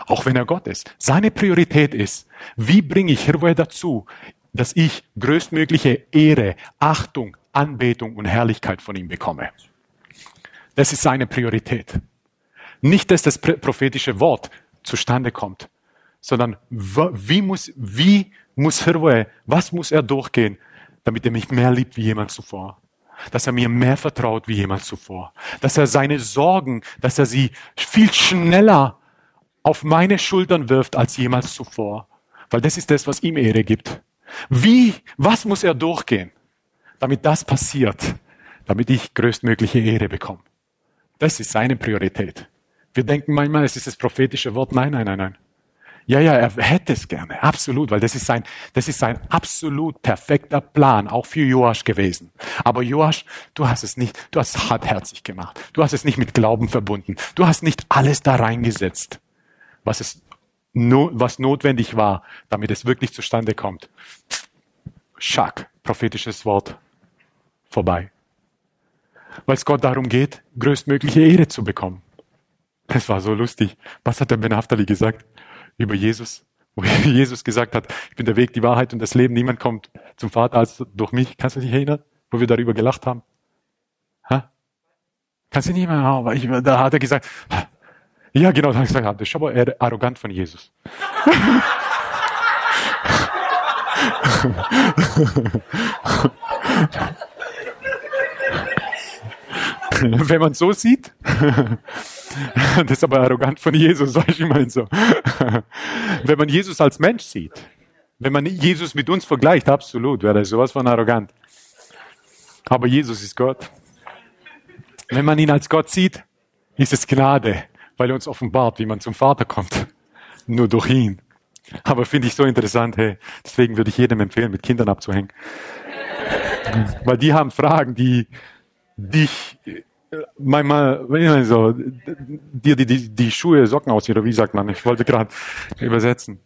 Auch 0.08 0.26
wenn 0.26 0.36
er 0.36 0.46
Gott 0.46 0.68
ist. 0.68 0.96
Seine 0.98 1.30
Priorität 1.30 1.94
ist, 1.94 2.28
wie 2.56 2.82
bringe 2.82 3.12
ich 3.12 3.26
Hirwe 3.26 3.54
dazu, 3.54 4.06
dass 4.54 4.76
ich 4.76 5.04
größtmögliche 5.20 6.06
Ehre, 6.12 6.56
Achtung, 6.80 7.38
Anbetung 7.52 8.16
und 8.16 8.26
Herrlichkeit 8.26 8.82
von 8.82 8.96
ihm 8.96 9.10
bekomme. 9.10 9.50
Das 10.76 10.94
ist 10.94 11.02
seine 11.02 11.28
Priorität. 11.28 12.00
Nicht, 12.80 13.12
dass 13.12 13.22
das 13.22 13.38
prophetische 13.38 14.20
Wort 14.20 14.50
zustande 14.84 15.32
kommt, 15.32 15.70
sondern 16.22 16.56
wie 16.70 17.42
muss, 17.42 17.74
wie 17.76 18.32
muss 18.56 18.84
Hirwe, 18.86 19.28
was 19.46 19.72
muss 19.72 19.92
er 19.92 20.04
durchgehen, 20.04 20.58
damit 21.04 21.26
er 21.26 21.32
mich 21.32 21.50
mehr 21.50 21.72
liebt 21.72 21.98
wie 21.98 22.04
jemand 22.04 22.32
zuvor. 22.32 22.80
Dass 23.32 23.48
er 23.48 23.54
mir 23.54 23.70
mehr 23.70 23.98
vertraut 23.98 24.48
wie 24.48 24.56
jemand 24.56 24.84
zuvor. 24.84 25.34
Dass 25.60 25.78
er 25.78 25.88
seine 25.88 26.20
Sorgen, 26.20 26.82
dass 27.02 27.20
er 27.20 27.26
sie 27.26 27.52
viel 27.76 28.12
schneller 28.12 28.98
auf 29.64 29.84
meine 29.84 30.18
Schultern 30.18 30.70
wirft 30.70 30.96
als 30.96 31.18
jemals 31.18 31.54
zuvor. 31.54 32.08
Weil 32.50 32.62
das 32.62 32.78
ist 32.78 32.90
das, 32.90 33.06
was 33.06 33.22
ihm 33.22 33.38
Ehre 33.38 33.64
gibt. 33.64 34.02
Wie, 34.50 34.96
was 35.18 35.46
muss 35.46 35.64
er 35.64 35.74
durchgehen, 35.74 36.32
damit 37.00 37.26
das 37.26 37.44
passiert, 37.44 38.16
damit 38.66 38.90
ich 38.90 39.14
größtmögliche 39.14 39.80
Ehre 39.80 40.10
bekomme? 40.10 40.40
Das 41.20 41.40
ist 41.40 41.52
seine 41.52 41.76
Priorität. 41.76 42.48
Wir 42.94 43.04
denken 43.04 43.34
manchmal, 43.34 43.64
es 43.64 43.76
ist 43.76 43.88
das 43.88 43.96
prophetische 43.96 44.56
Wort. 44.56 44.72
Nein, 44.74 44.92
nein, 44.92 45.06
nein, 45.06 45.18
nein. 45.18 45.38
Ja, 46.08 46.20
ja, 46.20 46.34
er 46.34 46.49
hätte 46.58 46.93
es 46.93 47.08
gerne, 47.08 47.41
absolut, 47.41 47.91
weil 47.91 47.99
das 47.99 48.16
ist 48.16 48.26
sein, 48.26 48.43
das 48.74 48.88
ist 48.88 48.99
sein 48.99 49.20
absolut 49.30 50.02
perfekter 50.02 50.60
Plan, 50.60 51.08
auch 51.08 51.26
für 51.26 51.43
Joasch 51.43 51.84
gewesen. 51.84 52.32
Aber 52.64 52.82
Joasch, 52.82 53.26
du 53.54 53.68
hast 53.68 53.84
es 53.84 53.97
nicht, 53.97 54.18
du 54.32 54.39
hast 54.39 54.56
es 54.56 54.70
halbherzig 54.70 55.24
gemacht. 55.24 55.60
Du 55.74 55.84
hast 55.84 55.93
es 55.93 56.04
nicht 56.04 56.18
mit 56.18 56.34
Glauben 56.34 56.70
verbunden. 56.70 57.16
Du 57.36 57.45
hast 57.45 57.64
nicht 57.64 57.86
alles 57.89 58.22
da 58.22 58.36
reingesetzt, 58.36 59.20
was 59.84 60.02
es, 60.02 60.22
was 60.74 61.39
notwendig 61.39 61.95
war, 61.95 62.24
damit 62.49 62.72
es 62.72 62.86
wirklich 62.86 63.14
zustande 63.14 63.54
kommt. 63.54 63.89
Schack, 65.18 65.70
prophetisches 65.84 66.45
Wort, 66.45 66.78
vorbei. 67.70 68.12
Weil 69.45 69.56
es 69.56 69.66
Gott 69.66 69.84
darum 69.84 70.10
geht, 70.10 70.41
größtmögliche 70.58 71.22
Ehre 71.22 71.47
zu 71.47 71.64
bekommen. 71.64 72.02
Es 72.88 73.08
war 73.08 73.22
so 73.22 73.34
lustig. 73.34 73.78
Was 74.04 74.20
hat 74.20 74.32
der 74.32 74.38
Ben 74.38 74.56
Haftali 74.56 74.86
gesagt? 74.86 75.26
Über 75.82 75.96
Jesus, 75.96 76.46
wo 76.76 76.84
Jesus 77.04 77.44
gesagt 77.44 77.76
hat, 77.76 77.88
ich 78.10 78.16
bin 78.16 78.26
der 78.26 78.36
Weg, 78.36 78.54
die 78.54 78.64
Wahrheit 78.64 78.94
und 78.94 79.00
das 79.00 79.14
Leben. 79.14 79.34
Niemand 79.34 79.60
kommt 79.60 79.90
zum 80.16 80.30
Vater 80.30 80.58
als 80.58 80.84
durch 80.94 81.12
mich. 81.12 81.38
Kannst 81.38 81.56
du 81.56 81.60
dich 81.60 81.72
erinnern, 81.72 82.04
wo 82.30 82.40
wir 82.40 82.48
darüber 82.48 82.74
gelacht 82.74 83.06
haben? 83.06 83.24
Ha? 84.30 84.52
Kannst 85.50 85.70
du 85.70 85.74
nicht 85.74 85.88
mehr, 85.88 85.98
aber 85.98 86.34
ich, 86.34 86.48
da 86.64 86.80
hat 86.80 86.94
er 86.94 87.00
gesagt, 87.00 87.28
ja 88.34 88.52
genau, 88.52 88.72
da 88.72 88.80
hat 88.80 88.90
er 88.90 89.02
gesagt, 89.02 89.22
das 89.22 89.28
ist 89.28 89.82
arrogant 89.82 90.18
von 90.18 90.32
Jesus. 90.32 90.72
Wenn 100.02 100.42
man 100.42 100.54
so 100.54 100.72
sieht, 100.72 101.14
das 102.86 102.92
ist 102.92 103.04
aber 103.04 103.22
arrogant 103.22 103.60
von 103.60 103.74
Jesus, 103.74 104.14
sag 104.14 104.30
ich 104.30 104.40
mal 104.40 104.70
so. 104.70 104.88
Wenn 106.24 106.38
man 106.38 106.50
Jesus 106.50 106.80
als 106.82 107.00
Mensch 107.00 107.24
sieht, 107.24 107.54
wenn 108.20 108.34
man 108.34 108.46
Jesus 108.46 108.94
mit 108.94 109.10
uns 109.10 109.26
vergleicht, 109.26 109.68
absolut, 109.68 110.22
wäre 110.22 110.36
das 110.36 110.50
sowas 110.50 110.72
von 110.72 110.86
arrogant. 110.86 111.34
Aber 112.70 112.86
Jesus 112.86 113.24
ist 113.24 113.36
Gott. 113.36 113.72
Wenn 115.10 115.26
man 115.26 115.40
ihn 115.40 115.50
als 115.50 115.68
Gott 115.68 115.90
sieht, 115.90 116.24
ist 116.78 116.94
es 116.94 117.08
Gnade, 117.08 117.64
weil 117.98 118.12
er 118.12 118.14
uns 118.14 118.28
offenbart, 118.28 118.78
wie 118.78 118.86
man 118.86 119.00
zum 119.00 119.16
Vater 119.16 119.46
kommt. 119.46 119.88
Nur 120.46 120.68
durch 120.68 120.92
ihn. 120.92 121.20
Aber 121.84 122.06
finde 122.06 122.28
ich 122.28 122.36
so 122.36 122.44
interessant, 122.44 122.96
hey. 122.98 123.18
Deswegen 123.44 123.76
würde 123.78 123.90
ich 123.90 123.98
jedem 123.98 124.20
empfehlen, 124.20 124.52
mit 124.52 124.62
Kindern 124.62 124.90
abzuhängen. 124.90 125.30
Weil 127.04 127.18
die 127.18 127.34
haben 127.34 127.50
Fragen, 127.50 127.96
die 127.96 128.28
dich 128.98 129.58
manchmal, 130.38 131.05
wenn 131.09 131.41
ich 131.41 131.47
so, 131.47 131.74
dir 131.74 132.76
die, 132.76 132.86
die, 132.86 133.09
die 133.09 133.32
Schuhe, 133.32 133.66
Socken 133.68 133.91
aussieht, 133.91 134.16
oder 134.16 134.26
wie 134.26 134.34
sagt 134.34 134.53
man? 134.53 134.70
Ich 134.70 134.86
wollte 134.86 135.05
gerade 135.05 135.30
übersetzen. 135.80 136.39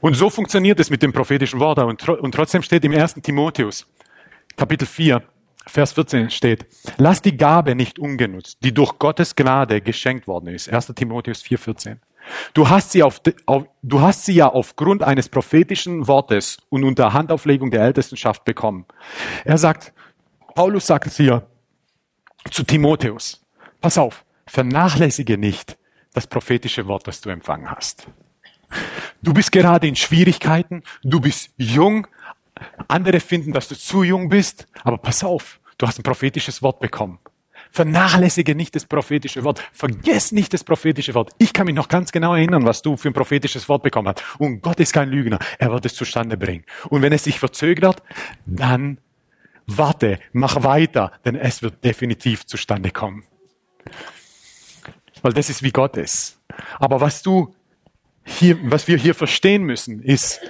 Und 0.00 0.14
so 0.14 0.30
funktioniert 0.30 0.80
es 0.80 0.88
mit 0.88 1.02
dem 1.02 1.12
prophetischen 1.12 1.60
Wort. 1.60 1.78
Und, 1.78 2.08
und 2.08 2.34
trotzdem 2.34 2.62
steht 2.62 2.84
im 2.84 2.92
1. 2.92 3.14
Timotheus, 3.22 3.86
Kapitel 4.56 4.86
4, 4.86 5.22
Vers 5.66 5.92
14 5.92 6.30
steht, 6.30 6.66
lass 6.96 7.20
die 7.20 7.36
Gabe 7.36 7.74
nicht 7.74 7.98
ungenutzt, 7.98 8.58
die 8.64 8.72
durch 8.72 8.98
Gottes 8.98 9.36
Gnade 9.36 9.80
geschenkt 9.82 10.26
worden 10.26 10.48
ist. 10.48 10.72
1. 10.72 10.86
Timotheus 10.94 11.42
4, 11.42 11.58
14. 11.58 12.00
Du 12.54 12.68
hast 12.68 12.92
sie, 12.92 13.02
auf, 13.02 13.20
auf, 13.46 13.64
du 13.82 14.00
hast 14.00 14.24
sie 14.24 14.34
ja 14.34 14.48
aufgrund 14.48 15.02
eines 15.02 15.28
prophetischen 15.28 16.06
Wortes 16.06 16.58
und 16.68 16.84
unter 16.84 17.12
Handauflegung 17.12 17.70
der 17.70 17.82
Ältestenschaft 17.82 18.44
bekommen. 18.44 18.86
Er 19.44 19.58
sagt, 19.58 19.92
Paulus 20.54 20.86
sagt 20.86 21.06
es 21.06 21.16
hier 21.16 21.46
zu 22.50 22.62
Timotheus, 22.64 23.44
pass 23.80 23.98
auf, 23.98 24.24
vernachlässige 24.46 25.38
nicht 25.38 25.76
das 26.12 26.26
prophetische 26.26 26.86
Wort, 26.86 27.06
das 27.06 27.20
du 27.20 27.30
empfangen 27.30 27.70
hast. 27.70 28.08
Du 29.22 29.32
bist 29.32 29.52
gerade 29.52 29.86
in 29.86 29.96
Schwierigkeiten, 29.96 30.82
du 31.02 31.20
bist 31.20 31.50
jung, 31.56 32.06
andere 32.88 33.20
finden, 33.20 33.52
dass 33.52 33.68
du 33.68 33.76
zu 33.76 34.02
jung 34.02 34.28
bist, 34.28 34.66
aber 34.82 34.98
pass 34.98 35.24
auf, 35.24 35.60
du 35.78 35.86
hast 35.86 35.98
ein 35.98 36.02
prophetisches 36.02 36.62
Wort 36.62 36.80
bekommen. 36.80 37.18
Vernachlässige 37.70 38.54
nicht 38.54 38.74
das 38.74 38.84
prophetische 38.84 39.44
Wort. 39.44 39.62
Vergiss 39.72 40.32
nicht 40.32 40.52
das 40.52 40.64
prophetische 40.64 41.14
Wort. 41.14 41.32
Ich 41.38 41.52
kann 41.52 41.66
mich 41.66 41.74
noch 41.74 41.88
ganz 41.88 42.10
genau 42.12 42.34
erinnern, 42.34 42.64
was 42.64 42.82
du 42.82 42.96
für 42.96 43.08
ein 43.08 43.14
prophetisches 43.14 43.68
Wort 43.68 43.82
bekommen 43.82 44.08
hast. 44.08 44.24
Und 44.38 44.60
Gott 44.60 44.80
ist 44.80 44.92
kein 44.92 45.08
Lügner. 45.08 45.38
Er 45.58 45.70
wird 45.70 45.86
es 45.86 45.94
zustande 45.94 46.36
bringen. 46.36 46.64
Und 46.88 47.02
wenn 47.02 47.12
es 47.12 47.24
sich 47.24 47.38
verzögert, 47.38 48.02
dann 48.46 48.98
warte, 49.66 50.18
mach 50.32 50.62
weiter, 50.64 51.12
denn 51.24 51.36
es 51.36 51.62
wird 51.62 51.84
definitiv 51.84 52.46
zustande 52.46 52.90
kommen. 52.90 53.24
Weil 55.22 55.32
das 55.32 55.50
ist 55.50 55.62
wie 55.62 55.70
Gott 55.70 55.96
ist. 55.96 56.40
Aber 56.78 57.00
was 57.00 57.22
du 57.22 57.54
hier, 58.24 58.58
was 58.64 58.88
wir 58.88 58.96
hier 58.96 59.14
verstehen 59.14 59.62
müssen, 59.62 60.02
ist, 60.02 60.40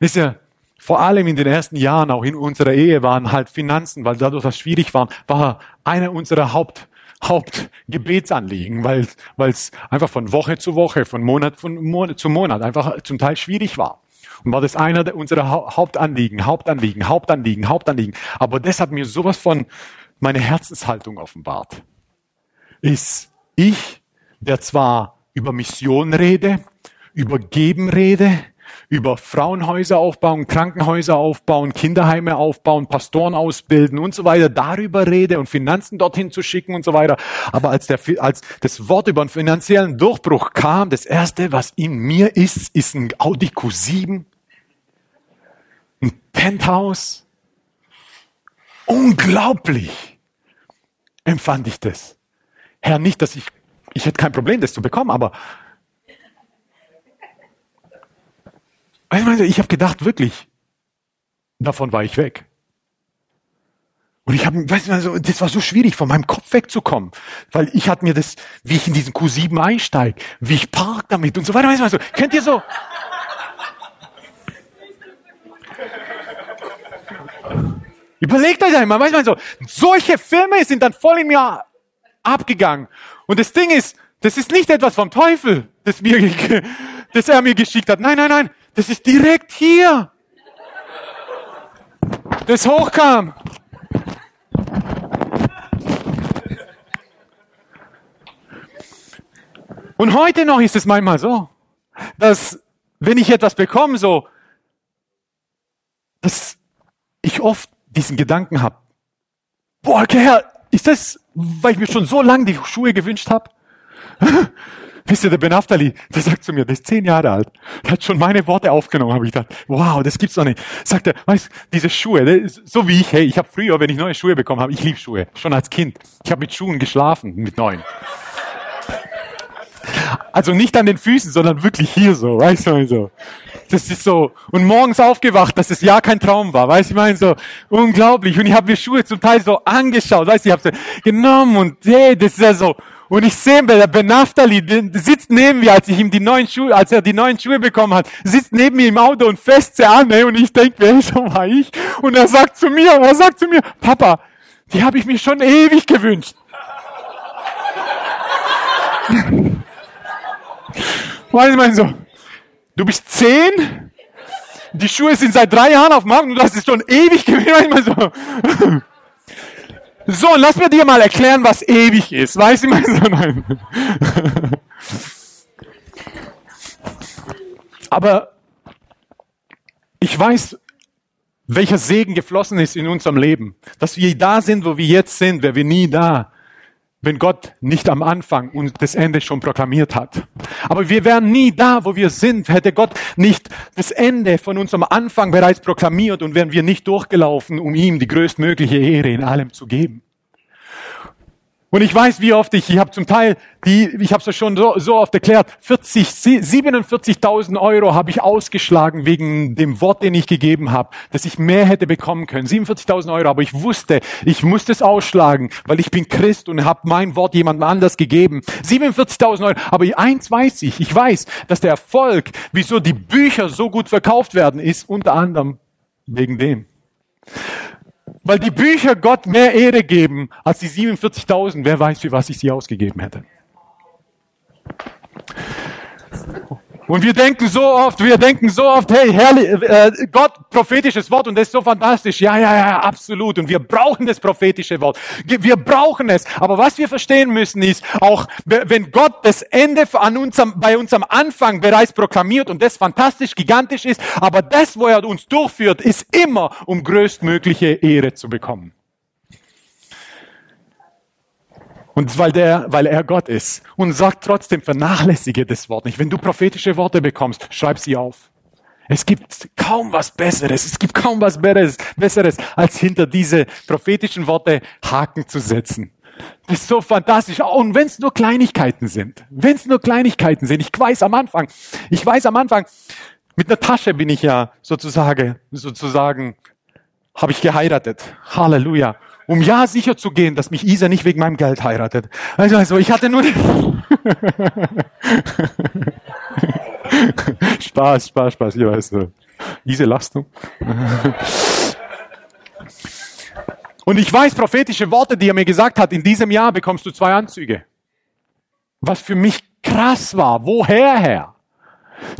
ist 0.00 0.16
ja, 0.16 0.36
vor 0.82 0.98
allem 0.98 1.28
in 1.28 1.36
den 1.36 1.46
ersten 1.46 1.76
Jahren, 1.76 2.10
auch 2.10 2.24
in 2.24 2.34
unserer 2.34 2.72
Ehe, 2.72 3.04
waren 3.04 3.30
halt 3.30 3.48
Finanzen, 3.48 4.04
weil 4.04 4.16
dadurch 4.16 4.42
das 4.42 4.58
schwierig 4.58 4.92
war, 4.94 5.08
war 5.28 5.60
einer 5.84 6.10
unserer 6.10 6.52
Haupt, 6.52 6.88
Hauptgebetsanliegen, 7.22 8.82
weil 8.82 9.06
weil 9.36 9.50
es 9.50 9.70
einfach 9.90 10.10
von 10.10 10.32
Woche 10.32 10.58
zu 10.58 10.74
Woche, 10.74 11.04
von 11.04 11.22
Monat, 11.22 11.60
von 11.60 11.76
Monat 11.76 12.18
zu 12.18 12.28
Monat 12.28 12.62
einfach 12.62 13.00
zum 13.02 13.18
Teil 13.18 13.36
schwierig 13.36 13.78
war. 13.78 14.02
Und 14.42 14.52
war 14.52 14.60
das 14.60 14.74
einer 14.74 15.14
unserer 15.14 15.48
Hauptanliegen, 15.48 16.46
Hauptanliegen, 16.46 17.08
Hauptanliegen, 17.08 17.68
Hauptanliegen. 17.68 18.14
Aber 18.40 18.58
das 18.58 18.80
hat 18.80 18.90
mir 18.90 19.04
sowas 19.04 19.36
von 19.36 19.66
meine 20.18 20.40
Herzenshaltung 20.40 21.16
offenbart. 21.16 21.84
Ist 22.80 23.30
ich, 23.54 24.02
der 24.40 24.60
zwar 24.60 25.20
über 25.32 25.52
Mission 25.52 26.12
rede, 26.12 26.58
über 27.14 27.38
Geben 27.38 27.88
rede, 27.88 28.36
über 28.92 29.16
Frauenhäuser 29.16 29.96
aufbauen, 29.96 30.46
Krankenhäuser 30.46 31.16
aufbauen, 31.16 31.72
Kinderheime 31.72 32.36
aufbauen, 32.36 32.88
Pastoren 32.88 33.34
ausbilden 33.34 33.98
und 33.98 34.14
so 34.14 34.26
weiter, 34.26 34.50
darüber 34.50 35.06
rede 35.06 35.38
und 35.38 35.48
Finanzen 35.48 35.96
dorthin 35.96 36.30
zu 36.30 36.42
schicken 36.42 36.74
und 36.74 36.84
so 36.84 36.92
weiter. 36.92 37.16
Aber 37.52 37.70
als, 37.70 37.86
der, 37.86 37.98
als 38.18 38.42
das 38.60 38.90
Wort 38.90 39.08
über 39.08 39.22
einen 39.22 39.30
finanziellen 39.30 39.96
Durchbruch 39.96 40.52
kam, 40.52 40.90
das 40.90 41.06
erste, 41.06 41.52
was 41.52 41.72
in 41.74 41.94
mir 41.94 42.36
ist, 42.36 42.76
ist 42.76 42.94
ein 42.94 43.14
Audi 43.16 43.46
Q7, 43.46 44.24
ein 46.02 46.12
Penthouse. 46.34 47.26
Unglaublich 48.84 50.18
empfand 51.24 51.66
ich 51.66 51.80
das. 51.80 52.18
Herr, 52.82 52.98
nicht, 52.98 53.22
dass 53.22 53.36
ich, 53.36 53.46
ich 53.94 54.04
hätte 54.04 54.18
kein 54.18 54.32
Problem, 54.32 54.60
das 54.60 54.74
zu 54.74 54.82
bekommen, 54.82 55.10
aber 55.10 55.32
Ich 59.12 59.58
habe 59.58 59.68
gedacht, 59.68 60.04
wirklich, 60.04 60.48
davon 61.58 61.92
war 61.92 62.02
ich 62.02 62.16
weg. 62.16 62.46
Und 64.24 64.34
ich 64.34 64.46
habe, 64.46 64.68
weißt 64.70 64.88
du, 64.88 64.92
also, 64.92 65.18
das 65.18 65.40
war 65.40 65.48
so 65.48 65.60
schwierig, 65.60 65.96
von 65.96 66.08
meinem 66.08 66.26
Kopf 66.26 66.52
wegzukommen, 66.52 67.10
weil 67.50 67.68
ich 67.74 67.88
hatte 67.88 68.04
mir 68.04 68.14
das, 68.14 68.36
wie 68.62 68.76
ich 68.76 68.86
in 68.86 68.94
diesen 68.94 69.12
Q7 69.12 69.60
einsteige, 69.60 70.18
wie 70.40 70.54
ich 70.54 70.70
park 70.70 71.06
damit 71.08 71.36
und 71.36 71.44
so 71.44 71.52
weiter, 71.52 71.68
weißt 71.68 71.80
du, 71.80 71.84
also, 71.84 71.98
kennt 72.14 72.32
ihr 72.32 72.42
so? 72.42 72.62
Überlegt 78.20 78.62
euch 78.62 78.76
einmal, 78.76 79.00
weißt 79.00 79.14
du, 79.14 79.24
so, 79.24 79.36
solche 79.66 80.16
Filme 80.16 80.64
sind 80.64 80.82
dann 80.82 80.92
voll 80.92 81.18
in 81.18 81.26
mir 81.26 81.64
abgegangen. 82.22 82.88
Und 83.26 83.40
das 83.40 83.52
Ding 83.52 83.70
ist, 83.70 83.96
das 84.20 84.38
ist 84.38 84.52
nicht 84.52 84.70
etwas 84.70 84.94
vom 84.94 85.10
Teufel, 85.10 85.68
das, 85.82 86.00
mir, 86.00 86.62
das 87.12 87.28
er 87.28 87.42
mir 87.42 87.56
geschickt 87.56 87.88
hat. 87.88 87.98
Nein, 87.98 88.16
nein, 88.16 88.28
nein, 88.28 88.50
Das 88.74 88.88
ist 88.88 89.06
direkt 89.06 89.52
hier. 89.52 90.10
Das 92.46 92.66
hochkam. 92.66 93.34
Und 99.96 100.14
heute 100.14 100.44
noch 100.44 100.60
ist 100.60 100.74
es 100.74 100.84
manchmal 100.84 101.18
so, 101.18 101.48
dass 102.18 102.60
wenn 102.98 103.18
ich 103.18 103.30
etwas 103.30 103.54
bekomme, 103.54 103.98
so, 103.98 104.26
dass 106.20 106.56
ich 107.20 107.40
oft 107.40 107.70
diesen 107.86 108.16
Gedanken 108.16 108.62
habe, 108.62 108.76
boah, 109.82 110.04
Herr, 110.10 110.50
ist 110.70 110.86
das, 110.86 111.20
weil 111.34 111.72
ich 111.72 111.78
mir 111.78 111.86
schon 111.86 112.06
so 112.06 112.22
lange 112.22 112.46
die 112.46 112.58
Schuhe 112.64 112.92
gewünscht 112.94 113.30
habe? 113.30 113.50
Wisst 115.04 115.24
ihr, 115.24 115.30
der 115.30 115.38
Ben 115.38 115.52
Aftali, 115.52 115.94
der 116.14 116.22
sagt 116.22 116.44
zu 116.44 116.52
mir, 116.52 116.64
der 116.64 116.74
ist 116.74 116.86
zehn 116.86 117.04
Jahre 117.04 117.30
alt, 117.30 117.48
der 117.84 117.92
hat 117.92 118.04
schon 118.04 118.18
meine 118.18 118.46
Worte 118.46 118.70
aufgenommen, 118.70 119.12
habe 119.12 119.26
ich 119.26 119.32
gedacht, 119.32 119.52
wow, 119.68 120.02
das 120.02 120.18
gibt's 120.18 120.36
doch 120.36 120.44
nicht. 120.44 120.60
Sagt 120.84 121.06
er, 121.08 121.14
weißt 121.26 121.48
diese 121.72 121.90
Schuhe, 121.90 122.48
so 122.64 122.86
wie 122.86 123.00
ich, 123.00 123.12
hey, 123.12 123.24
ich 123.24 123.38
habe 123.38 123.48
früher, 123.50 123.80
wenn 123.80 123.90
ich 123.90 123.96
neue 123.96 124.14
Schuhe 124.14 124.36
bekommen 124.36 124.60
habe, 124.60 124.72
ich 124.72 124.82
liebe 124.82 124.98
Schuhe, 124.98 125.26
schon 125.34 125.52
als 125.52 125.70
Kind. 125.70 125.98
Ich 126.24 126.30
habe 126.30 126.40
mit 126.40 126.54
Schuhen 126.54 126.78
geschlafen, 126.78 127.34
mit 127.34 127.56
neuen. 127.56 127.82
Also 130.32 130.52
nicht 130.52 130.76
an 130.76 130.86
den 130.86 130.98
Füßen, 130.98 131.32
sondern 131.32 131.62
wirklich 131.62 131.90
hier 131.90 132.14
so, 132.14 132.38
weißt 132.38 132.68
du, 132.68 132.86
so. 132.86 133.10
Das 133.70 133.90
ist 133.90 134.04
so. 134.04 134.32
Und 134.50 134.64
morgens 134.64 135.00
aufgewacht, 135.00 135.56
dass 135.58 135.68
das 135.68 135.80
ja 135.80 136.00
kein 136.00 136.20
Traum 136.20 136.52
war, 136.52 136.68
weißt 136.68 136.90
du, 136.90 136.94
ich 136.94 136.96
meine, 136.96 137.16
so 137.16 137.34
unglaublich. 137.68 138.38
Und 138.38 138.46
ich 138.46 138.52
habe 138.52 138.70
mir 138.70 138.76
Schuhe 138.76 139.04
zum 139.04 139.20
Teil 139.20 139.42
so 139.42 139.58
angeschaut, 139.64 140.26
weißt 140.26 140.44
du, 140.44 140.48
ich 140.48 140.52
habe 140.52 140.62
sie 140.62 141.02
genommen 141.02 141.56
und 141.56 141.76
hey, 141.84 142.16
das 142.16 142.32
ist 142.32 142.40
ja 142.40 142.54
so. 142.54 142.76
Und 143.12 143.24
ich 143.26 143.34
sehe, 143.34 143.62
Ben 143.62 144.06
Naftali 144.06 144.64
sitzt 144.94 145.30
neben 145.30 145.60
mir, 145.60 145.74
als 145.74 145.86
ich 145.86 145.98
ihm 145.98 146.10
die 146.10 146.18
neuen 146.18 146.48
Schuhe, 146.48 146.74
als 146.74 146.92
er 146.92 147.02
die 147.02 147.12
neuen 147.12 147.38
Schuhe 147.38 147.58
bekommen 147.58 147.92
hat, 147.92 148.08
sitzt 148.24 148.52
neben 148.52 148.76
mir 148.76 148.88
im 148.88 148.96
Auto 148.96 149.26
und 149.26 149.38
fest 149.38 149.76
sie 149.76 149.84
an, 149.84 150.10
ey, 150.10 150.24
und 150.24 150.34
ich 150.34 150.50
denke, 150.50 150.76
wer 150.78 151.02
so 151.02 151.16
war 151.16 151.46
ich? 151.46 151.70
Und 152.00 152.16
er 152.16 152.26
sagt 152.26 152.56
zu 152.56 152.70
mir, 152.70 152.92
er 152.92 153.14
sagt 153.14 153.38
zu 153.38 153.48
mir, 153.48 153.60
Papa, 153.82 154.18
die 154.72 154.82
habe 154.82 154.96
ich 154.96 155.04
mir 155.04 155.18
schon 155.18 155.42
ewig 155.42 155.86
gewünscht. 155.86 156.34
Weißt 161.32 161.54
du, 161.54 161.74
so, 161.74 161.92
du 162.76 162.84
bist 162.86 163.06
zehn, 163.10 163.90
die 164.72 164.88
Schuhe 164.88 165.14
sind 165.16 165.34
seit 165.34 165.52
drei 165.52 165.72
Jahren 165.72 165.92
auf 165.92 166.04
dem 166.04 166.08
Markt 166.08 166.24
und 166.24 166.34
du 166.34 166.42
hast 166.42 166.56
es 166.56 166.64
schon 166.64 166.82
ewig 166.88 167.26
gewesen. 167.26 167.84
So. 167.84 168.80
so, 170.06 170.28
lass 170.36 170.56
mir 170.56 170.68
dir 170.68 170.84
mal 170.84 171.00
erklären, 171.00 171.44
was 171.44 171.62
ewig 171.66 172.12
ist. 172.12 172.36
Weißt 172.36 172.64
du, 172.64 172.68
mein 172.68 172.84
so, 172.86 172.92
nein. 172.92 173.44
Aber 177.90 178.32
ich 180.00 180.18
weiß, 180.18 180.58
welcher 181.46 181.78
Segen 181.78 182.14
geflossen 182.14 182.58
ist 182.58 182.76
in 182.76 182.88
unserem 182.88 183.16
Leben. 183.16 183.56
Dass 183.78 183.96
wir 183.96 184.16
da 184.16 184.40
sind, 184.40 184.64
wo 184.64 184.76
wir 184.76 184.86
jetzt 184.86 185.18
sind, 185.18 185.42
wäre 185.42 185.54
wir 185.54 185.64
nie 185.64 185.88
da 185.88 186.32
wenn 187.02 187.18
Gott 187.18 187.52
nicht 187.60 187.88
am 187.88 188.02
Anfang 188.02 188.50
und 188.50 188.80
das 188.80 188.94
Ende 188.94 189.20
schon 189.20 189.40
proklamiert 189.40 189.96
hat. 189.96 190.28
Aber 190.68 190.88
wir 190.88 191.04
wären 191.04 191.32
nie 191.32 191.50
da, 191.50 191.84
wo 191.84 191.96
wir 191.96 192.10
sind, 192.10 192.48
hätte 192.48 192.72
Gott 192.72 192.94
nicht 193.16 193.48
das 193.74 193.90
Ende 193.90 194.38
von 194.38 194.56
unserem 194.56 194.84
Anfang 194.84 195.32
bereits 195.32 195.60
proklamiert 195.60 196.22
und 196.22 196.36
wären 196.36 196.52
wir 196.52 196.62
nicht 196.62 196.86
durchgelaufen, 196.86 197.58
um 197.58 197.74
ihm 197.74 197.98
die 197.98 198.06
größtmögliche 198.06 198.78
Ehre 198.78 199.10
in 199.10 199.24
allem 199.24 199.52
zu 199.52 199.66
geben. 199.66 200.02
Und 201.74 201.80
ich 201.80 201.94
weiß, 201.94 202.20
wie 202.20 202.34
oft 202.34 202.52
ich, 202.52 202.68
ich 202.68 202.76
habe 202.76 202.90
zum 202.90 203.06
Teil, 203.06 203.38
die, 203.64 203.88
ich 203.98 204.12
habe 204.12 204.20
es 204.20 204.26
ja 204.26 204.32
schon 204.34 204.58
so, 204.58 204.74
so 204.76 204.96
oft 204.96 205.14
erklärt, 205.14 205.46
40, 205.60 206.06
47.000 206.06 207.58
Euro 207.58 207.94
habe 207.94 208.10
ich 208.10 208.20
ausgeschlagen 208.20 209.06
wegen 209.06 209.54
dem 209.54 209.80
Wort, 209.80 210.02
den 210.02 210.12
ich 210.12 210.26
gegeben 210.26 210.70
habe, 210.70 210.90
dass 211.12 211.24
ich 211.24 211.38
mehr 211.38 211.64
hätte 211.64 211.86
bekommen 211.86 212.26
können. 212.26 212.46
47.000 212.46 213.10
Euro, 213.10 213.30
aber 213.30 213.40
ich 213.40 213.54
wusste, 213.54 214.00
ich 214.26 214.42
musste 214.42 214.70
es 214.70 214.82
ausschlagen, 214.82 215.48
weil 215.64 215.80
ich 215.80 215.90
bin 215.90 216.10
Christ 216.10 216.50
und 216.50 216.62
habe 216.62 216.80
mein 216.84 217.16
Wort 217.16 217.34
jemandem 217.34 217.62
anders 217.62 217.96
gegeben. 217.96 218.42
47.000 218.66 219.42
Euro, 219.42 219.58
aber 219.70 219.86
eins 219.98 220.30
weiß 220.30 220.60
ich, 220.64 220.78
ich 220.78 220.94
weiß, 220.94 221.24
dass 221.48 221.60
der 221.60 221.70
Erfolg, 221.70 222.32
wieso 222.52 222.80
die 222.80 222.92
Bücher 222.92 223.48
so 223.48 223.70
gut 223.70 223.88
verkauft 223.88 224.34
werden, 224.34 224.60
ist 224.60 224.86
unter 224.90 225.14
anderem 225.14 225.58
wegen 226.06 226.36
dem. 226.36 226.66
Weil 228.24 228.38
die 228.38 228.50
Bücher 228.50 228.94
Gott 228.94 229.26
mehr 229.26 229.52
Ehre 229.52 229.82
geben 229.82 230.28
als 230.44 230.60
die 230.60 230.68
47.000. 230.68 231.64
Wer 231.64 231.78
weiß, 231.78 232.00
für 232.00 232.12
was 232.12 232.30
ich 232.30 232.38
sie 232.38 232.50
ausgegeben 232.50 233.00
hätte. 233.00 233.24
Und 236.92 237.02
wir 237.02 237.14
denken 237.14 237.48
so 237.48 237.62
oft, 237.62 238.04
wir 238.04 238.18
denken 238.18 238.50
so 238.50 238.64
oft, 238.64 238.92
hey, 238.92 239.10
herrlich, 239.10 239.48
äh, 239.48 239.90
Gott, 240.12 240.50
prophetisches 240.50 241.10
Wort 241.10 241.26
und 241.26 241.34
das 241.34 241.48
ist 241.48 241.52
so 241.52 241.62
fantastisch. 241.62 242.20
Ja, 242.20 242.36
ja, 242.36 242.54
ja, 242.54 242.80
absolut. 242.80 243.38
Und 243.38 243.48
wir 243.48 243.60
brauchen 243.60 244.04
das 244.04 244.20
prophetische 244.20 244.78
Wort. 244.78 244.98
Wir 245.24 245.56
brauchen 245.56 246.10
es. 246.10 246.26
Aber 246.38 246.58
was 246.58 246.76
wir 246.76 246.90
verstehen 246.90 247.30
müssen 247.30 247.62
ist, 247.62 247.82
auch 248.02 248.28
wenn 248.44 248.90
Gott 248.90 249.24
das 249.24 249.40
Ende 249.40 249.88
an 249.94 250.18
unserem, 250.18 250.60
bei 250.60 250.76
unserem 250.76 251.06
Anfang 251.08 251.62
bereits 251.62 251.94
proklamiert 251.94 252.50
und 252.50 252.60
das 252.60 252.76
fantastisch, 252.76 253.34
gigantisch 253.34 253.86
ist, 253.86 253.98
aber 254.20 254.42
das, 254.42 254.78
wo 254.78 254.86
er 254.86 255.02
uns 255.02 255.26
durchführt, 255.26 255.80
ist 255.80 256.14
immer, 256.14 256.54
um 256.66 256.84
größtmögliche 256.84 257.68
Ehre 257.68 258.12
zu 258.12 258.28
bekommen. 258.28 258.74
Und 261.94 262.16
weil, 262.18 262.32
der, 262.32 262.66
weil 262.68 262.86
er 262.86 263.04
Gott 263.04 263.28
ist 263.28 263.62
und 263.76 263.92
sagt 263.92 264.24
trotzdem, 264.24 264.62
vernachlässige 264.62 265.44
das 265.44 265.68
Wort 265.68 265.84
nicht. 265.84 265.98
Wenn 265.98 266.08
du 266.08 266.16
prophetische 266.16 266.76
Worte 266.76 267.02
bekommst, 267.02 267.48
schreib 267.50 267.78
sie 267.78 267.96
auf. 267.96 268.30
Es 268.88 269.06
gibt 269.06 269.48
kaum 269.56 269.92
was 269.92 270.10
Besseres, 270.10 270.66
es 270.66 270.78
gibt 270.78 270.94
kaum 270.94 271.20
was 271.20 271.40
Besseres, 271.40 272.36
als 272.56 272.78
hinter 272.78 273.06
diese 273.06 273.46
prophetischen 273.66 274.26
Worte 274.26 274.60
Haken 274.84 275.26
zu 275.28 275.38
setzen. 275.38 275.92
Das 276.46 276.60
ist 276.60 276.68
so 276.68 276.80
fantastisch. 276.80 277.40
Und 277.40 277.74
wenn 277.74 277.86
es 277.86 277.98
nur 277.98 278.12
Kleinigkeiten 278.12 278.88
sind, 278.88 279.24
wenn 279.30 279.56
es 279.56 279.66
nur 279.66 279.80
Kleinigkeiten 279.80 280.46
sind, 280.46 280.60
ich 280.60 280.70
weiß 280.76 281.02
am 281.02 281.14
Anfang, 281.14 281.48
ich 281.90 282.04
weiß 282.04 282.26
am 282.26 282.36
Anfang, 282.36 282.66
mit 283.36 283.48
einer 283.48 283.58
Tasche 283.58 283.94
bin 283.94 284.08
ich 284.08 284.22
ja 284.22 284.52
sozusagen, 284.60 285.36
sozusagen, 285.50 286.36
habe 287.14 287.32
ich 287.32 287.40
geheiratet. 287.40 288.02
Halleluja 288.26 288.96
um 289.26 289.40
ja 289.40 289.66
sicher 289.66 289.96
zu 289.96 290.10
gehen, 290.10 290.34
dass 290.34 290.50
mich 290.50 290.66
Isa 290.66 290.88
nicht 290.88 291.04
wegen 291.04 291.20
meinem 291.20 291.36
Geld 291.36 291.62
heiratet. 291.62 292.08
Also, 292.36 292.56
also 292.56 292.78
ich 292.78 292.90
hatte 292.90 293.08
nur 293.08 293.22
Spaß, 297.60 298.08
Spaß, 298.08 298.32
Spaß, 298.34 298.56
ich 298.56 298.66
weiß. 298.66 298.92
Isa 299.64 299.84
lachst 299.84 300.14
du? 300.14 300.26
Und 303.84 303.98
ich 303.98 304.12
weiß 304.12 304.34
prophetische 304.34 304.90
Worte, 304.90 305.16
die 305.16 305.28
er 305.28 305.34
mir 305.34 305.44
gesagt 305.44 305.78
hat, 305.78 305.92
in 305.92 306.02
diesem 306.02 306.30
Jahr 306.30 306.52
bekommst 306.52 306.86
du 306.86 306.90
zwei 306.90 307.12
Anzüge. 307.12 307.64
Was 308.80 309.00
für 309.00 309.14
mich 309.14 309.42
krass 309.62 310.16
war. 310.16 310.44
Woher 310.44 310.98
her? 310.98 311.34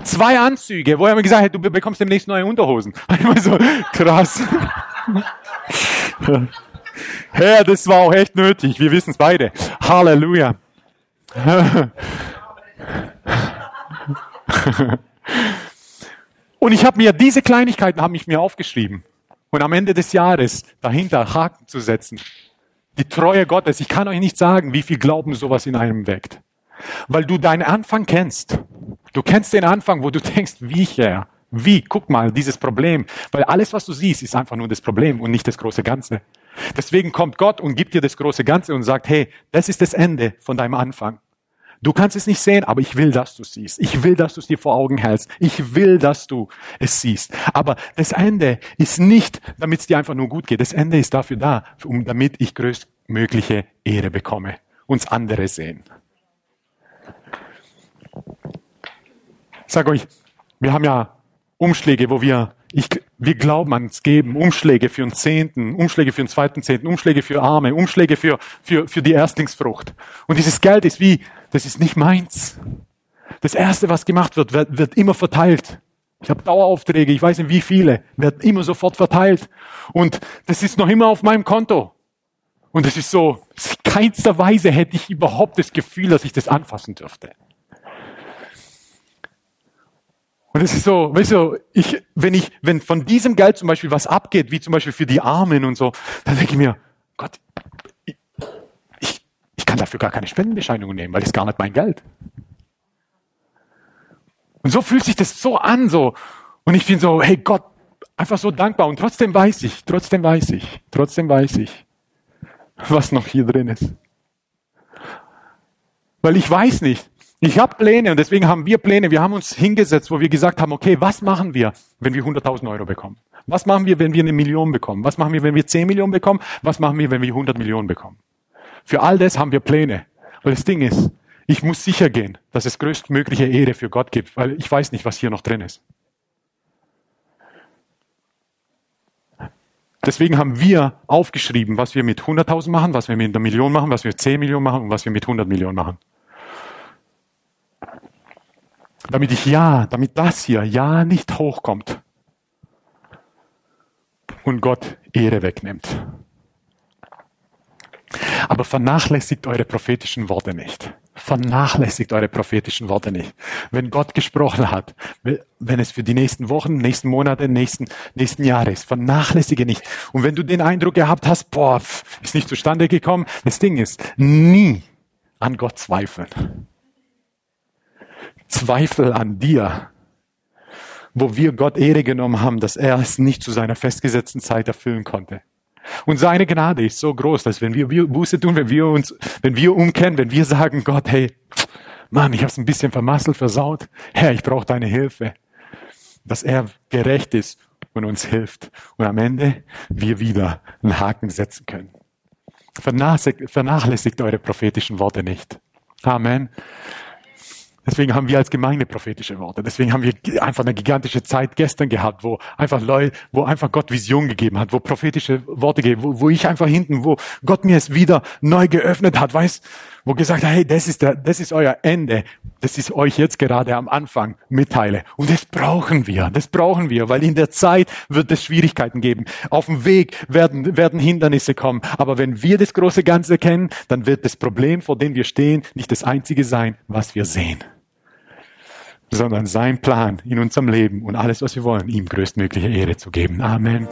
Zwei 0.05 0.39
Anzüge, 0.39 0.99
wo 0.99 1.07
er 1.07 1.15
mir 1.15 1.23
gesagt 1.23 1.43
hat, 1.43 1.55
du 1.55 1.59
bekommst 1.59 2.01
demnächst 2.01 2.29
neue 2.29 2.45
Unterhosen. 2.47 2.93
Ich 3.35 3.43
so, 3.43 3.59
krass. 3.93 4.43
Herr, 7.33 7.65
das 7.65 7.87
war 7.87 8.01
auch 8.01 8.13
echt 8.13 8.37
nötig. 8.37 8.79
Wir 8.79 8.91
wissen 8.91 9.11
es 9.11 9.17
beide. 9.17 9.53
Halleluja. 9.81 10.57
Und 16.59 16.73
ich 16.73 16.85
habe 16.85 16.99
mir 16.99 17.13
diese 17.13 17.43
Kleinigkeiten 17.43 18.01
habe 18.01 18.15
ich 18.17 18.27
mir 18.27 18.41
aufgeschrieben. 18.41 19.05
Und 19.51 19.63
am 19.63 19.73
Ende 19.73 19.95
des 19.95 20.13
Jahres 20.13 20.65
dahinter 20.81 21.35
Haken 21.35 21.67
zu 21.67 21.81
setzen. 21.81 22.21
Die 22.99 23.05
Treue 23.05 23.47
Gottes. 23.47 23.81
Ich 23.81 23.89
kann 23.89 24.09
euch 24.09 24.21
nicht 24.21 24.37
sagen, 24.37 24.73
wie 24.73 24.83
viel 24.83 24.99
Glauben 24.99 25.35
sowas 25.35 25.67
in 25.67 25.77
einem 25.77 26.07
weckt. 26.07 26.41
Weil 27.09 27.25
du 27.25 27.39
deinen 27.39 27.63
Anfang 27.63 28.07
kennst. 28.07 28.59
Du 29.13 29.23
kennst 29.23 29.53
den 29.53 29.65
Anfang, 29.65 30.03
wo 30.03 30.11
du 30.11 30.21
denkst, 30.21 30.55
wie 30.61 30.85
Herr. 30.85 31.27
Wie? 31.51 31.83
Guck 31.83 32.09
mal, 32.09 32.33
dieses 32.33 32.57
Problem. 32.57 33.07
Weil 33.31 33.45
alles, 33.45 33.73
was 33.73 33.85
du 33.85 33.93
siehst, 33.93 34.23
ist 34.23 34.35
einfach 34.35 34.57
nur 34.57 34.69
das 34.69 34.81
Problem 34.81 35.21
und 35.21 35.31
nicht 35.31 35.47
das 35.47 35.59
große 35.59 35.83
Ganze. 35.83 36.23
Deswegen 36.77 37.13
kommt 37.13 37.39
Gott 37.39 37.61
und 37.61 37.75
gibt 37.75 37.95
dir 37.95 38.01
das 38.01 38.17
große 38.17 38.45
Ganze 38.45 38.75
und 38.75 38.83
sagt, 38.83 39.09
hey, 39.09 39.29
das 39.51 39.69
ist 39.69 39.81
das 39.81 39.95
Ende 39.95 40.35
von 40.41 40.57
deinem 40.57 40.75
Anfang. 40.75 41.19
Du 41.81 41.93
kannst 41.93 42.15
es 42.15 42.29
nicht 42.29 42.39
sehen, 42.39 42.63
aber 42.63 42.81
ich 42.81 42.95
will, 42.95 43.11
dass 43.11 43.35
du 43.35 43.43
es 43.43 43.55
siehst. 43.55 43.81
Ich 43.81 44.05
will, 44.05 44.15
dass 44.15 44.35
du 44.35 44.41
es 44.41 44.47
dir 44.47 44.59
vor 44.59 44.77
Augen 44.77 44.99
hältst. 44.99 45.29
Ich 45.41 45.75
will, 45.75 45.99
dass 45.99 46.29
du 46.29 46.49
es 46.79 47.01
siehst. 47.01 47.33
Aber 47.53 47.75
das 47.97 48.13
Ende 48.13 48.61
ist 48.79 49.01
nicht, 49.01 49.41
damit 49.59 49.81
es 49.81 49.87
dir 49.89 49.99
einfach 49.99 50.15
nur 50.15 50.29
gut 50.29 50.47
geht. 50.47 50.61
Das 50.61 50.73
Ende 50.73 50.99
ist 50.99 51.13
dafür 51.13 51.39
da, 51.39 51.65
um, 51.85 52.05
damit 52.05 52.37
ich 52.39 52.55
größtmögliche 52.55 53.65
Ehre 53.83 54.11
bekomme. 54.11 54.59
Uns 54.87 55.09
andere 55.09 55.49
sehen. 55.49 55.83
sag 59.73 59.89
euch, 59.89 60.07
wir 60.61 60.73
haben 60.73 60.85
ja 60.85 61.17
Umschläge, 61.57 62.11
wo 62.11 62.21
wir, 62.21 62.55
ich, 62.73 62.89
wir 63.19 63.35
glauben 63.35 63.73
ans 63.75 64.03
Geben, 64.03 64.37
Umschläge 64.37 64.89
für 64.89 65.03
einen 65.03 65.13
Zehnten, 65.13 65.75
Umschläge 65.75 66.13
für 66.13 66.23
einen 66.23 66.29
zweiten 66.29 66.63
Zehnten, 66.63 66.87
Umschläge 66.87 67.23
für 67.23 67.43
Arme, 67.43 67.75
Umschläge 67.75 68.17
für, 68.17 68.39
für, 68.63 68.89
für 68.89 69.03
die 69.03 69.13
Erstlingsfrucht. 69.13 69.95
Und 70.27 70.39
dieses 70.39 70.61
Geld 70.61 70.85
ist 70.85 70.99
wie, 70.99 71.21
das 71.51 71.67
ist 71.67 71.79
nicht 71.79 71.97
meins. 71.97 72.59
Das 73.41 73.55
Erste, 73.55 73.89
was 73.89 74.05
gemacht 74.05 74.37
wird, 74.37 74.53
wird, 74.53 74.79
wird 74.79 74.95
immer 74.95 75.15
verteilt. 75.15 75.81
Ich 76.23 76.31
habe 76.31 76.43
Daueraufträge, 76.43 77.13
ich 77.13 77.21
weiß 77.21 77.39
nicht 77.39 77.51
wie 77.51 77.61
viele, 77.61 78.03
werden 78.17 78.41
immer 78.41 78.63
sofort 78.63 78.97
verteilt. 78.97 79.49
Und 79.93 80.21
das 80.47 80.63
ist 80.63 80.79
noch 80.79 80.89
immer 80.89 81.09
auf 81.09 81.23
meinem 81.23 81.45
Konto. 81.45 81.93
Und 82.71 82.87
es 82.87 82.97
ist 82.97 83.11
so, 83.11 83.45
keinster 83.85 84.39
Weise 84.39 84.71
hätte 84.71 84.97
ich 84.97 85.11
überhaupt 85.11 85.59
das 85.59 85.73
Gefühl, 85.73 86.09
dass 86.09 86.25
ich 86.25 86.33
das 86.33 86.49
anfassen 86.49 86.95
dürfte. 86.95 87.33
Und 90.53 90.61
es 90.61 90.75
ist 90.75 90.85
so, 90.85 91.15
weißt 91.15 91.33
du, 91.33 91.59
ich, 91.73 92.03
wenn 92.15 92.35
ich, 92.35 92.51
wenn 92.61 92.81
von 92.81 93.07
diesem 93.07 93.37
Geld 93.37 93.57
zum 93.57 93.69
Beispiel 93.69 93.91
was 93.91 94.07
abgeht, 94.07 94.51
wie 94.51 94.61
zum 94.61 94.73
Beispiel 94.73 94.93
für 94.93 95.07
die 95.07 95.21
Armen 95.21 95.65
und 95.65 95.77
so, 95.77 95.93
dann 96.25 96.37
denke 96.37 96.53
ich 96.53 96.59
mir, 96.59 96.77
Gott, 97.17 97.41
ich, 99.01 99.25
ich, 99.57 99.67
kann 99.67 99.79
dafür 99.79 99.99
gar 99.99 100.11
keine 100.11 100.27
Spendenbescheinigung 100.27 100.95
nehmen, 100.95 101.15
weil 101.15 101.21
das 101.21 101.29
ist 101.29 101.35
gar 101.35 101.47
nicht 101.47 101.59
mein 101.59 101.73
Geld. 101.73 102.03
Und 104.63 104.71
so 104.71 104.83
fühlt 104.83 105.05
sich 105.05 105.17
das 105.17 105.41
so 105.41 105.57
an, 105.57 105.89
so. 105.89 106.15
Und 106.65 106.75
ich 106.75 106.87
bin 106.87 107.01
so, 107.01 107.23
hey 107.23 107.39
Gott, 107.39 107.65
einfach 108.17 108.39
so 108.39 108.51
dankbar. 108.51 108.89
Und 108.89 108.99
trotzdem 108.99 109.33
weiß 109.33 109.63
ich, 109.63 109.85
trotzdem 109.85 110.23
weiß 110.23 110.51
ich, 110.51 110.83
trotzdem 110.91 111.29
weiß 111.29 111.57
ich, 111.57 111.87
was 112.89 113.11
noch 113.11 113.27
hier 113.27 113.47
drin 113.47 113.69
ist. 113.69 113.95
Weil 116.21 116.37
ich 116.37 116.49
weiß 116.49 116.83
nicht, 116.83 117.11
ich 117.45 117.59
habe 117.59 117.75
Pläne 117.75 118.13
und 118.13 118.21
deswegen 118.21 118.47
haben 118.47 118.67
wir 118.67 118.79
Pläne. 118.79 119.11
Wir 119.11 119.21
haben 119.21 119.33
uns 119.33 119.53
hingesetzt, 119.53 120.13
wo 120.13 120.21
wir 120.21 120.29
gesagt 120.29 120.61
haben, 120.61 120.71
okay, 120.71 120.97
was 121.01 121.23
machen 121.23 121.55
wir, 121.55 121.73
wenn 121.99 122.15
wir 122.15 122.23
100.000 122.23 122.71
Euro 122.71 122.85
bekommen? 122.85 123.17
Was 123.49 123.67
machen 123.67 123.85
wir, 123.85 123.99
wenn 123.99 124.15
wir 124.15 124.23
eine 124.23 124.33
Million 124.33 124.71
bekommen? 124.71 125.03
Was 125.03 125.19
machen 125.19 125.33
wir, 125.33 125.43
wenn 125.43 125.57
wir 125.57 125.67
10 125.67 125.89
Millionen 125.89 126.13
bekommen? 126.13 126.39
Was 126.63 126.79
machen 126.79 126.99
wir, 126.99 127.11
wenn 127.11 127.21
wir 127.21 127.31
100 127.31 127.59
Millionen 127.59 127.89
bekommen? 127.89 128.17
Für 128.85 129.03
all 129.03 129.19
das 129.19 129.41
haben 129.41 129.51
wir 129.51 129.59
Pläne. 129.59 130.07
Weil 130.45 130.55
das 130.55 130.63
Ding 130.63 130.83
ist, 130.83 131.11
ich 131.49 131.65
muss 131.65 131.83
sicher 131.83 132.11
gehen, 132.11 132.39
dass 132.53 132.65
es 132.65 132.79
größtmögliche 132.79 133.47
Ehre 133.47 133.75
für 133.75 133.91
Gott 133.91 134.13
gibt, 134.13 134.37
weil 134.37 134.53
ich 134.53 134.71
weiß 134.71 134.93
nicht, 134.93 135.05
was 135.05 135.19
hier 135.19 135.31
noch 135.31 135.41
drin 135.41 135.63
ist. 135.63 135.83
Deswegen 140.07 140.39
haben 140.39 140.61
wir 140.61 140.95
aufgeschrieben, 141.09 141.77
was 141.77 141.97
wir 141.97 142.05
mit 142.05 142.23
100.000 142.23 142.71
machen, 142.71 142.95
was 142.95 143.09
wir 143.09 143.17
mit 143.17 143.35
einer 143.35 143.43
Million 143.43 143.73
machen, 143.73 143.91
was 143.91 144.05
wir 144.05 144.11
mit 144.11 144.21
10 144.21 144.39
Millionen 144.39 144.63
machen 144.63 144.83
und 144.83 144.91
was 144.91 145.05
wir 145.05 145.11
mit 145.11 145.25
100 145.25 145.49
Millionen 145.49 145.75
machen. 145.75 145.99
Damit 149.11 149.33
ich 149.33 149.47
ja, 149.47 149.87
damit 149.87 150.17
das 150.17 150.45
hier 150.45 150.65
ja 150.65 151.05
nicht 151.05 151.39
hochkommt 151.39 152.01
und 154.45 154.61
Gott 154.61 154.97
Ehre 155.13 155.43
wegnimmt. 155.43 156.05
Aber 158.49 158.65
vernachlässigt 158.65 159.47
eure 159.47 159.65
prophetischen 159.65 160.29
Worte 160.29 160.55
nicht. 160.55 160.93
Vernachlässigt 161.15 162.13
eure 162.13 162.29
prophetischen 162.29 162.89
Worte 162.89 163.13
nicht. 163.13 163.35
Wenn 163.71 163.91
Gott 163.91 164.15
gesprochen 164.15 164.71
hat, 164.71 164.95
wenn 165.23 165.79
es 165.79 165.93
für 165.93 166.03
die 166.03 166.15
nächsten 166.15 166.49
Wochen, 166.49 166.77
nächsten 166.77 167.09
Monate, 167.09 167.49
nächsten, 167.49 167.87
nächsten 168.15 168.45
Jahre 168.45 168.73
ist, 168.73 168.85
vernachlässige 168.85 169.67
nicht. 169.67 169.83
Und 170.13 170.23
wenn 170.23 170.35
du 170.35 170.43
den 170.43 170.61
Eindruck 170.61 170.95
gehabt 170.95 171.27
hast, 171.27 171.51
boah, 171.51 171.81
ist 172.23 172.35
nicht 172.35 172.49
zustande 172.49 172.89
gekommen, 172.89 173.27
das 173.45 173.59
Ding 173.59 173.77
ist, 173.77 174.03
nie 174.17 174.83
an 175.39 175.57
Gott 175.57 175.79
zweifeln. 175.79 176.67
Zweifel 178.53 179.13
an 179.13 179.39
dir, 179.39 179.91
wo 181.15 181.37
wir 181.37 181.53
Gott 181.53 181.77
Ehre 181.77 182.05
genommen 182.05 182.41
haben, 182.41 182.61
dass 182.61 182.77
er 182.77 182.99
es 182.99 183.19
nicht 183.19 183.43
zu 183.43 183.51
seiner 183.51 183.75
festgesetzten 183.75 184.41
Zeit 184.41 184.69
erfüllen 184.69 185.05
konnte. 185.05 185.43
Und 186.07 186.19
seine 186.19 186.47
Gnade 186.47 186.87
ist 186.87 186.99
so 186.99 187.13
groß, 187.13 187.43
dass 187.43 187.61
wenn 187.61 187.75
wir 187.75 187.89
Buße 188.07 188.39
tun, 188.39 188.55
wenn 188.55 188.69
wir 188.69 188.87
uns, 188.87 189.15
wenn 189.43 189.57
wir 189.57 189.75
umkehren, 189.75 190.17
wenn 190.17 190.31
wir 190.31 190.45
sagen, 190.45 190.85
Gott, 190.85 191.11
hey, 191.11 191.33
Mann, 192.11 192.33
ich 192.33 192.43
hab's 192.43 192.59
ein 192.59 192.67
bisschen 192.67 192.93
vermasselt, 192.93 193.37
versaut. 193.37 193.89
Herr, 194.15 194.33
ich 194.33 194.43
brauche 194.43 194.67
deine 194.67 194.87
Hilfe. 194.87 195.35
Dass 196.25 196.43
er 196.43 196.67
gerecht 196.91 197.35
ist 197.35 197.59
und 197.95 198.05
uns 198.05 198.25
hilft. 198.25 198.71
Und 198.97 199.07
am 199.07 199.19
Ende 199.19 199.65
wir 199.89 200.21
wieder 200.21 200.61
einen 200.83 201.01
Haken 201.01 201.31
setzen 201.31 201.67
können. 201.67 201.91
Vernachlässigt 202.79 204.21
eure 204.21 204.39
prophetischen 204.39 204.99
Worte 204.99 205.23
nicht. 205.23 205.59
Amen. 206.03 206.49
Deswegen 207.85 208.15
haben 208.15 208.29
wir 208.29 208.39
als 208.39 208.51
Gemeinde 208.51 208.87
prophetische 208.87 209.39
Worte. 209.41 209.63
Deswegen 209.63 209.93
haben 209.93 210.05
wir 210.05 210.15
einfach 210.41 210.65
eine 210.65 210.75
gigantische 210.75 211.23
Zeit 211.23 211.57
gestern 211.57 211.89
gehabt, 211.89 212.23
wo 212.23 212.39
einfach 212.57 212.81
Leute, 212.81 213.17
wo 213.33 213.43
einfach 213.43 213.73
Gott 213.73 213.91
Vision 213.91 214.29
gegeben 214.29 214.59
hat, 214.59 214.73
wo 214.73 214.79
prophetische 214.79 215.43
Worte 215.47 215.83
gegeben, 215.83 216.03
wo, 216.03 216.21
wo 216.21 216.31
ich 216.31 216.47
einfach 216.47 216.69
hinten, 216.69 217.05
wo 217.05 217.17
Gott 217.45 217.65
mir 217.65 217.77
es 217.77 217.93
wieder 217.93 218.23
neu 218.41 218.69
geöffnet 218.69 219.19
hat, 219.19 219.35
weiß, 219.35 219.63
wo 220.05 220.15
gesagt 220.15 220.45
hat, 220.45 220.51
hey, 220.51 220.65
das 220.65 220.87
ist 220.87 221.03
der, 221.03 221.17
das 221.17 221.41
ist 221.41 221.53
euer 221.53 221.79
Ende. 221.83 222.25
Das 222.61 222.79
ist 222.79 222.93
euch 222.93 223.19
jetzt 223.19 223.39
gerade 223.39 223.75
am 223.75 223.89
Anfang 223.89 224.37
mitteile. 224.49 225.03
Und 225.17 225.31
das 225.31 225.45
brauchen 225.45 226.07
wir. 226.07 226.31
Das 226.33 226.47
brauchen 226.47 226.91
wir, 226.91 227.09
weil 227.09 227.25
in 227.25 227.35
der 227.35 227.51
Zeit 227.51 227.91
wird 228.09 228.31
es 228.31 228.45
Schwierigkeiten 228.45 229.01
geben. 229.01 229.25
Auf 229.51 229.67
dem 229.67 229.85
Weg 229.85 230.17
werden, 230.29 230.77
werden 230.77 231.01
Hindernisse 231.01 231.55
kommen. 231.55 231.81
Aber 231.99 232.19
wenn 232.19 232.43
wir 232.43 232.59
das 232.59 232.75
große 232.75 233.03
Ganze 233.03 233.39
kennen, 233.39 233.71
dann 233.89 234.07
wird 234.07 234.25
das 234.25 234.37
Problem, 234.37 234.83
vor 234.83 234.97
dem 234.97 235.15
wir 235.15 235.25
stehen, 235.25 235.63
nicht 235.75 235.91
das 235.91 236.05
einzige 236.05 236.45
sein, 236.45 236.77
was 236.87 237.15
wir 237.15 237.25
sehen 237.25 237.59
sondern 239.13 239.47
sein 239.47 239.79
Plan 239.79 240.21
in 240.25 240.39
unserem 240.39 240.69
Leben 240.69 241.03
und 241.03 241.17
alles, 241.17 241.43
was 241.43 241.55
wir 241.55 241.65
wollen, 241.65 241.89
ihm 241.89 242.07
größtmögliche 242.07 242.69
Ehre 242.69 242.97
zu 242.97 243.11
geben. 243.11 243.41
Amen. 243.41 243.87